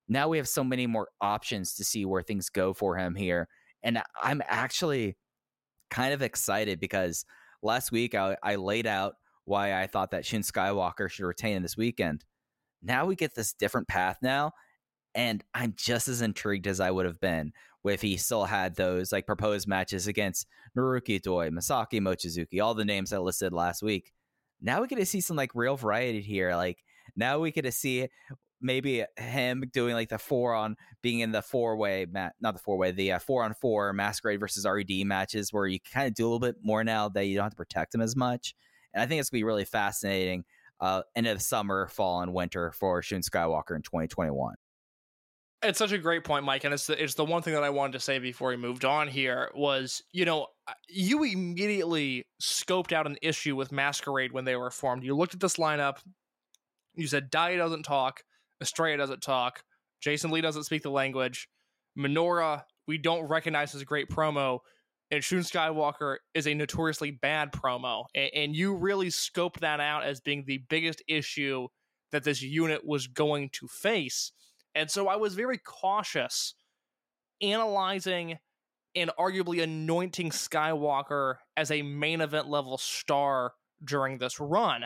[0.08, 3.48] Now we have so many more options to see where things go for him here,
[3.82, 5.16] and I'm actually
[5.90, 7.24] kind of excited because
[7.62, 9.14] last week I, I laid out
[9.44, 12.24] why I thought that Shun Skywalker should retain this weekend.
[12.82, 14.52] Now we get this different path now,
[15.14, 17.52] and I'm just as intrigued as I would have been
[17.84, 20.46] if he still had those like proposed matches against
[20.76, 24.12] Naruki Doi, Masaaki Mochizuki, all the names I listed last week.
[24.60, 26.54] Now we get to see some like real variety here.
[26.54, 26.78] Like
[27.16, 28.08] now we get to see
[28.62, 32.60] maybe him doing like the four on being in the four way mat, not the
[32.60, 36.14] four way, the uh, four on four masquerade versus RED matches where you kind of
[36.14, 38.54] do a little bit more now that you don't have to protect him as much.
[38.94, 40.44] And I think it's gonna be really fascinating.
[40.80, 44.54] Uh, end of summer, fall, and winter for Shun Skywalker in 2021.
[45.62, 47.70] It's such a great point, Mike, and it's the, it's the one thing that I
[47.70, 49.06] wanted to say before we moved on.
[49.06, 50.48] Here was, you know,
[50.88, 55.04] you immediately scoped out an issue with Masquerade when they were formed.
[55.04, 55.98] You looked at this lineup.
[56.94, 58.24] You said Dai doesn't talk,
[58.62, 59.62] Estrella doesn't talk,
[60.00, 61.48] Jason Lee doesn't speak the language,
[61.98, 64.60] Minoura we don't recognize as a great promo,
[65.10, 68.04] and Shun Skywalker is a notoriously bad promo.
[68.14, 71.68] And, and you really scoped that out as being the biggest issue
[72.10, 74.32] that this unit was going to face.
[74.74, 76.54] And so I was very cautious
[77.40, 78.38] analyzing
[78.94, 83.52] and arguably anointing Skywalker as a main event level star
[83.84, 84.84] during this run.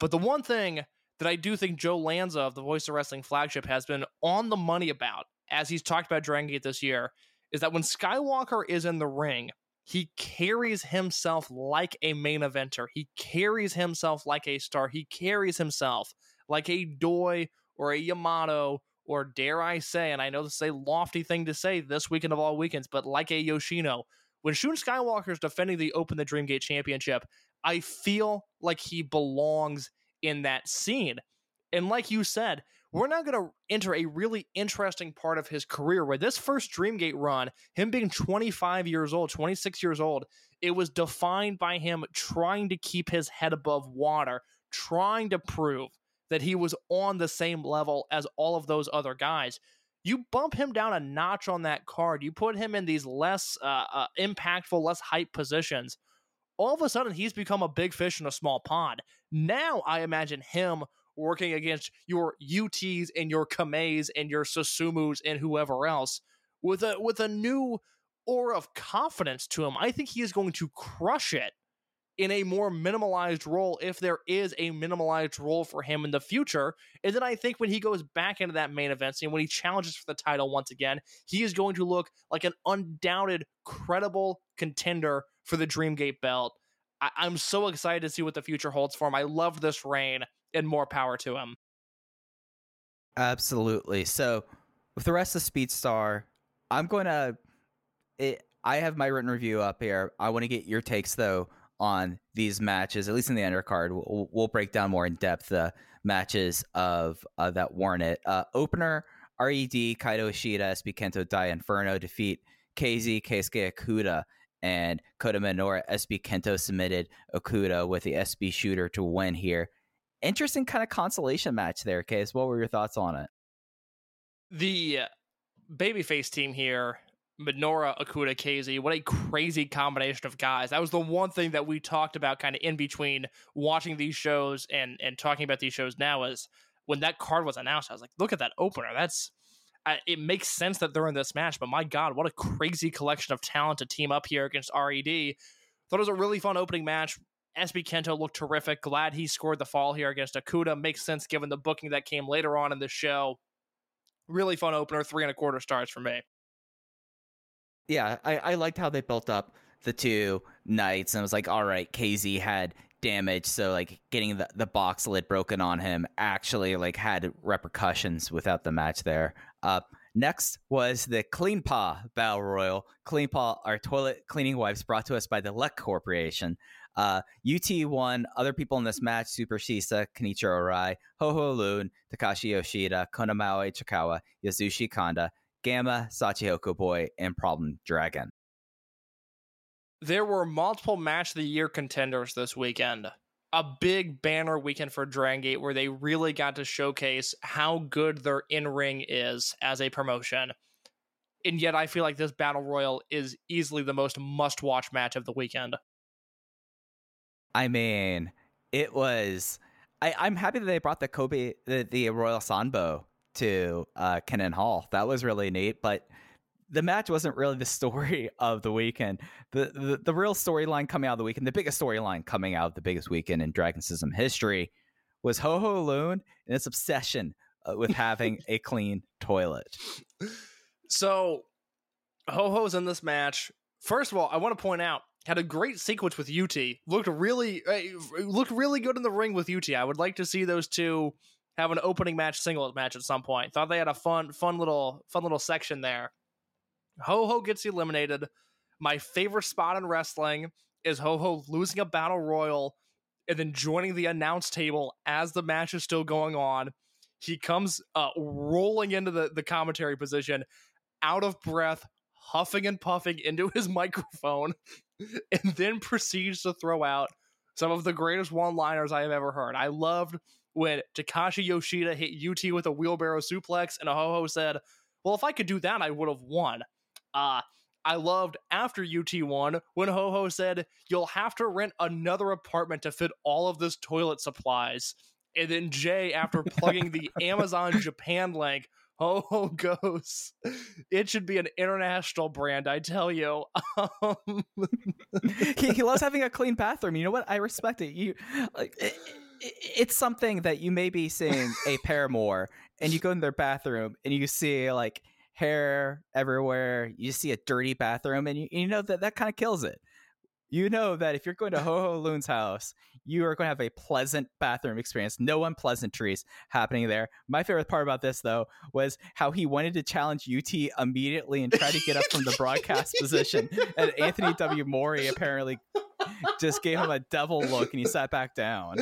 [0.00, 0.82] But the one thing
[1.22, 4.48] that I do think Joe Lanza of the Voice of Wrestling flagship has been on
[4.48, 7.12] the money about, as he's talked about Dragon Gate this year,
[7.52, 9.50] is that when Skywalker is in the ring,
[9.84, 12.86] he carries himself like a main eventer.
[12.92, 14.88] He carries himself like a star.
[14.88, 16.12] He carries himself
[16.48, 20.68] like a Doi or a Yamato or dare I say, and I know this is
[20.68, 24.04] a lofty thing to say this weekend of all weekends, but like a Yoshino,
[24.42, 27.24] when Shun Skywalker is defending the Open the Dreamgate Championship,
[27.64, 29.90] I feel like he belongs
[30.22, 31.16] in that scene.
[31.72, 32.62] And like you said,
[32.92, 36.70] we're now going to enter a really interesting part of his career where this first
[36.72, 40.26] Dreamgate run, him being 25 years old, 26 years old,
[40.60, 45.88] it was defined by him trying to keep his head above water, trying to prove
[46.28, 49.58] that he was on the same level as all of those other guys.
[50.04, 53.56] You bump him down a notch on that card, you put him in these less
[53.62, 55.96] uh, uh, impactful, less hype positions.
[56.62, 59.02] All of a sudden, he's become a big fish in a small pond.
[59.32, 60.84] Now, I imagine him
[61.16, 66.20] working against your UTs and your Kameis and your Susumus and whoever else
[66.62, 67.80] with a with a new
[68.26, 69.74] aura of confidence to him.
[69.76, 71.52] I think he is going to crush it
[72.16, 76.20] in a more minimalized role if there is a minimalized role for him in the
[76.20, 76.74] future.
[77.02, 79.48] And then I think when he goes back into that main event scene, when he
[79.48, 84.40] challenges for the title once again, he is going to look like an undoubted, credible
[84.56, 86.54] contender for the Dreamgate belt.
[87.00, 89.14] I- I'm so excited to see what the future holds for him.
[89.14, 90.24] I love this reign
[90.54, 91.56] and more power to him.
[93.16, 94.04] Absolutely.
[94.04, 94.44] So,
[94.94, 96.24] with the rest of Speedstar,
[96.70, 97.36] I'm going to.
[98.18, 100.12] It, I have my written review up here.
[100.18, 101.48] I want to get your takes though
[101.80, 103.90] on these matches, at least in the undercard.
[103.90, 105.72] We'll, we'll break down more in depth the
[106.04, 108.20] matches of uh, that warrant it.
[108.24, 109.04] Uh, opener:
[109.40, 112.40] Red, Kaito Ishida, SB Kento, Dai Inferno defeat
[112.76, 114.22] KZ, Keisuke Okuda,
[114.62, 119.68] and Kota Minoura, SB Kento submitted Okuda with the SB shooter to win here
[120.22, 122.32] interesting kind of consolation match there, Case.
[122.32, 123.28] What were your thoughts on it?
[124.50, 125.06] The uh,
[125.74, 126.98] babyface team here,
[127.40, 130.70] Minoura, Okuda, KZ, what a crazy combination of guys.
[130.70, 134.14] That was the one thing that we talked about kind of in between watching these
[134.14, 136.48] shows and and talking about these shows now is
[136.86, 138.88] when that card was announced, I was like, look at that opener.
[138.94, 139.30] That's
[139.84, 142.90] I, it makes sense that they're in this match, but my God, what a crazy
[142.90, 145.34] collection of talent to team up here against RED.
[145.90, 147.18] Thought it was a really fun opening match.
[147.58, 148.80] SB Kento looked terrific.
[148.80, 150.80] Glad he scored the fall here against Okuda.
[150.80, 153.38] Makes sense given the booking that came later on in the show.
[154.28, 155.04] Really fun opener.
[155.04, 156.22] Three and a quarter stars for me.
[157.88, 159.54] Yeah, I, I liked how they built up
[159.84, 164.38] the two nights and it was like, all right, KZ had damage, so like getting
[164.38, 169.34] the, the box lid broken on him actually like had repercussions without the match there.
[169.62, 169.80] Uh
[170.14, 172.86] next was the Clean Paw Battle Royal.
[173.04, 176.56] Clean Paw are toilet cleaning wipes brought to us by the Leck Corporation.
[176.96, 178.26] Uh, UT won.
[178.36, 183.72] Other people in this match: Super Shisa, Kenichiro Arai, Ho Ho Lun, Takashi Yoshida, Konamawa
[183.72, 185.30] Ichikawa, Yasushi Kanda,
[185.62, 188.30] Gamma, Shachihoko Boy, and Problem Dragon.
[190.02, 193.06] There were multiple match of the year contenders this weekend.
[193.52, 198.18] A big banner weekend for Dragon Gate where they really got to showcase how good
[198.18, 200.50] their in ring is as a promotion.
[201.44, 205.14] And yet, I feel like this battle royal is easily the most must watch match
[205.14, 205.76] of the weekend.
[207.54, 208.32] I mean,
[208.72, 209.60] it was.
[210.00, 213.04] I, I'm happy that they brought the Kobe, the, the Royal Sanbo
[213.34, 214.88] to uh, Kinen Hall.
[214.90, 215.80] That was really neat.
[215.80, 216.08] But
[216.72, 219.20] the match wasn't really the story of the weekend.
[219.52, 222.66] The the, the real storyline coming out of the weekend, the biggest storyline coming out
[222.66, 224.72] of the biggest weekend in Dragon System history,
[225.22, 227.34] was Ho Ho Lun and its obsession
[227.66, 229.76] uh, with having a clean toilet.
[230.88, 231.42] So,
[232.28, 233.52] Ho Ho's in this match.
[233.80, 236.56] First of all, I want to point out had a great sequence with UT.
[236.86, 237.80] Looked really uh,
[238.24, 239.70] looked really good in the ring with UT.
[239.70, 241.12] I would like to see those two
[241.58, 243.52] have an opening match, singles match at some point.
[243.52, 246.10] Thought they had a fun, fun little, fun little section there.
[247.00, 248.26] Ho Ho gets eliminated.
[248.80, 250.50] My favorite spot in wrestling
[250.84, 252.76] is Ho Ho losing a battle royal
[253.28, 256.70] and then joining the announce table as the match is still going on.
[257.20, 260.44] He comes uh, rolling into the, the commentary position,
[261.02, 264.54] out of breath, huffing and puffing into his microphone,
[264.98, 267.10] and then proceeds to throw out
[267.54, 269.54] some of the greatest one liners I have ever heard.
[269.54, 270.16] I loved
[270.54, 274.58] when Takashi Yoshida hit UT with a wheelbarrow suplex, and Ho Ho said,
[275.04, 276.62] Well, if I could do that, I would have won.
[277.14, 277.42] Uh,
[277.84, 282.82] I loved after UT won when Ho Ho said, You'll have to rent another apartment
[282.82, 284.94] to fit all of this toilet supplies.
[285.36, 289.48] And then Jay, after plugging the Amazon Japan link, Ho Ho
[289.82, 290.32] goes,
[290.90, 293.44] It should be an international brand, I tell you.
[293.76, 294.44] Um,
[295.56, 296.96] he, he loves having a clean bathroom.
[296.96, 297.28] You know what?
[297.28, 297.92] I respect it.
[297.94, 298.14] You
[298.56, 298.94] like it,
[299.40, 302.48] it, it's something that you may be seeing a paramour,
[302.80, 305.02] and you go in their bathroom and you see like
[305.32, 306.92] hair everywhere.
[306.96, 309.80] You see a dirty bathroom, and you, you know that that kind of kills it.
[310.52, 312.74] You know that if you're going to Ho Ho Lun's house,
[313.06, 315.18] you are going to have a pleasant bathroom experience.
[315.18, 317.08] No unpleasantries happening there.
[317.26, 318.44] My favorite part about this, though,
[318.74, 322.34] was how he wanted to challenge UT immediately and try to get up from the
[322.36, 323.48] broadcast position.
[323.78, 324.64] And Anthony W.
[324.66, 325.58] Mori apparently
[326.40, 328.76] just gave him a devil look and he sat back down.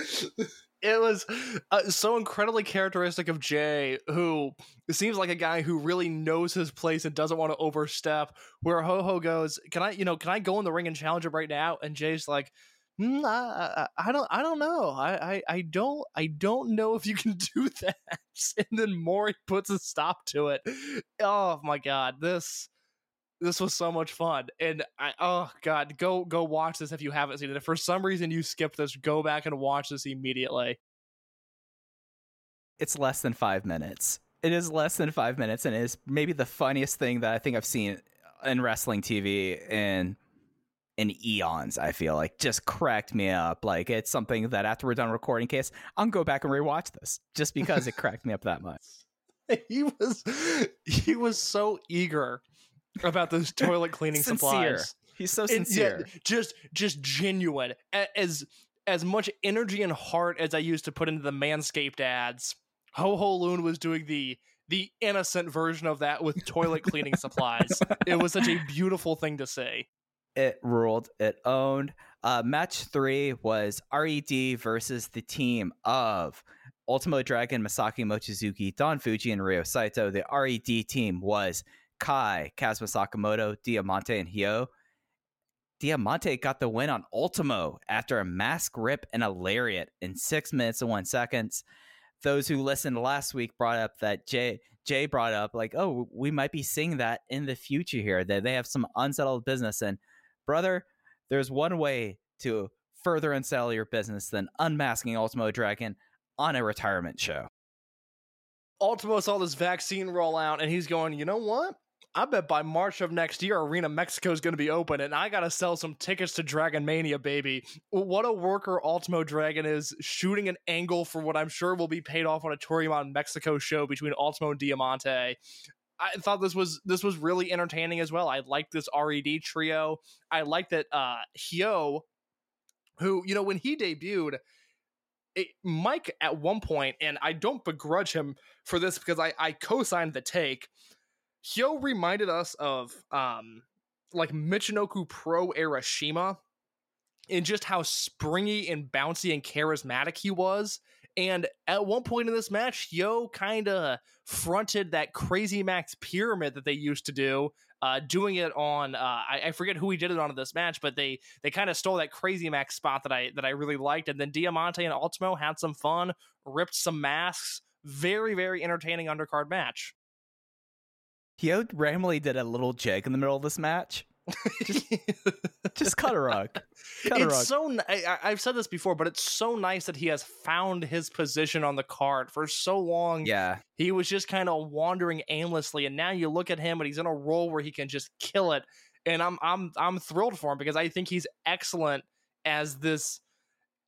[0.83, 1.27] It was
[1.71, 4.53] uh, so incredibly characteristic of Jay, who
[4.91, 8.35] seems like a guy who really knows his place and doesn't want to overstep.
[8.63, 10.97] Where Ho Ho goes, "Can I, you know, can I go in the ring and
[10.97, 12.51] challenge him right now?" And Jay's like,
[13.01, 14.91] mm, I, I, don't, I don't know.
[14.91, 17.97] I, I, I don't, I don't know if you can do that.
[18.57, 20.63] And then Mori puts a stop to it.
[21.21, 22.69] Oh my god, this.
[23.41, 27.11] This was so much fun, and I oh god, go go watch this if you
[27.11, 27.57] haven't seen it.
[27.57, 30.79] If for some reason you skipped this, go back and watch this immediately.
[32.79, 34.21] It's less than five minutes.
[34.43, 37.39] It is less than five minutes, and it is maybe the funniest thing that I
[37.39, 38.01] think I've seen
[38.45, 40.17] in wrestling TV in
[40.97, 41.79] in eons.
[41.79, 43.65] I feel like just cracked me up.
[43.65, 47.21] Like it's something that after we're done recording, case I'll go back and rewatch this
[47.35, 48.83] just because it cracked me up that much.
[49.69, 50.23] he was
[50.85, 52.43] he was so eager
[53.03, 54.79] about those toilet cleaning Sincere.
[54.79, 54.95] supplies.
[55.17, 56.05] He's so sincere.
[56.07, 57.75] yeah, just just genuine.
[58.17, 58.45] As
[58.87, 62.57] as much energy and heart as I used to put into the Manscaped ads,
[62.95, 64.39] Ho Ho Lun was doing the
[64.69, 67.69] the innocent version of that with toilet cleaning supplies.
[68.07, 69.89] It was such a beautiful thing to say.
[70.37, 71.09] It ruled.
[71.19, 71.93] It owned.
[72.23, 76.43] Uh, match three was RED versus the team of
[76.89, 80.11] Ultimo Dragon, Masaaki Mochizuki, Don Fujii, and Ryo Saito.
[80.11, 81.65] The RED team was
[82.01, 84.67] Kai, Kazma Sakamoto, Diamante, and Hyo.
[85.79, 90.53] Diamante got the win on Ultimo after a mask rip and a lariat in six
[90.53, 91.63] minutes and one seconds.
[92.23, 96.31] Those who listened last week brought up that Jay Jay brought up like, oh, we
[96.31, 98.25] might be seeing that in the future here.
[98.25, 99.99] That they have some unsettled business, and
[100.47, 100.85] brother,
[101.29, 102.69] there's one way to
[103.03, 105.97] further unsettle your business than unmasking Ultimo Dragon
[106.39, 107.49] on a retirement show.
[108.81, 111.75] Ultimo saw this vaccine roll out, and he's going, you know what?
[112.15, 115.15] I bet by March of next year, Arena Mexico is going to be open, and
[115.15, 117.65] I got to sell some tickets to Dragon Mania, baby.
[117.91, 122.01] What a worker Ultimo Dragon is, shooting an angle for what I'm sure will be
[122.01, 125.37] paid off on a Toryumon Mexico show between Ultimo and Diamante.
[126.01, 128.29] I thought this was this was really entertaining as well.
[128.29, 129.99] I liked this RED trio.
[130.31, 132.01] I like that uh Hyo,
[132.99, 134.39] who you know when he debuted,
[135.35, 138.35] it, Mike at one point, and I don't begrudge him
[138.65, 140.69] for this because I, I co-signed the take.
[141.45, 143.63] Hyo reminded us of um
[144.13, 146.39] like Michinoku Pro era CIMA
[147.29, 150.81] and just how springy and bouncy and charismatic he was.
[151.17, 156.55] And at one point in this match, Hyo kind of fronted that Crazy Max pyramid
[156.55, 157.51] that they used to do,
[157.83, 160.55] uh, doing it on uh, I, I forget who he did it on in this
[160.55, 163.51] match, but they they kind of stole that Crazy Max spot that I that I
[163.51, 164.09] really liked.
[164.09, 166.13] And then Diamante and Ultimo had some fun,
[166.45, 167.63] ripped some masks.
[167.85, 169.95] Very very entertaining undercard match.
[171.41, 174.07] Hyo randomly did a little jig in the middle of this match.
[175.75, 176.51] Just cut a rug.
[177.09, 177.33] Cut a rug.
[177.33, 181.65] it's so—I've said this before, but it's so nice that he has found his position
[181.65, 182.31] on the card.
[182.31, 183.59] For so long, yeah.
[183.77, 186.99] he was just kind of wandering aimlessly, and now you look at him and he's
[186.99, 188.65] in a role where he can just kill it.
[189.07, 192.05] And I'm I'm I'm thrilled for him because I think he's excellent
[192.45, 193.21] as this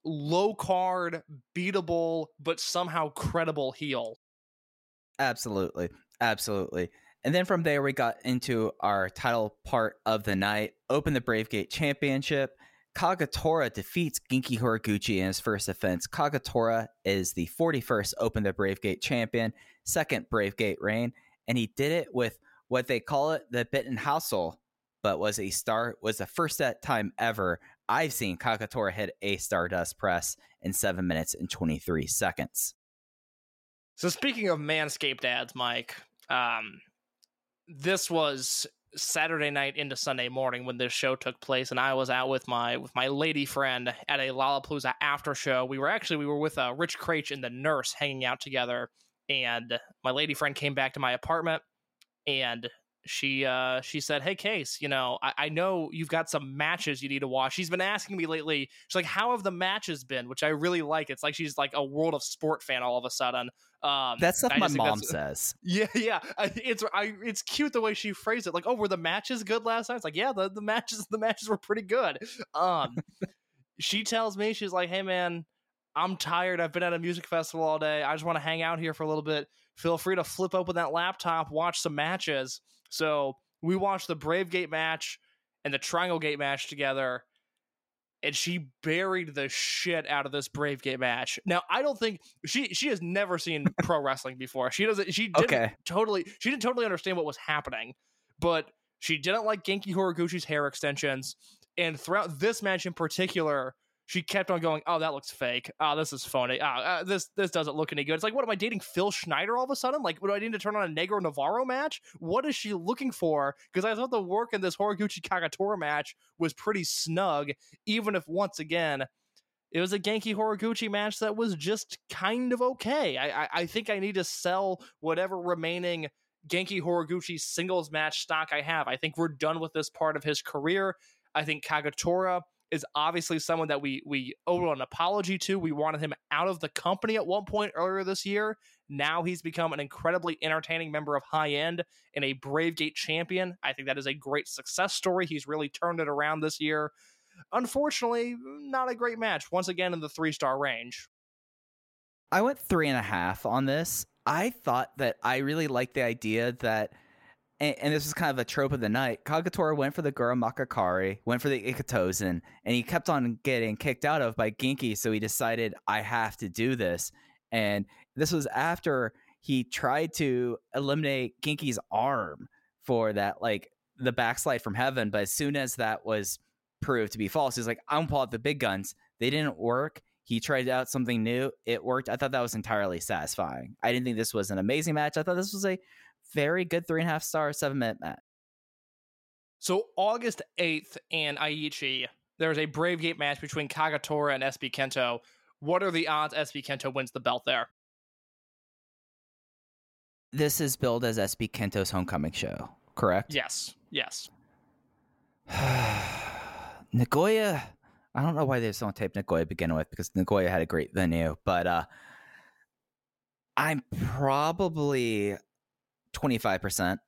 [0.05, 1.23] low card,
[1.55, 4.17] beatable, but somehow credible heel.
[5.19, 5.91] Absolutely.
[6.21, 6.89] Absolutely.
[7.25, 11.21] And then from there, we got into our title part of the night Open the
[11.21, 12.57] Brave Gate Championship.
[12.97, 16.07] Kagatora defeats Genki Horiguchi in his first defense.
[16.07, 19.53] Kagatora is the 41st Open the Brave Gate champion,
[19.85, 21.13] second Brave Gate reign,
[21.49, 22.39] and he did it with
[22.69, 24.61] what they call it the Bitten Hassel,
[25.03, 29.99] but was a star was the first time ever I've seen Kagatora hit a Stardust
[29.99, 32.75] press in seven minutes and 23 seconds.
[33.97, 35.95] So speaking of Manscaped ads, Mike,
[36.31, 36.81] um,
[37.69, 42.11] this was Saturday night into Sunday morning when this show took place, and I was
[42.11, 45.65] out with my with my lady friend at a Lollapalooza after show.
[45.65, 48.91] We were actually we were with uh, Rich Craich and the nurse hanging out together,
[49.29, 51.63] and my lady friend came back to my apartment,
[52.27, 52.69] and
[53.05, 57.03] she uh she said hey case you know I, I know you've got some matches
[57.03, 60.05] you need to watch she's been asking me lately she's like how have the matches
[60.05, 62.99] been which i really like it's like she's like a world of sport fan all
[62.99, 63.51] of a sudden
[63.83, 65.57] um That's stuff my mom says.
[65.65, 66.21] yeah, yeah.
[66.39, 68.55] It's I, it's cute the way she phrased it.
[68.55, 69.97] Like, oh, were the matches good last night?
[69.97, 72.19] It's like, yeah, the, the matches the matches were pretty good.
[72.55, 72.95] Um,
[73.81, 75.45] she tells me she's like, hey man,
[75.97, 76.61] I'm tired.
[76.61, 78.03] I've been at a music festival all day.
[78.03, 79.49] I just want to hang out here for a little bit.
[79.77, 82.61] Feel free to flip open that laptop, watch some matches.
[82.93, 85.19] So we watched the Brave Gate match
[85.65, 87.25] and the Triangle Gate match together.
[88.23, 91.41] And she buried the shit out of this Brave Gate match.
[91.45, 94.71] Now, I don't think she she has never seen pro wrestling before.
[94.71, 95.13] She doesn't.
[95.13, 95.73] She didn't Okay.
[95.85, 96.27] totally.
[96.39, 97.95] She didn't totally understand what was happening,
[98.39, 98.71] but
[99.01, 101.35] she didn't like Genki Horiguchi's hair extensions.
[101.79, 103.75] And throughout this match in particular,
[104.07, 105.71] she kept on going, "Oh, that looks fake.
[105.81, 106.61] Oh, this is phony.
[106.61, 109.11] Oh, uh, this this doesn't look any good." It's like, what am I dating Phil
[109.11, 110.03] Schneider all of a sudden?
[110.03, 112.03] Like, do I need to turn on a Negro Navarro match?
[112.19, 113.55] What is she looking for?
[113.73, 117.51] Because I thought the work in this Horiguchi Kagatora match was pretty snug,
[117.87, 119.05] even if once again
[119.73, 123.17] it was a Genki Horiguchi match that was just kind of okay.
[123.17, 126.09] I, I I think I need to sell whatever remaining
[126.47, 128.89] Genki Horiguchi singles match stock I have.
[128.89, 130.97] I think we're done with this part of his career.
[131.35, 132.43] I think Kagatora
[132.73, 135.59] is obviously someone that we we owe an apology to.
[135.59, 138.57] We wanted him out of the company at one point earlier this year.
[138.89, 141.85] Now he's become an incredibly entertaining member of High End
[142.17, 143.57] and a Brave Gate champion.
[143.63, 145.27] I think that is a great success story.
[145.27, 146.93] He's really turned it around this year.
[147.53, 149.53] Unfortunately, not a great match.
[149.53, 151.09] Once again in the three star range.
[152.33, 154.07] I went three and a half on this.
[154.25, 156.95] I thought that I really liked the idea that,
[157.63, 159.25] and, and this is kind of a trope of the night.
[159.25, 163.77] Kagatora went for the Gura Makakari, went for the Ikitozen, and he kept on getting
[163.77, 164.99] kicked out of by Genki.
[164.99, 167.13] So he decided, I have to do this.
[167.53, 167.87] And
[168.17, 172.49] this was after he tried to eliminate Genki's arm
[172.83, 175.11] for that, like the backslide from heaven.
[175.11, 176.41] But as soon as that was
[176.81, 178.97] proved to be false, he's like, I'm pull out the big guns.
[179.21, 180.03] They didn't work.
[180.25, 181.53] He tried out something new.
[181.65, 182.09] It worked.
[182.09, 183.77] I thought that was entirely satisfying.
[183.85, 185.17] I didn't think this was an amazing match.
[185.17, 185.79] I thought this was a
[186.33, 188.21] very good three and a half star, seven minute match.
[189.59, 192.07] So August 8th and Aichi,
[192.39, 195.21] there's a Brave Gate match between Kagatora and SB Kento.
[195.61, 197.69] What are the odds SB Kento wins the belt there?
[200.33, 203.33] This is billed as SB Kento's homecoming show, correct?
[203.33, 203.75] Yes.
[203.91, 204.31] Yes.
[206.93, 207.63] Nagoya.
[208.15, 210.61] I don't know why they just don't tape Nagoya to begin with because Nagoya had
[210.61, 211.85] a great venue, but uh
[213.57, 213.83] I'm
[214.17, 215.37] probably
[216.13, 217.01] twenty five percent,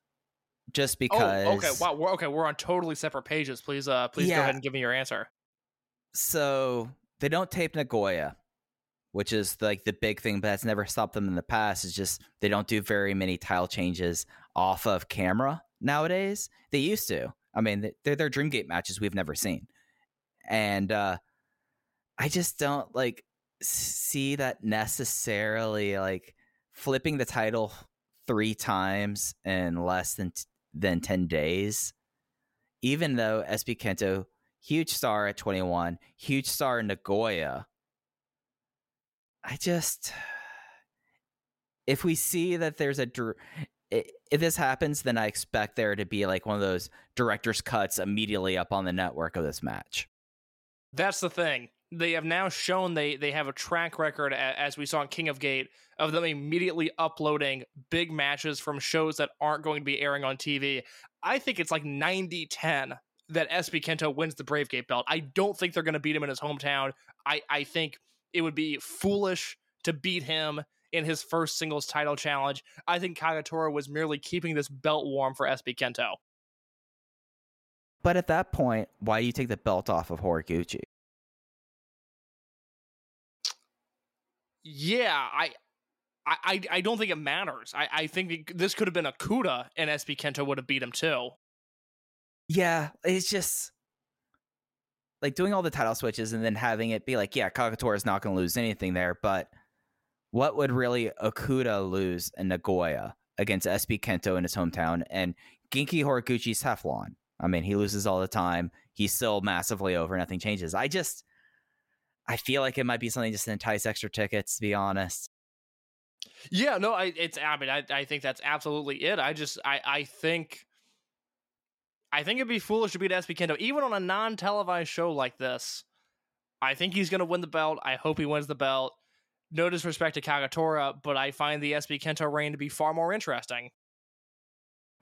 [0.71, 1.45] just because.
[1.45, 1.71] Oh, okay.
[1.79, 1.95] Wow.
[1.95, 3.61] We're, okay, we're on totally separate pages.
[3.61, 5.27] Please, uh, please go ahead and give me your answer.
[6.13, 8.35] So they don't tape Nagoya,
[9.11, 11.85] which is like the big thing, but that's never stopped them in the past.
[11.85, 14.25] It's just they don't do very many tile changes
[14.55, 16.49] off of camera nowadays.
[16.71, 17.33] They used to.
[17.53, 19.67] I mean, they're their Dreamgate matches we've never seen,
[20.49, 21.17] and uh,
[22.17, 23.23] I just don't like
[23.61, 26.35] see that necessarily like
[26.73, 27.71] flipping the title
[28.27, 30.33] three times in less than
[30.73, 31.93] than ten days.
[32.81, 34.25] Even though SB Kento
[34.65, 37.67] huge star at 21, huge star in Nagoya.
[39.43, 40.11] I just
[41.85, 43.07] if we see that there's a
[43.91, 47.99] if this happens, then I expect there to be like one of those director's cuts
[47.99, 50.09] immediately up on the network of this match.
[50.91, 51.69] That's the thing.
[51.91, 55.29] They have now shown they they have a track record, as we saw in King
[55.29, 60.01] of Gate, of them immediately uploading big matches from shows that aren't going to be
[60.01, 60.83] airing on TV.
[61.23, 62.95] I think it's like 90 10
[63.29, 65.05] that SB Kento wins the Brave Gate belt.
[65.07, 66.91] I don't think they're going to beat him in his hometown.
[67.25, 67.97] I, I think
[68.33, 72.63] it would be foolish to beat him in his first singles title challenge.
[72.87, 76.13] I think Kagatora was merely keeping this belt warm for SB Kento.
[78.03, 80.81] But at that point, why do you take the belt off of Horiguchi?
[84.65, 85.51] Yeah, I.
[86.27, 87.71] I, I, don't think it matters.
[87.75, 90.91] I, I think this could have been Okuda, and SB Kento would have beat him
[90.91, 91.29] too.
[92.47, 93.71] Yeah, it's just
[95.21, 98.05] like doing all the title switches and then having it be like, yeah, Kagatora is
[98.05, 99.49] not going to lose anything there, but
[100.31, 105.33] what would really Okuda lose in Nagoya against SB Kento in his hometown and
[105.71, 107.15] Genki Horiguchi's Teflon?
[107.39, 108.71] I mean, he loses all the time.
[108.93, 110.17] He's still massively over.
[110.17, 110.73] Nothing changes.
[110.73, 111.23] I just,
[112.27, 115.29] I feel like it might be something just to entice extra tickets, to be honest.
[116.51, 119.19] Yeah, no, I it's I mean I, I think that's absolutely it.
[119.19, 120.65] I just I I think
[122.11, 125.11] I think it'd be foolish to beat SB Kento even on a non televised show
[125.11, 125.83] like this.
[126.61, 127.79] I think he's gonna win the belt.
[127.83, 128.95] I hope he wins the belt.
[129.51, 133.13] No disrespect to Kagatora, but I find the SB Kento reign to be far more
[133.13, 133.69] interesting.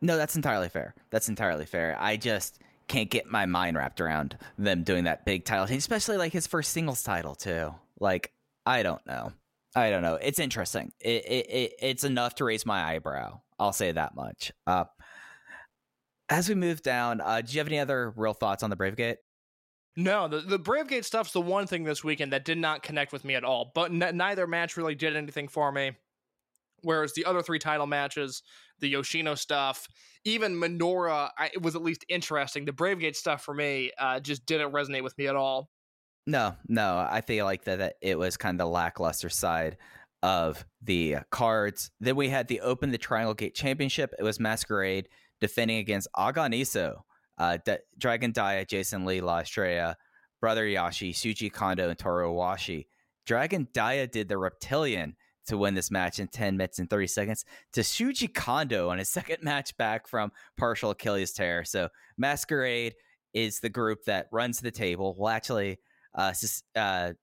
[0.01, 0.93] No, that's entirely fair.
[1.11, 1.95] That's entirely fair.
[1.97, 6.17] I just can't get my mind wrapped around them doing that big title change, especially
[6.17, 7.73] like his first singles title too.
[7.99, 8.31] Like,
[8.65, 9.33] I don't know.
[9.75, 10.15] I don't know.
[10.15, 10.91] It's interesting.
[10.99, 13.41] It, it, it it's enough to raise my eyebrow.
[13.57, 14.51] I'll say that much.
[14.67, 14.85] Uh,
[16.29, 18.95] as we move down, uh, do you have any other real thoughts on the Brave
[18.95, 19.17] Gate?
[19.95, 23.23] No, the the Bravegate stuff's the one thing this weekend that did not connect with
[23.23, 23.71] me at all.
[23.75, 25.91] But n- neither match really did anything for me.
[26.83, 28.43] Whereas the other three title matches,
[28.79, 29.87] the Yoshino stuff,
[30.25, 32.65] even Minoura, I, it was at least interesting.
[32.65, 35.69] The Bravegate stuff for me uh, just didn't resonate with me at all.
[36.27, 37.05] No, no.
[37.09, 39.77] I feel like that, that it was kind of the lackluster side
[40.21, 41.91] of the cards.
[41.99, 44.13] Then we had the Open the Triangle Gate Championship.
[44.17, 45.09] It was Masquerade
[45.41, 47.01] defending against Aganiso,
[47.37, 49.97] uh, D- Dragon Dia, Jason Lee, La Estrella,
[50.39, 52.87] Brother Yashi, Shuji Kondo, and Toru Owashi.
[53.25, 55.15] Dragon Dia did the Reptilian
[55.47, 59.09] to win this match in 10 minutes and 30 seconds to Shuji Kondo on his
[59.11, 61.63] second match back from partial Achilles tear.
[61.63, 62.93] So Masquerade
[63.33, 65.15] is the group that runs the table.
[65.17, 65.79] Well, actually,
[66.15, 66.33] uh,
[66.75, 67.13] uh,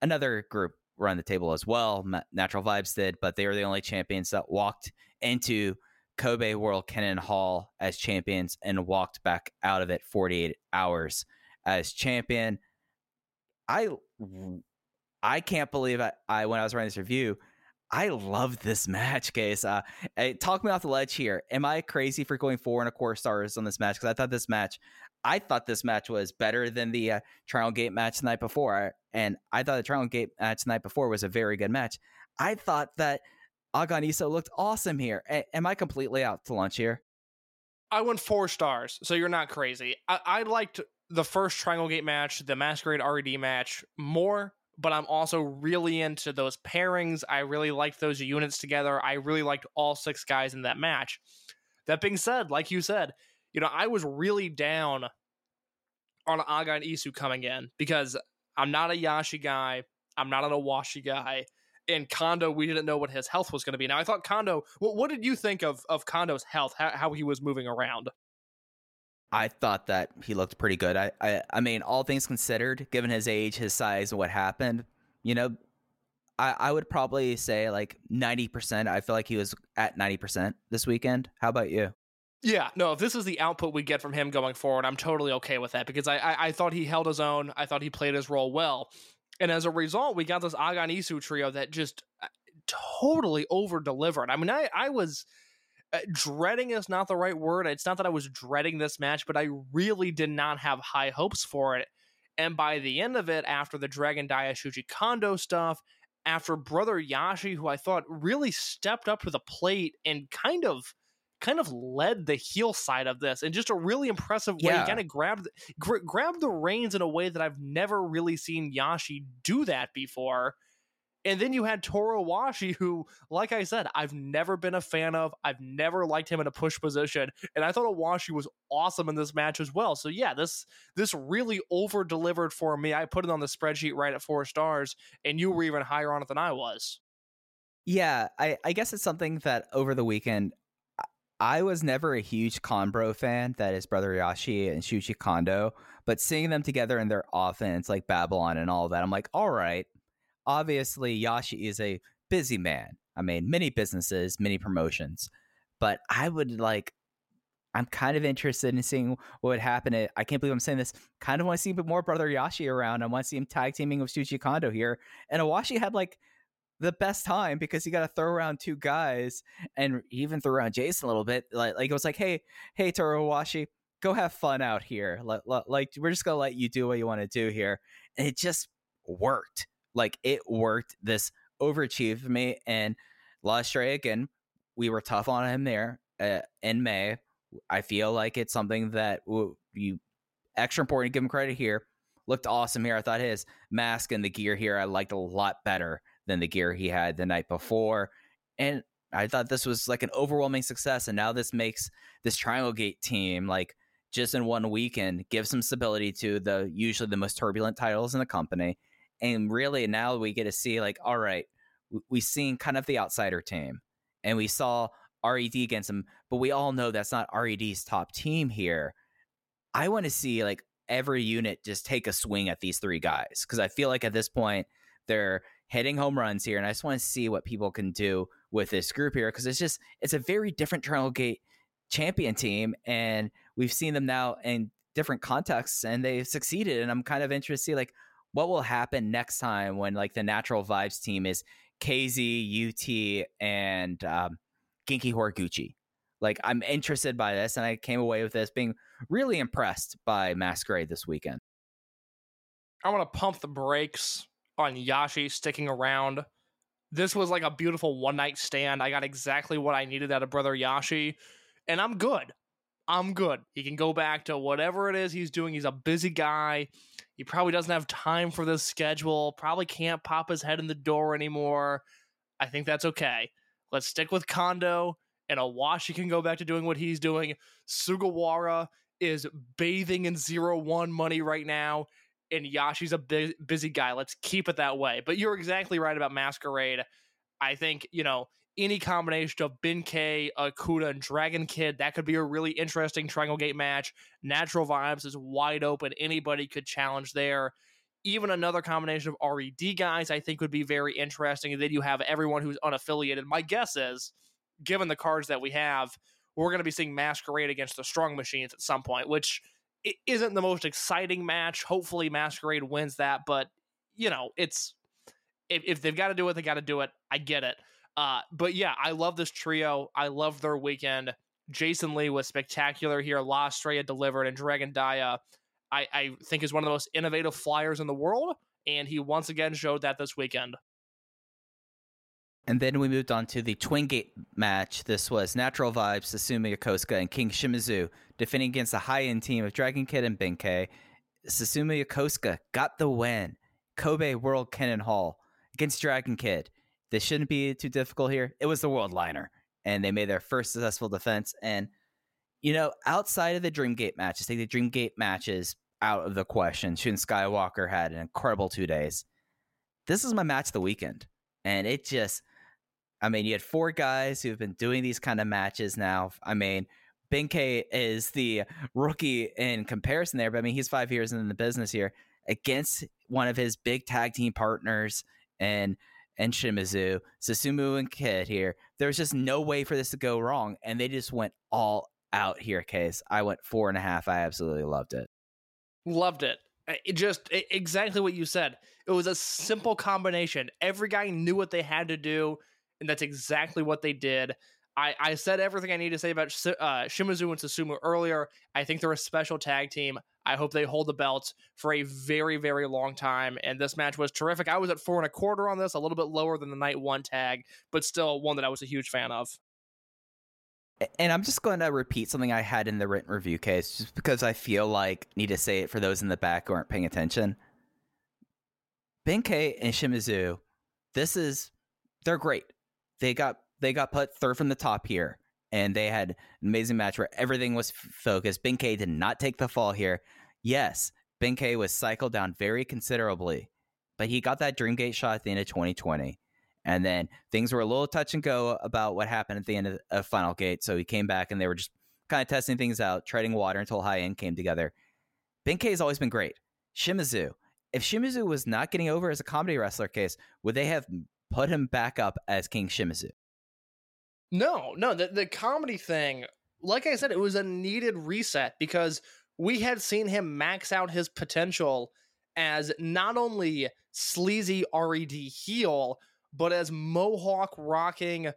[0.00, 2.06] another group run the table as well.
[2.32, 5.74] Natural Vibes did, but they were the only champions that walked into
[6.18, 11.24] Kobe World Kinen Hall as champions and walked back out of it 48 hours
[11.64, 12.58] as champion.
[13.68, 13.88] I
[15.22, 17.38] I can't believe I, I when I was writing this review,
[17.90, 19.64] I love this match, case.
[19.64, 19.82] Uh,
[20.16, 21.42] hey, talk me off the ledge here.
[21.50, 23.96] Am I crazy for going four and a quarter stars on this match?
[23.96, 24.78] Because I thought this match,
[25.24, 28.92] I thought this match was better than the uh, Trial Gate match the night before,
[29.12, 31.98] and I thought the Trial Gate match the night before was a very good match.
[32.38, 33.20] I thought that
[33.76, 35.22] Aganiso looked awesome here.
[35.30, 37.02] A- am I completely out to lunch here?
[37.90, 39.96] I went four stars, so you're not crazy.
[40.08, 40.80] I, I liked
[41.10, 46.32] the first Triangle Gate match, the Masquerade RED match more, but I'm also really into
[46.32, 47.22] those pairings.
[47.28, 49.04] I really liked those units together.
[49.04, 51.20] I really liked all six guys in that match.
[51.86, 53.12] That being said, like you said,
[53.52, 55.04] you know, I was really down
[56.26, 58.16] on Aga and Isu coming in because
[58.56, 59.82] I'm not a Yashi guy.
[60.16, 61.44] I'm not an Owashi guy.
[61.88, 63.88] And Kondo, we didn't know what his health was going to be.
[63.88, 64.62] Now, I thought Kondo.
[64.78, 66.74] What, what did you think of of Kondo's health?
[66.78, 68.08] How, how he was moving around?
[69.32, 70.96] I thought that he looked pretty good.
[70.96, 74.84] I, I, I mean, all things considered, given his age, his size, and what happened,
[75.22, 75.56] you know,
[76.38, 78.88] I, I would probably say like ninety percent.
[78.88, 81.30] I feel like he was at ninety percent this weekend.
[81.40, 81.94] How about you?
[82.42, 82.92] Yeah, no.
[82.92, 85.72] If this is the output we get from him going forward, I'm totally okay with
[85.72, 87.52] that because I, I, I thought he held his own.
[87.56, 88.90] I thought he played his role well,
[89.40, 92.26] and as a result, we got this Agan Isu trio that just uh,
[92.66, 94.30] totally over delivered.
[94.30, 95.24] I mean, I I was
[95.92, 97.66] Uh, dreading is not the right word.
[97.66, 101.10] It's not that I was dreading this match, but I really did not have high
[101.10, 101.88] hopes for it.
[102.38, 105.80] And by the end of it, after the Dragon Dia Shuji Kondo stuff,
[106.24, 110.94] after Brother Yashi, who I thought really stepped up to the plate and kind of
[111.40, 114.72] kind of led the heel side of this in just a really impressive way.
[114.72, 114.82] Yeah.
[114.82, 115.48] He kind of grabbed
[115.78, 119.90] gra- grabbed the reins in a way that I've never really seen Yashi do that
[119.92, 120.54] before.
[121.24, 125.14] And then you had Toru Owashi, who, like I said, I've never been a fan
[125.14, 125.32] of.
[125.44, 129.14] I've never liked him in a push position, and I thought Owashi was awesome in
[129.14, 129.94] this match as well.
[129.94, 130.66] So yeah, this
[130.96, 132.92] this really over delivered for me.
[132.92, 136.12] I put it on the spreadsheet right at four stars, and you were even higher
[136.12, 137.00] on it than I was.
[137.84, 140.52] Yeah, I, I guess it's something that over the weekend,
[141.40, 143.54] I- was never a huge Conbro fan.
[143.58, 145.72] That is Brother Yashi and Shuji Kondo,
[146.06, 149.50] but seeing them together in their offense, like Babylon and all that, I'm like, all
[149.50, 149.86] right.
[150.46, 152.00] Obviously, Yashi is a
[152.30, 152.96] busy man.
[153.16, 155.30] I mean, many businesses, many promotions,
[155.78, 156.92] but I would like,
[157.74, 159.10] I'm kind of interested in seeing
[159.40, 159.94] what would happen.
[160.16, 160.92] I can't believe I'm saying this.
[161.20, 163.02] Kind of want to see a bit more Brother Yashi around.
[163.02, 164.98] I want to see him tag teaming with Shuji Kondo here.
[165.30, 166.18] And Owashi had like
[166.80, 169.42] the best time because he got to throw around two guys
[169.76, 171.44] and even threw around Jason a little bit.
[171.52, 172.42] Like, like it was like, hey,
[172.74, 173.66] hey, Toru Owashi,
[174.02, 175.20] go have fun out here.
[175.24, 177.80] Like, like we're just gonna let you do what you want to do here.
[178.18, 178.68] And it just
[179.06, 179.66] worked.
[179.94, 180.96] Like it worked.
[181.02, 182.96] This overachieved me and
[183.42, 184.28] La Estrella again.
[184.76, 187.18] We were tough on him there uh, in May.
[187.68, 189.20] I feel like it's something that
[189.74, 189.98] you
[190.56, 191.86] extra important to give him credit here.
[192.26, 192.96] Looked awesome here.
[192.96, 196.48] I thought his mask and the gear here I liked a lot better than the
[196.48, 198.10] gear he had the night before.
[198.58, 198.82] And
[199.12, 201.08] I thought this was like an overwhelming success.
[201.08, 201.90] And now this makes
[202.24, 203.76] this Triangle Gate team like
[204.12, 208.20] just in one weekend give some stability to the usually the most turbulent titles in
[208.20, 208.78] the company.
[209.22, 211.46] And really now we get to see like, all right,
[212.10, 213.80] we've seen kind of the outsider team
[214.24, 214.88] and we saw
[215.24, 218.94] RED against them, but we all know that's not RED's top team here.
[219.72, 223.44] I want to see like every unit just take a swing at these three guys
[223.46, 224.66] because I feel like at this point
[225.08, 228.28] they're hitting home runs here, and I just want to see what people can do
[228.50, 231.40] with this group here because it's just it's a very different Triangle Gate
[231.90, 236.82] champion team, and we've seen them now in different contexts, and they've succeeded.
[236.82, 237.94] And I'm kind of interested to see like
[238.32, 241.44] what will happen next time when like the Natural Vibes team is
[241.80, 244.38] KZ, UT, and um,
[244.88, 245.74] Genki Horiguchi.
[246.20, 248.74] Like I'm interested by this, and I came away with this being
[249.10, 251.40] really impressed by Masquerade this weekend.
[252.84, 254.26] I want to pump the brakes
[254.56, 256.24] on Yashi sticking around.
[256.92, 258.82] This was like a beautiful one night stand.
[258.82, 261.16] I got exactly what I needed out of Brother Yashi,
[261.66, 262.32] and I'm good.
[262.86, 263.40] I'm good.
[263.54, 265.54] He can go back to whatever it is he's doing.
[265.54, 266.68] He's a busy guy.
[267.16, 270.74] He probably doesn't have time for this schedule, probably can't pop his head in the
[270.74, 271.82] door anymore.
[272.40, 273.30] I think that's okay.
[273.70, 274.98] Let's stick with Kondo,
[275.28, 277.34] and Owashi can go back to doing what he's doing.
[277.68, 278.66] Sugawara
[279.00, 279.26] is
[279.56, 281.86] bathing in zero one money right now
[282.32, 283.92] and Yashi's a bu- busy guy.
[283.92, 285.02] Let's keep it that way.
[285.04, 286.80] But you're exactly right about Masquerade.
[287.40, 288.28] I think, you know,
[288.58, 293.36] any combination of Bin-Kei, Okuda, and Dragon Kid, that could be a really interesting Triangle
[293.36, 293.94] Gate match.
[294.22, 295.92] Natural Vibes is wide open.
[295.98, 297.52] Anybody could challenge there.
[298.04, 301.52] Even another combination of RED guys, I think, would be very interesting.
[301.52, 303.24] And then you have everyone who's unaffiliated.
[303.24, 304.12] My guess is,
[304.62, 305.90] given the cards that we have,
[306.36, 309.40] we're going to be seeing Masquerade against the Strong Machines at some point, which
[310.06, 311.62] isn't the most exciting match.
[311.64, 313.48] Hopefully, Masquerade wins that, but
[313.94, 314.74] you know, it's
[315.48, 316.90] if, if they've got to do it, they got to do it.
[317.10, 317.56] I get it.
[317.96, 319.90] Uh, but yeah, I love this trio.
[319.94, 321.14] I love their weekend.
[321.50, 323.20] Jason Lee was spectacular here.
[323.20, 325.18] La Estrella delivered, and Dragon Dia,
[325.70, 328.36] I, I think, is one of the most innovative flyers in the world.
[328.66, 330.56] And he once again showed that this weekend.
[332.46, 334.84] And then we moved on to the Twin Gate match.
[334.84, 337.88] This was Natural Vibes, Susumu Yokosuka, and King Shimizu
[338.18, 340.68] defending against the high end team of Dragon Kid and Ben K.
[341.28, 343.36] Susumu Yokosuka got the win.
[343.76, 345.20] Kobe World Kinen Hall
[345.54, 346.50] against Dragon Kid.
[346.92, 348.36] This shouldn't be too difficult here.
[348.38, 349.32] It was the World Liner,
[349.64, 351.34] and they made their first successful defense.
[351.42, 351.66] And,
[352.40, 356.76] you know, outside of the Dreamgate matches, take the Dreamgate matches out of the question.
[356.76, 359.04] Shun Skywalker had an incredible two days.
[359.88, 361.06] This is my match of the weekend.
[361.44, 362.22] And it just
[363.02, 366.12] I mean, you had four guys who've been doing these kind of matches now.
[366.22, 366.66] I mean,
[367.10, 368.44] Ben K is the
[368.74, 371.92] rookie in comparison there, but I mean, he's five years in the business here
[372.28, 375.02] against one of his big tag team partners
[375.40, 375.76] and
[376.18, 378.56] and Shimizu, Susumu and Kid here.
[378.78, 382.40] There's just no way for this to go wrong, and they just went all out
[382.40, 382.62] here.
[382.62, 384.08] Case I went four and a half.
[384.08, 385.08] I absolutely loved it.
[385.86, 386.38] Loved it.
[386.84, 388.56] It just it, exactly what you said.
[388.86, 390.50] It was a simple combination.
[390.60, 392.38] Every guy knew what they had to do
[392.82, 394.34] and that's exactly what they did.
[394.76, 398.28] I, I said everything I need to say about uh, Shimizu and Susumu earlier.
[398.56, 400.00] I think they're a special tag team.
[400.24, 403.38] I hope they hold the belts for a very, very long time.
[403.42, 404.48] And this match was terrific.
[404.48, 406.56] I was at four and a quarter on this, a little bit lower than the
[406.56, 409.28] night one tag, but still one that I was a huge fan of.
[410.98, 413.94] And I'm just going to repeat something I had in the written review case, just
[413.94, 416.68] because I feel like need to say it for those in the back who aren't
[416.68, 417.36] paying attention.
[419.04, 420.38] Ben K and Shimizu,
[420.94, 421.50] this is
[422.04, 422.44] they're great
[423.02, 425.18] they got they got put third from the top here,
[425.52, 428.42] and they had an amazing match where everything was f- focused.
[428.42, 430.00] Ben K did not take the fall here.
[430.42, 433.50] Yes, Ben K was cycled down very considerably,
[433.98, 436.18] but he got that Dreamgate shot at the end of 2020.
[436.64, 439.66] And then things were a little touch and go about what happened at the end
[439.66, 440.62] of, of Final Gate.
[440.62, 441.70] So he came back and they were just
[442.08, 444.72] kind of testing things out, treading water until high end came together.
[445.44, 446.34] Ben K has always been great.
[446.76, 447.30] Shimizu,
[447.72, 450.86] if Shimizu was not getting over as a comedy wrestler case, would they have
[451.32, 453.10] put him back up as King Shimizu.
[454.32, 456.26] No, no, the the comedy thing
[456.64, 459.02] like I said, it was a needed reset because
[459.36, 461.92] we had seen him max out his potential
[462.36, 465.98] as not only sleazy RED heel,
[466.32, 468.32] but as Mohawk rocking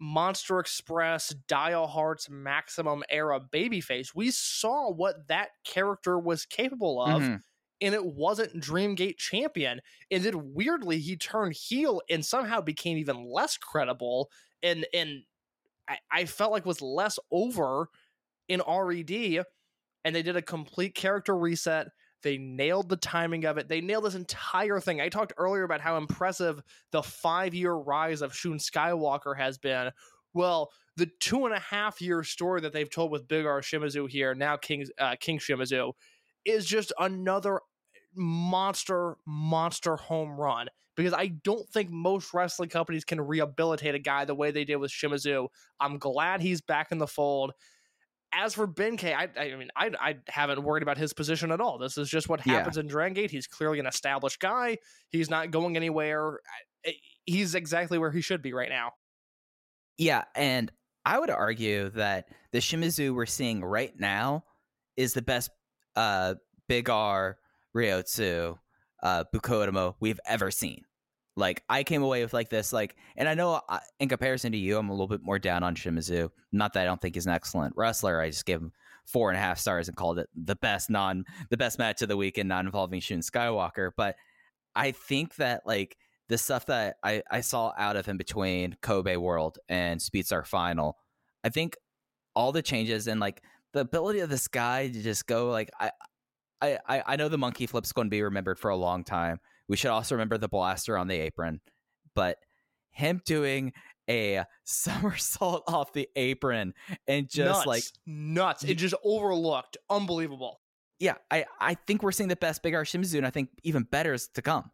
[0.00, 4.12] Monster Express, Dial Hearts, Maximum era babyface.
[4.14, 7.30] We saw what that character was capable of.
[7.30, 7.42] Mhm.
[7.80, 9.80] And it wasn't Dreamgate champion.
[10.10, 14.30] And then weirdly, he turned heel and somehow became even less credible.
[14.62, 15.22] And and
[15.88, 17.88] I, I felt like was less over
[18.48, 19.44] in RED.
[20.04, 21.88] And they did a complete character reset.
[22.22, 23.68] They nailed the timing of it.
[23.68, 25.00] They nailed this entire thing.
[25.00, 26.60] I talked earlier about how impressive
[26.90, 29.90] the five year rise of Shun Skywalker has been.
[30.34, 34.08] Well, the two and a half year story that they've told with Big R Shimizu
[34.08, 35.92] here, now King uh, King Shimizu,
[36.44, 37.60] is just another
[38.14, 40.68] monster, monster home run.
[40.98, 44.76] Because I don't think most wrestling companies can rehabilitate a guy the way they did
[44.76, 45.46] with Shimizu.
[45.80, 47.52] I'm glad he's back in the fold.
[48.34, 51.60] As for Ben K, I, I mean, I, I haven't worried about his position at
[51.60, 51.78] all.
[51.78, 52.54] This is just what Yeah.
[52.54, 53.30] happens in Dragon Gate.
[53.30, 54.78] He's clearly an established guy.
[55.10, 56.40] He's not going anywhere.
[57.24, 58.90] He's exactly where he should be right now.
[59.98, 60.70] Yeah, and
[61.04, 64.44] I would argue that the Shimizu we're seeing right now
[64.96, 65.50] is the best
[65.96, 66.34] uh,
[66.68, 67.38] Big R
[67.74, 68.58] Ryotsu
[69.02, 70.82] uh, Bukodomo we've ever seen.
[71.38, 74.58] Like I came away with like this, like, and I know uh, in comparison to
[74.58, 76.30] you, I'm a little bit more down on Shimizu.
[76.50, 78.20] Not that I don't think he's an excellent wrestler.
[78.20, 78.72] I just gave him
[79.06, 82.08] four and a half stars and called it the best non, the best match of
[82.08, 83.92] the weekend, not involving Shun Skywalker.
[83.96, 84.16] But
[84.74, 85.96] I think that like
[86.28, 90.96] the stuff that I, I saw out of him between Kobe World and Speedstar Final,
[91.44, 91.76] I think
[92.34, 93.42] all the changes and like
[93.72, 95.90] the ability of this guy to just go like I
[96.60, 99.38] I I I know the monkey flip's going to be remembered for a long time.
[99.68, 101.60] We should also remember the blaster on the apron,
[102.14, 102.38] but
[102.90, 103.72] him doing
[104.08, 106.74] a somersault off the apron
[107.06, 108.64] and just nuts, like nuts.
[108.64, 109.76] It just overlooked.
[109.90, 110.60] Unbelievable.
[110.98, 113.82] yeah, I, I think we're seeing the best Big R Shimizu, and I think even
[113.84, 114.70] better is to come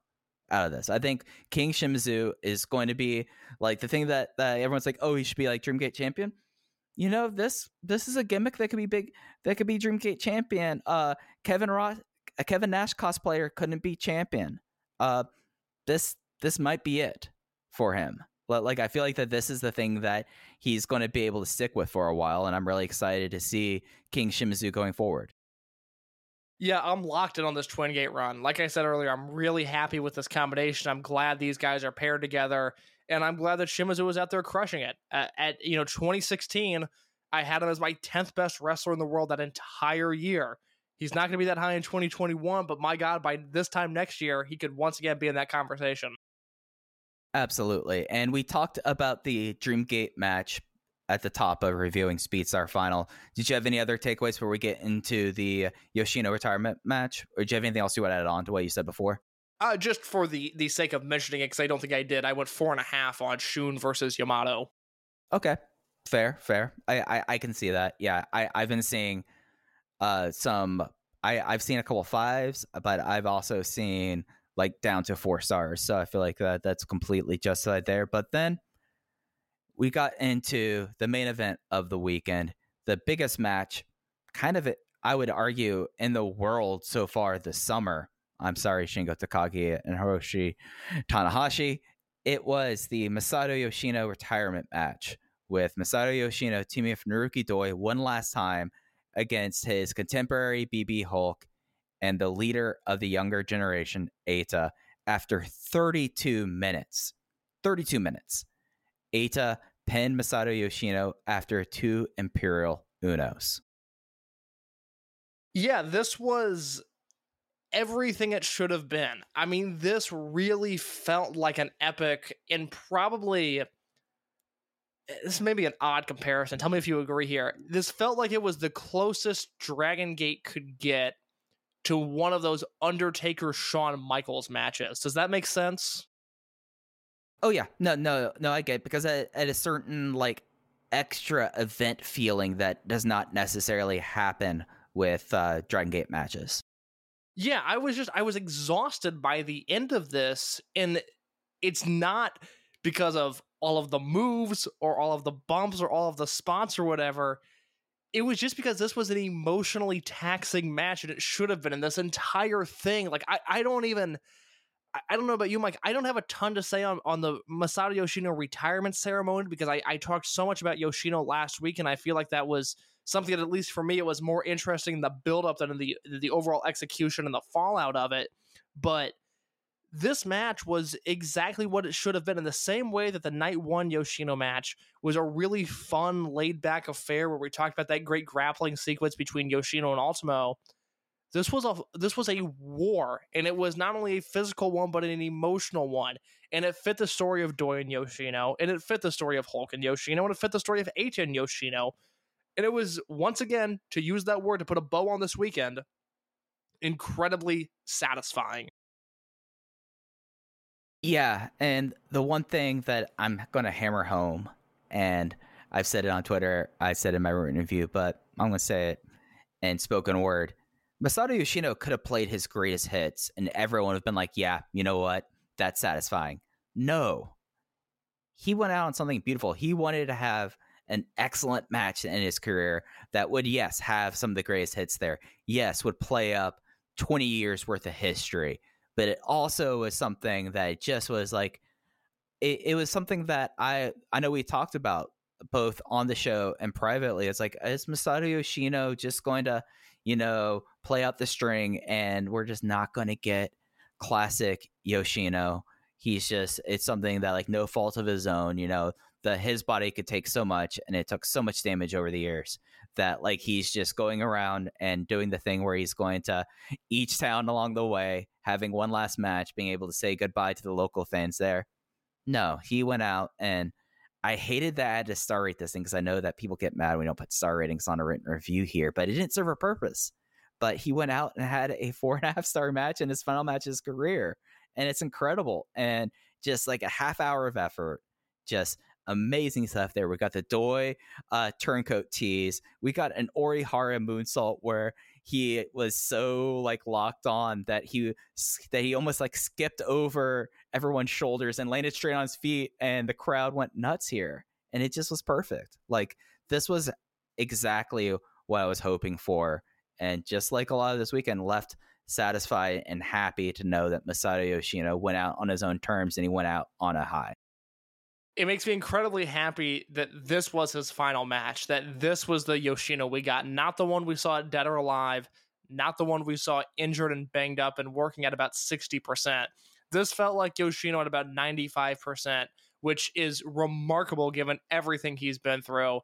[0.51, 0.89] out of this.
[0.89, 3.27] I think King Shimizu is going to be
[3.61, 6.33] like the thing that, that everyone's like, oh, he should be like Dreamgate champion.
[6.97, 9.11] You know, this this is a gimmick that could be big.
[9.45, 10.81] That could be Dreamgate champion.
[10.87, 11.97] Uh, Kevin Ross,
[12.39, 14.61] a Kevin Nash cosplayer couldn't be champion.
[15.01, 15.25] Uh,
[15.87, 17.31] this this might be it
[17.71, 18.23] for him.
[18.47, 20.27] Like, I feel like that this is the thing that
[20.59, 23.31] he's going to be able to stick with for a while, and I'm really excited
[23.31, 25.33] to see King Shimizu going forward.
[26.59, 28.43] Yeah, I'm locked in on this twin gate run.
[28.43, 30.91] Like I said earlier, I'm really happy with this combination.
[30.91, 32.75] I'm glad these guys are paired together,
[33.09, 34.97] and I'm glad that Shimizu was out there crushing it.
[35.11, 36.87] At, at you know 2016,
[37.33, 40.59] I had him as my 10th best wrestler in the world that entire year.
[41.05, 43.93] He's not going to be that high in 2021, but my God, by this time
[43.93, 46.16] next year, he could once again be in that conversation.
[47.35, 48.09] Absolutely.
[48.09, 50.62] And we talked about the Dreamgate match
[51.10, 53.10] at the top of reviewing Speedstar Final.
[53.35, 57.26] Did you have any other takeaways before we get into the Yoshino retirement match?
[57.36, 58.86] Or do you have anything else you want to add on to what you said
[58.86, 59.20] before?
[59.60, 62.24] Uh, just for the the sake of mentioning it, because I don't think I did.
[62.24, 64.70] I went four and a half on Shun versus Yamato.
[65.35, 65.56] Okay.
[66.06, 66.72] Fair, fair.
[66.89, 67.93] I, I, I can see that.
[67.98, 68.24] Yeah.
[68.32, 69.24] I, I've been seeing
[70.01, 70.83] uh some
[71.25, 74.25] I, I've seen a couple fives, but I've also seen
[74.57, 75.81] like down to four stars.
[75.81, 78.07] So I feel like that that's completely justified there.
[78.07, 78.59] But then
[79.77, 82.53] we got into the main event of the weekend,
[82.85, 83.85] the biggest match,
[84.35, 84.69] kind of
[85.03, 88.11] I would argue in the world so far this summer.
[88.39, 90.57] I'm sorry, Shingo Takagi and Hiroshi
[91.11, 91.81] Tanahashi.
[92.27, 95.16] It was the Masato Yoshino retirement match
[95.49, 98.71] with Masato Yoshino teaming with Naruki Doi one last time
[99.16, 101.47] against his contemporary BB Hulk
[102.01, 104.70] and the leader of the younger generation, Eita,
[105.07, 107.15] after 32 minutes.
[107.62, 108.45] 32 minutes.
[109.15, 113.61] Eita pinned Masato Yoshino after two Imperial Unos.
[115.55, 116.82] Yeah, this was
[117.73, 119.23] everything it should have been.
[119.35, 123.62] I mean, this really felt like an epic and probably
[125.22, 126.59] this may be an odd comparison.
[126.59, 127.55] Tell me if you agree here.
[127.68, 131.14] This felt like it was the closest Dragon Gate could get
[131.85, 135.01] to one of those Undertaker Shawn Michaels matches.
[135.01, 136.06] Does that make sense?
[137.43, 138.52] Oh yeah, no, no, no.
[138.52, 140.43] I get it, because at, at a certain like
[140.93, 144.64] extra event feeling that does not necessarily happen
[144.94, 146.62] with uh, Dragon Gate matches.
[147.36, 151.02] Yeah, I was just I was exhausted by the end of this and
[151.60, 152.39] it's not
[152.82, 156.27] because of all of the moves or all of the bumps or all of the
[156.27, 157.41] spots or whatever.
[158.12, 161.73] It was just because this was an emotionally taxing match and it should have been.
[161.73, 164.19] And this entire thing, like I, I don't even
[164.95, 165.77] I- I don't know about you, Mike.
[165.82, 169.69] I don't have a ton to say on, on the Masato Yoshino retirement ceremony because
[169.69, 172.77] I, I talked so much about Yoshino last week and I feel like that was
[173.05, 175.70] something that at least for me it was more interesting in the build up than
[175.73, 178.28] in the the overall execution and the fallout of it.
[178.81, 179.15] But
[179.97, 183.31] this match was exactly what it should have been in the same way that the
[183.31, 187.87] night one Yoshino match was a really fun, laid back affair where we talked about
[187.89, 190.59] that great grappling sequence between Yoshino and Ultimo.
[191.33, 194.91] This was a this was a war, and it was not only a physical one,
[194.91, 196.16] but an emotional one.
[196.51, 199.47] And it fit the story of Doi and Yoshino, and it fit the story of
[199.47, 201.93] Hulk and Yoshino, and it fit the story of Eita and Yoshino.
[202.57, 205.37] And it was once again, to use that word to put a bow on this
[205.37, 205.81] weekend,
[206.83, 208.69] incredibly satisfying.
[211.05, 214.48] Yeah, and the one thing that I'm going to hammer home,
[214.90, 215.36] and
[215.70, 218.59] I've said it on Twitter, I said it in my written review, but I'm going
[218.59, 219.01] to say it
[219.60, 220.55] in spoken word.
[221.05, 224.60] Masato Yoshino could have played his greatest hits, and everyone would have been like, yeah,
[224.72, 225.26] you know what?
[225.59, 226.40] That's satisfying.
[226.74, 227.35] No.
[228.35, 229.52] He went out on something beautiful.
[229.52, 230.56] He wanted to have
[230.89, 232.82] an excellent match in his career
[233.12, 235.18] that would, yes, have some of the greatest hits there.
[235.44, 236.62] Yes, would play up
[236.97, 238.60] 20 years worth of history
[238.97, 241.61] but it also was something that just was like
[242.41, 245.12] it, it was something that I I know we talked about
[245.51, 247.27] both on the show and privately.
[247.27, 249.62] It's like is Masato Yoshino just going to
[250.05, 253.53] you know play out the string and we're just not going to get
[253.99, 255.65] classic Yoshino.
[255.97, 258.59] He's just it's something that like no fault of his own.
[258.59, 258.93] You know
[259.23, 262.19] the his body could take so much and it took so much damage over the
[262.19, 262.59] years
[262.97, 266.45] that like he's just going around and doing the thing where he's going to
[266.91, 270.62] each town along the way, having one last match, being able to say goodbye to
[270.62, 271.66] the local fans there.
[272.27, 273.73] No, he went out and
[274.25, 276.57] I hated that I had to star rate this thing because I know that people
[276.57, 279.35] get mad we don't put star ratings on a written review here, but it didn't
[279.35, 280.12] serve a purpose.
[280.61, 283.23] But he went out and had a four and a half star match in his
[283.23, 284.39] final match of his career.
[284.77, 285.66] And it's incredible.
[285.77, 286.11] And
[286.43, 288.01] just like a half hour of effort,
[288.47, 290.09] just amazing stuff there.
[290.09, 290.97] We got the Doi
[291.31, 292.62] uh, turncoat tease.
[292.81, 298.14] We got an Orihara moonsault where he was so like locked on that he
[298.70, 303.09] that he almost like skipped over everyone's shoulders and landed straight on his feet, and
[303.09, 304.44] the crowd went nuts here.
[304.72, 305.78] And it just was perfect.
[305.89, 306.16] Like
[306.48, 306.90] this was
[307.39, 308.14] exactly
[308.47, 309.62] what I was hoping for,
[309.98, 311.76] and just like a lot of this weekend, left
[312.06, 316.24] satisfied and happy to know that Masato Yoshino went out on his own terms and
[316.24, 317.35] he went out on a high
[318.36, 322.59] it makes me incredibly happy that this was his final match, that this was the
[322.59, 325.28] Yoshino we got, not the one we saw Dead or Alive,
[325.70, 329.47] not the one we saw injured and banged up and working at about 60%.
[329.93, 332.47] This felt like Yoshino at about 95%,
[332.81, 336.01] which is remarkable given everything he's been through.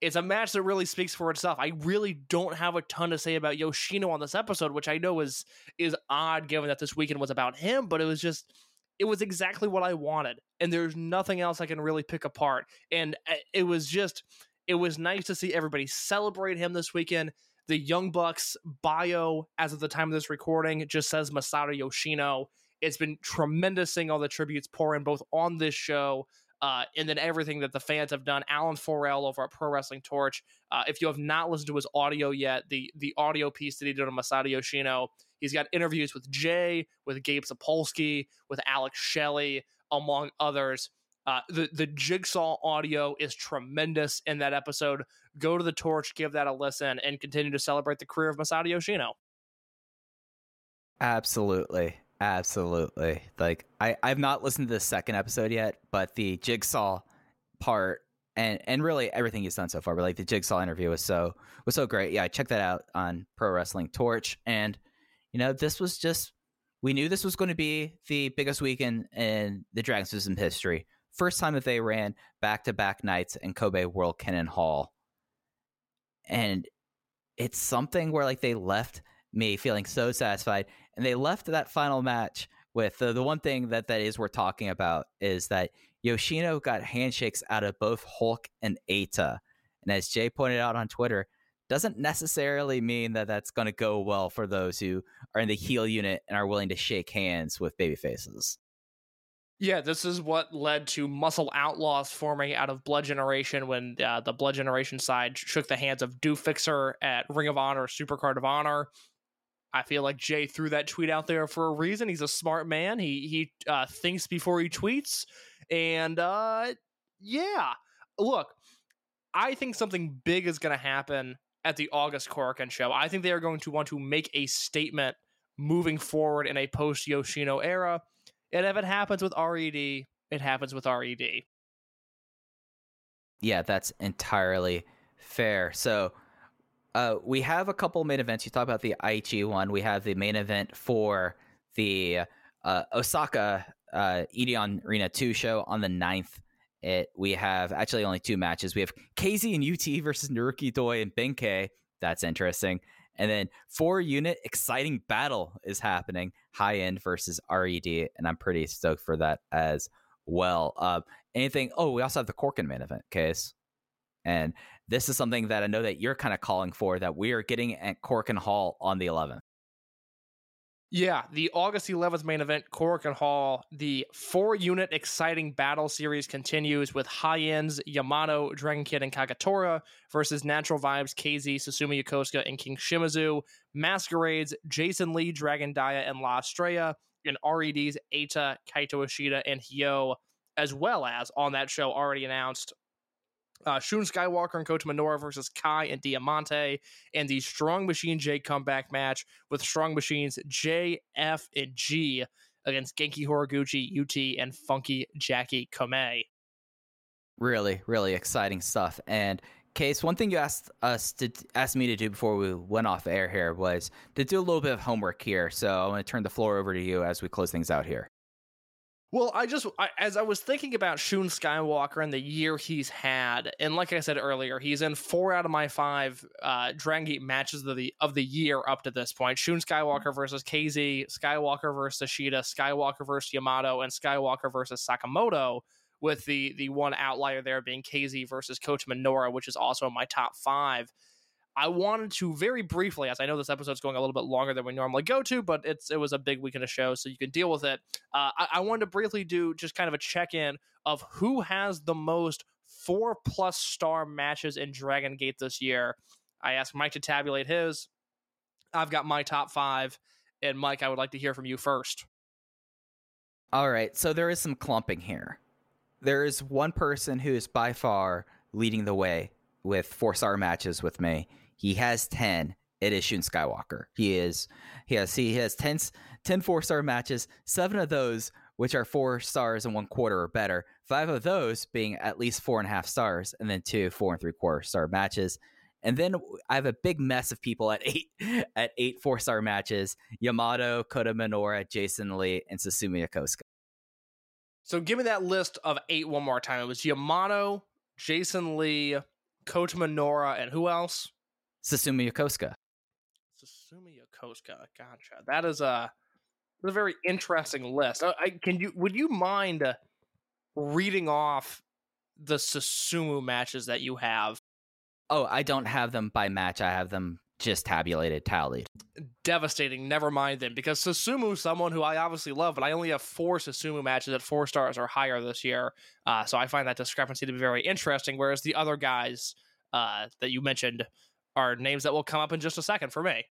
[0.00, 1.58] It's a match that really speaks for itself.
[1.58, 4.98] I really don't have a ton to say about Yoshino on this episode, which I
[4.98, 5.44] know is
[5.78, 8.52] is odd given that this weekend was about him, but it was just
[8.98, 10.40] it was exactly what I wanted.
[10.60, 12.66] And there's nothing else I can really pick apart.
[12.90, 14.22] And uh, it was just,
[14.66, 17.32] it was nice to see everybody celebrate him this weekend.
[17.66, 22.50] The Young Bucks bio, as of the time of this recording, just says Masato Yoshino.
[22.80, 26.26] It's been tremendous seeing all the tributes pour in both on this show
[26.64, 28.42] uh, and then everything that the fans have done.
[28.48, 30.42] Alan Forel over at Pro Wrestling Torch.
[30.72, 33.86] Uh, if you have not listened to his audio yet, the the audio piece that
[33.86, 35.08] he did on Masato Yoshino
[35.44, 40.88] He's got interviews with Jay, with Gabe Sapolsky, with Alex Shelley, among others.
[41.26, 45.02] Uh, the the jigsaw audio is tremendous in that episode.
[45.36, 48.38] Go to the torch, give that a listen, and continue to celebrate the career of
[48.38, 49.12] Masato Yoshino.
[51.02, 53.22] Absolutely, absolutely.
[53.38, 57.00] Like I I've not listened to the second episode yet, but the jigsaw
[57.60, 58.00] part
[58.36, 61.34] and and really everything he's done so far, but like the jigsaw interview was so
[61.66, 62.12] was so great.
[62.12, 64.78] Yeah, check that out on Pro Wrestling Torch and
[65.34, 66.32] you know, this was just
[66.80, 70.86] we knew this was going to be the biggest weekend in the Dragon System history.
[71.12, 74.92] First time that they ran back to back nights in Kobe World Kinen Hall.
[76.28, 76.68] And
[77.36, 79.02] it's something where like they left
[79.32, 80.66] me feeling so satisfied
[80.96, 84.32] and they left that final match with the, the one thing that that is worth
[84.32, 85.70] talking about is that
[86.02, 89.38] Yoshino got handshakes out of both Hulk and Eita.
[89.82, 91.26] And as Jay pointed out on Twitter,
[91.68, 95.02] doesn't necessarily mean that that's going to go well for those who
[95.34, 98.58] are in the heel unit and are willing to shake hands with baby faces.
[99.60, 104.20] Yeah, this is what led to Muscle Outlaws forming out of Blood Generation when uh,
[104.20, 108.36] the Blood Generation side shook the hands of Do Fixer at Ring of Honor, Supercard
[108.36, 108.88] of Honor.
[109.72, 112.08] I feel like Jay threw that tweet out there for a reason.
[112.08, 112.98] He's a smart man.
[112.98, 115.24] He he uh, thinks before he tweets,
[115.70, 116.74] and uh,
[117.20, 117.72] yeah,
[118.18, 118.48] look,
[119.32, 122.92] I think something big is going to happen at the August Korakuen show.
[122.92, 125.16] I think they are going to want to make a statement
[125.56, 128.02] moving forward in a post Yoshino era.
[128.52, 131.42] And if it happens with RED, it happens with RED.
[133.40, 134.84] Yeah, that's entirely
[135.16, 135.72] fair.
[135.72, 136.12] So
[136.94, 138.44] Uh, we have a couple main events.
[138.44, 139.72] You talk about the Aichi one.
[139.72, 141.34] We have the main event for
[141.74, 142.20] the
[142.62, 146.38] uh, Osaka uh, Edion Arena 2 show on the 9th.
[146.84, 148.74] It, we have actually only two matches.
[148.74, 151.70] We have KZ and UT versus Naruki Doi and Ben K.
[152.02, 152.80] That's interesting.
[153.16, 156.32] And then four unit exciting battle is happening.
[156.52, 159.88] High end versus RED, and I'm pretty stoked for that as
[160.26, 160.74] well.
[160.76, 161.00] Uh,
[161.34, 161.70] anything?
[161.74, 163.54] Oh, we also have the Korakuen main event case,
[164.26, 164.52] and
[164.86, 166.98] this is something that I know that you're kind of calling for.
[166.98, 169.40] That we are getting at Korakuen Hall on the 11th.
[170.90, 173.64] Yeah, the August 11th main event, Korakuen Hall.
[173.72, 179.80] The four unit exciting battle series continues with high ends Yamato, Dragon Kid, and Kagatora
[180.12, 183.42] versus Natural Vibes, KZ, Susumu Yokosuka, and King Shimizu.
[183.74, 186.94] Masquerades, Jason Lee, Dragon Dia, and La Estrella.
[187.24, 190.14] And REDs, Eita, Kaito Ishida, and Hyo,
[190.56, 192.72] as well as on that show already announced.
[193.66, 196.80] Uh, Shun Skywalker and Kota Minoura versus Kai and Diamante,
[197.14, 202.24] and the Strong Machine J comeback match with Strong Machines J, F, and G
[202.66, 206.24] against Genki Horiguchi, UT, and Funky Jackie Kome.
[207.38, 209.00] Really, really exciting stuff.
[209.06, 209.42] And
[209.74, 213.08] Case, one thing you asked us to ask me to do before we went off
[213.08, 215.50] air here was to do a little bit of homework here.
[215.50, 217.84] So I'm going to turn the floor over to you as we close things out
[217.84, 218.08] here.
[219.14, 222.88] Well, I just I, as I was thinking about Shun Skywalker and the year he's
[222.88, 227.04] had, and like I said earlier, he's in four out of my five uh, Dragon
[227.04, 229.38] Gate matches of the of the year up to this point.
[229.38, 235.60] Shun Skywalker versus KZ, Skywalker versus Ishida, Skywalker versus Yamato, and Skywalker versus Sakamoto.
[236.00, 239.94] With the the one outlier there being KZ versus Kota Minoura, which is also in
[239.94, 240.92] my top five.
[241.56, 244.54] I wanted to very briefly, as I know this episode's going a little bit longer
[244.54, 247.08] than we normally go to, but it's it was a big weekend of shows, so
[247.08, 247.80] you can deal with it.
[248.12, 251.42] Uh, I, I wanted to briefly do just kind of a check in of who
[251.42, 255.96] has the most four plus star matches in Dragon Gate this year.
[256.42, 257.88] I asked Mike to tabulate his.
[258.72, 259.98] I've got my top five,
[260.42, 262.04] and Mike, I would like to hear from you first.
[263.52, 265.38] All right, so there is some clumping here.
[266.00, 269.30] There is one person who is by far leading the way
[269.62, 271.28] with four star matches with me.
[271.64, 272.56] He has 10.
[272.82, 273.84] It is Shun Skywalker.
[273.96, 274.48] He is
[274.84, 275.78] he has he has 10,
[276.22, 280.28] 10 four star matches, seven of those which are four stars and one quarter or
[280.28, 283.88] better, five of those being at least four and a half stars, and then two
[283.88, 285.38] four and three quarter star matches.
[285.82, 286.16] And then
[286.50, 288.10] I have a big mess of people at eight
[288.54, 293.40] at eight four star matches: Yamato, Kota Minoura, Jason Lee, and Susumu Yokosuka.
[294.64, 296.60] So give me that list of eight one more time.
[296.60, 297.64] It was Yamato,
[297.96, 298.98] Jason Lee,
[299.46, 301.10] Kota Minoura, and who else?
[301.64, 302.54] Susumu Yokosuka.
[303.42, 304.66] Susumu Yokosuka.
[304.78, 305.22] Gotcha.
[305.26, 305.90] That is a,
[306.62, 308.02] a very interesting list.
[308.02, 309.74] Uh, I, can you would you mind uh,
[310.56, 311.62] reading off
[312.22, 314.38] the Susumu matches that you have?
[315.10, 316.60] Oh, I don't have them by match.
[316.60, 318.66] I have them just tabulated, tallied.
[319.22, 319.88] Devastating.
[319.88, 323.38] Never mind then, because Susumu, someone who I obviously love, but I only have four
[323.38, 325.72] Susumu matches at four stars or higher this year.
[326.06, 328.16] Uh, so I find that discrepancy to be very interesting.
[328.16, 329.34] Whereas the other guys
[329.72, 330.86] uh, that you mentioned
[331.36, 333.24] are names that will come up in just a second for me.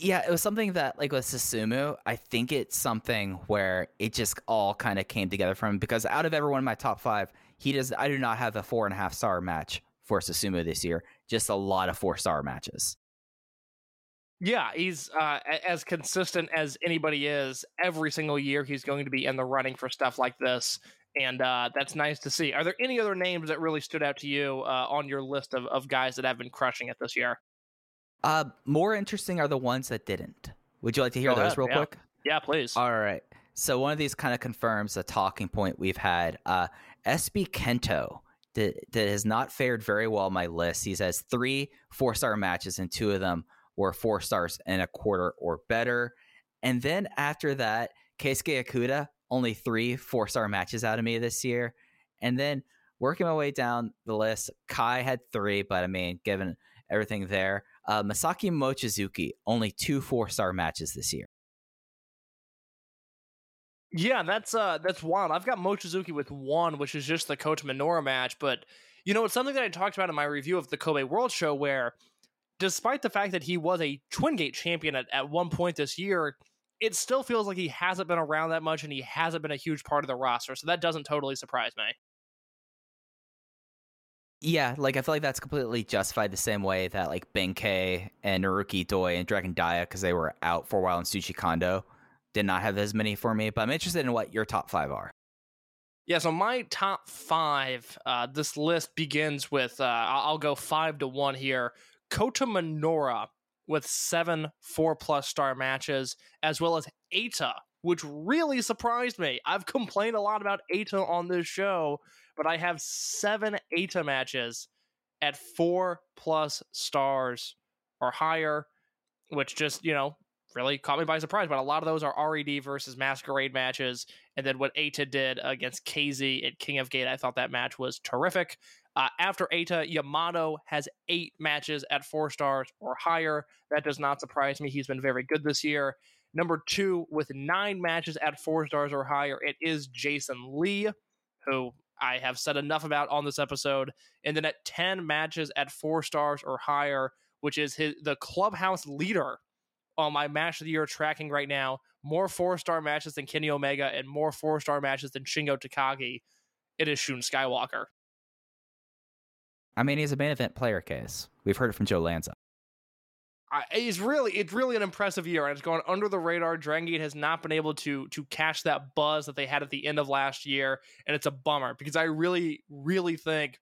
[0.00, 4.38] Yeah, it was something that, like with Susumu, I think it's something where it just
[4.46, 7.32] all kind of came together from him because out of everyone in my top five,
[7.56, 7.92] he does.
[7.96, 11.02] I do not have a four and a half star match for Susumu this year.
[11.28, 12.96] Just a lot of four star matches.
[14.40, 17.64] Yeah, he's uh, as consistent as anybody is.
[17.82, 20.78] Every single year, he's going to be in the running for stuff like this,
[21.18, 22.52] and uh, that's nice to see.
[22.52, 25.54] Are there any other names that really stood out to you uh, on your list
[25.54, 27.38] of, of guys that have been crushing it this year?
[28.24, 30.52] Uh, more interesting are the ones that didn't.
[30.82, 31.76] Would you like to hear Go those ahead, real yeah.
[31.76, 31.98] quick?
[32.24, 32.76] Yeah, please.
[32.76, 33.22] All right.
[33.54, 36.38] So one of these kind of confirms a talking point we've had.
[36.46, 36.68] Uh,
[37.06, 38.20] SB Kento
[38.54, 40.84] that, that has not fared very well on my list.
[40.84, 43.44] He has three four star matches, and two of them
[43.76, 46.14] were four stars and a quarter or better.
[46.62, 51.44] And then after that, Keisuke Okuda, only three four star matches out of me this
[51.44, 51.74] year.
[52.20, 52.62] And then
[52.98, 56.56] working my way down the list, Kai had three, but I mean, given
[56.90, 61.26] everything there, uh, Masaaki Mochizuki, only two four star matches this year.
[63.90, 65.32] Yeah, that's uh that's wild.
[65.32, 68.64] I've got Mochizuki with one, which is just the Kota Minoura match, but
[69.04, 71.32] you know, it's something that I talked about in my review of the Kobe World
[71.32, 71.94] Show where
[72.58, 75.98] despite the fact that he was a Twin Gate champion at, at one point this
[75.98, 76.36] year,
[76.80, 79.56] it still feels like he hasn't been around that much and he hasn't been a
[79.56, 80.54] huge part of the roster.
[80.54, 81.84] So that doesn't totally surprise me.
[84.40, 88.12] Yeah, like I feel like that's completely justified the same way that like Ben K
[88.22, 91.34] and Naruki Doi and Dragon Dia, because they were out for a while in Shuji
[91.34, 91.84] Kondo,
[92.34, 93.50] did not have as many for me.
[93.50, 95.10] But I'm interested in what your top five are.
[96.06, 101.08] Yeah, so my top five, uh, this list begins with, uh, I'll go five to
[101.08, 101.72] one here.
[102.08, 103.26] Kota Minoura
[103.68, 109.38] with seven four plus star matches, as well as Eita, which really surprised me.
[109.46, 111.98] I've complained a lot about Eita on this show,
[112.36, 114.68] but I have seven Eita matches
[115.20, 117.56] at four plus stars
[118.00, 118.66] or higher,
[119.30, 120.16] which just, you know,
[120.54, 121.48] really caught me by surprise.
[121.48, 124.06] But a lot of those are RED versus Masquerade matches.
[124.36, 127.78] And then what Eita did against KZ at King of Gate, I thought that match
[127.78, 128.56] was terrific.
[128.98, 133.46] Uh, after Eita, Yamato has eight matches at four stars or higher.
[133.70, 134.70] That does not surprise me.
[134.70, 135.94] He's been very good this year.
[136.34, 140.90] Number two, with nine matches at four stars or higher, it is Jason Lee,
[141.46, 141.70] who
[142.00, 143.92] I have said enough about on this episode.
[144.24, 148.84] And then at 10 matches at four stars or higher, which is his, the clubhouse
[148.84, 149.38] leader
[149.96, 151.78] on my match of the year tracking right now.
[152.02, 156.22] More four star matches than Kenny Omega and more four star matches than Shingo Takagi.
[156.78, 157.84] It is Shun Skywalker.
[159.76, 161.28] I mean, he's a main event player case.
[161.44, 162.32] We've heard it from Joe Lanza.
[163.50, 166.56] I, it's really it's really an impressive year and it's gone under the radar.
[166.56, 169.70] Dragon Gate has not been able to to catch that buzz that they had at
[169.70, 173.58] the end of last year, and it's a bummer because I really really think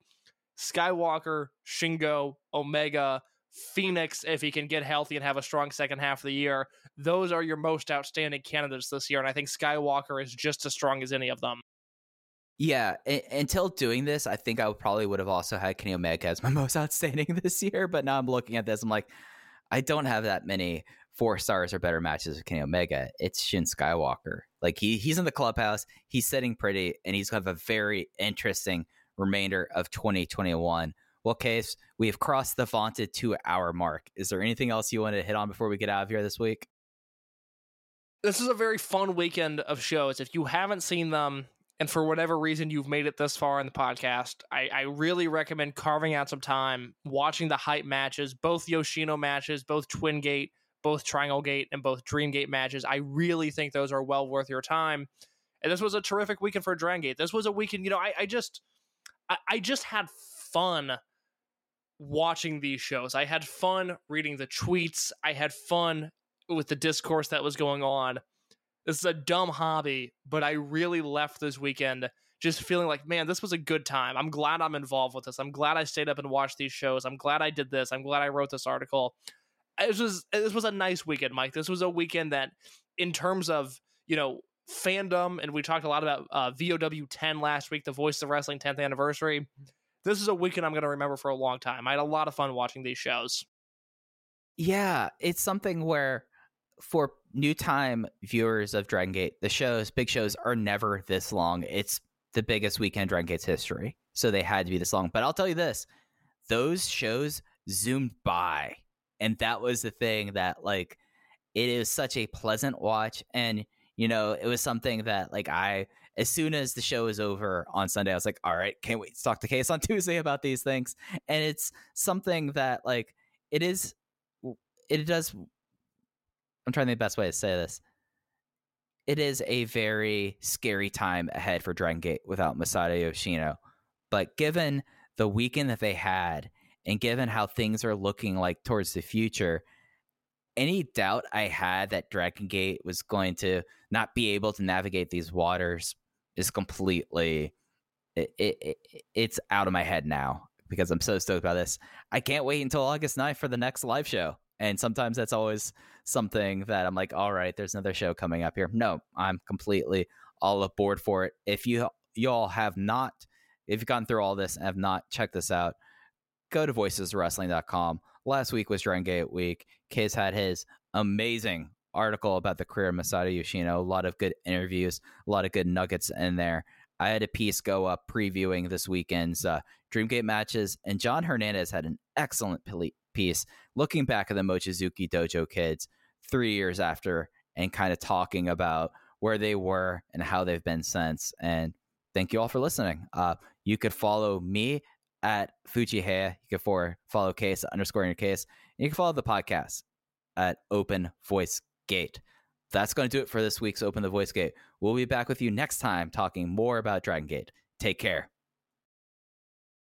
[0.59, 3.23] Skywalker, Shingo, Omega,
[3.74, 6.66] Phoenix, if he can get healthy and have a strong second half of the year,
[6.97, 10.73] those are your most outstanding candidates this year, and I think Skywalker is just as
[10.73, 11.61] strong as any of them.
[12.59, 12.97] Yeah,
[13.31, 16.49] until doing this, I think I probably would have also had Kenny Omega as my
[16.51, 17.87] most outstanding this year.
[17.87, 19.09] But now I'm looking at this, I'm like,
[19.70, 23.11] I don't have that many four stars or better matches with Kenny Omega.
[23.19, 24.41] It's Shun Skywalker.
[24.62, 28.87] Like he he's in the clubhouse, he's sitting pretty, and he's got a very interesting
[29.19, 30.95] remainder of 2021.
[31.24, 34.09] Well, Case, we have crossed the vaunted two hour mark.
[34.15, 36.23] Is there anything else you want to hit on before we get out of here
[36.23, 36.69] this week?
[38.27, 40.20] this is a very fun weekend of shows.
[40.20, 41.47] If you haven't seen them,
[41.78, 45.28] and for whatever reason you've made it this far in the podcast, I, I really
[45.28, 50.53] recommend carving out some time watching the hype matches, both Yoshino matches, both Twin Gate,
[50.82, 52.85] both Triangle Gate, and both Dream Gate matches.
[52.85, 55.07] I really think those are well worth your time.
[55.62, 57.19] And this was a terrific weekend for Dragon Gate.
[57.19, 58.62] This was a weekend, you know, I, I just
[59.28, 60.07] I, I just had
[60.53, 60.93] fun
[61.98, 63.15] watching these shows.
[63.15, 65.12] I had fun reading the tweets.
[65.24, 66.11] I had fun
[66.48, 68.20] with the discourse that was going on.
[68.87, 72.09] This is a dumb hobby, but I really left this weekend
[72.41, 74.17] just feeling like, man, this was a good time.
[74.17, 75.39] I'm glad I'm involved with this.
[75.39, 77.05] I'm glad I stayed up and watched these shows.
[77.05, 77.93] I'm glad I did this.
[77.93, 79.15] I'm glad I wrote this article.
[79.79, 81.53] This was this was a nice weekend, Mike.
[81.53, 82.51] This was a weekend that,
[82.97, 84.41] in terms of you know
[84.71, 88.29] fandom, and we talked a lot about uh, VOW 10 last week, the Voice of
[88.29, 89.47] Wrestling 10th anniversary.
[90.05, 91.89] This is a weekend I'm going to remember for a long time.
[91.89, 93.45] I had a lot of fun watching these shows.
[94.57, 96.25] Yeah, it's something where
[96.81, 101.65] for new time viewers of Dragon Gate, the shows, big shows are never this long.
[101.69, 102.01] It's
[102.32, 103.97] the biggest weekend Dragon Gate's history.
[104.12, 105.11] So they had to be this long.
[105.12, 105.86] But I'll tell you this,
[106.48, 108.77] those shows zoomed by.
[109.20, 110.98] And that was the thing that like
[111.55, 113.65] it is such a pleasant watch and
[113.97, 115.86] you know, it was something that like I
[116.19, 119.01] as soon as the show is over on Sunday, I was like, all right, can't
[119.01, 120.97] wait to talk to Case on Tuesday about these things.
[121.28, 123.15] And it's something that like
[123.51, 123.94] it is
[124.89, 125.35] it does
[126.66, 127.80] I'm trying the best way to say this.
[129.06, 133.56] It is a very scary time ahead for Dragon Gate without Masato Yoshino.
[134.10, 134.82] But given
[135.16, 136.51] the weekend that they had,
[136.86, 139.62] and given how things are looking like towards the future,
[140.56, 145.10] any doubt I had that Dragon Gate was going to not be able to navigate
[145.10, 145.94] these waters
[146.36, 147.52] is completely
[148.14, 148.76] it, it, it,
[149.14, 151.78] it's out of my head now because I'm so stoked about this.
[152.10, 154.36] I can't wait until August 9th for the next live show.
[154.59, 155.72] And sometimes that's always
[156.07, 158.70] something that I'm like, all right, there's another show coming up here.
[158.73, 160.07] No, I'm completely
[160.41, 161.35] all aboard for it.
[161.45, 163.12] If you y'all have not,
[163.66, 165.74] if you've gone through all this and have not checked this out,
[166.51, 168.01] go to voiceofwrestling.com.
[168.24, 169.66] Last week was Dragon Gate week.
[169.91, 170.65] Case had his
[170.95, 173.81] amazing article about the career of Masato Yoshino.
[173.81, 176.65] A lot of good interviews, a lot of good nuggets in there.
[176.99, 179.61] I had a piece go up previewing this weekend's uh,
[179.93, 182.62] Dreamgate matches, and John Hernandez had an excellent
[183.15, 185.89] piece looking back at the Mochizuki Dojo kids
[186.31, 190.82] three years after and kind of talking about where they were and how they've been
[190.82, 191.32] since.
[191.40, 191.73] And
[192.15, 193.07] thank you all for listening.
[193.12, 194.82] Uh, you could follow me
[195.23, 196.31] at Fujiheya.
[196.31, 198.47] You could for, follow Case underscore in your case.
[198.78, 199.82] And you can follow the podcast
[200.36, 202.20] at Open Voice Gate.
[202.73, 204.53] That's going to do it for this week's Open the Voice Gate.
[204.81, 207.53] We'll be back with you next time talking more about Dragon Gate.
[207.78, 208.28] Take care.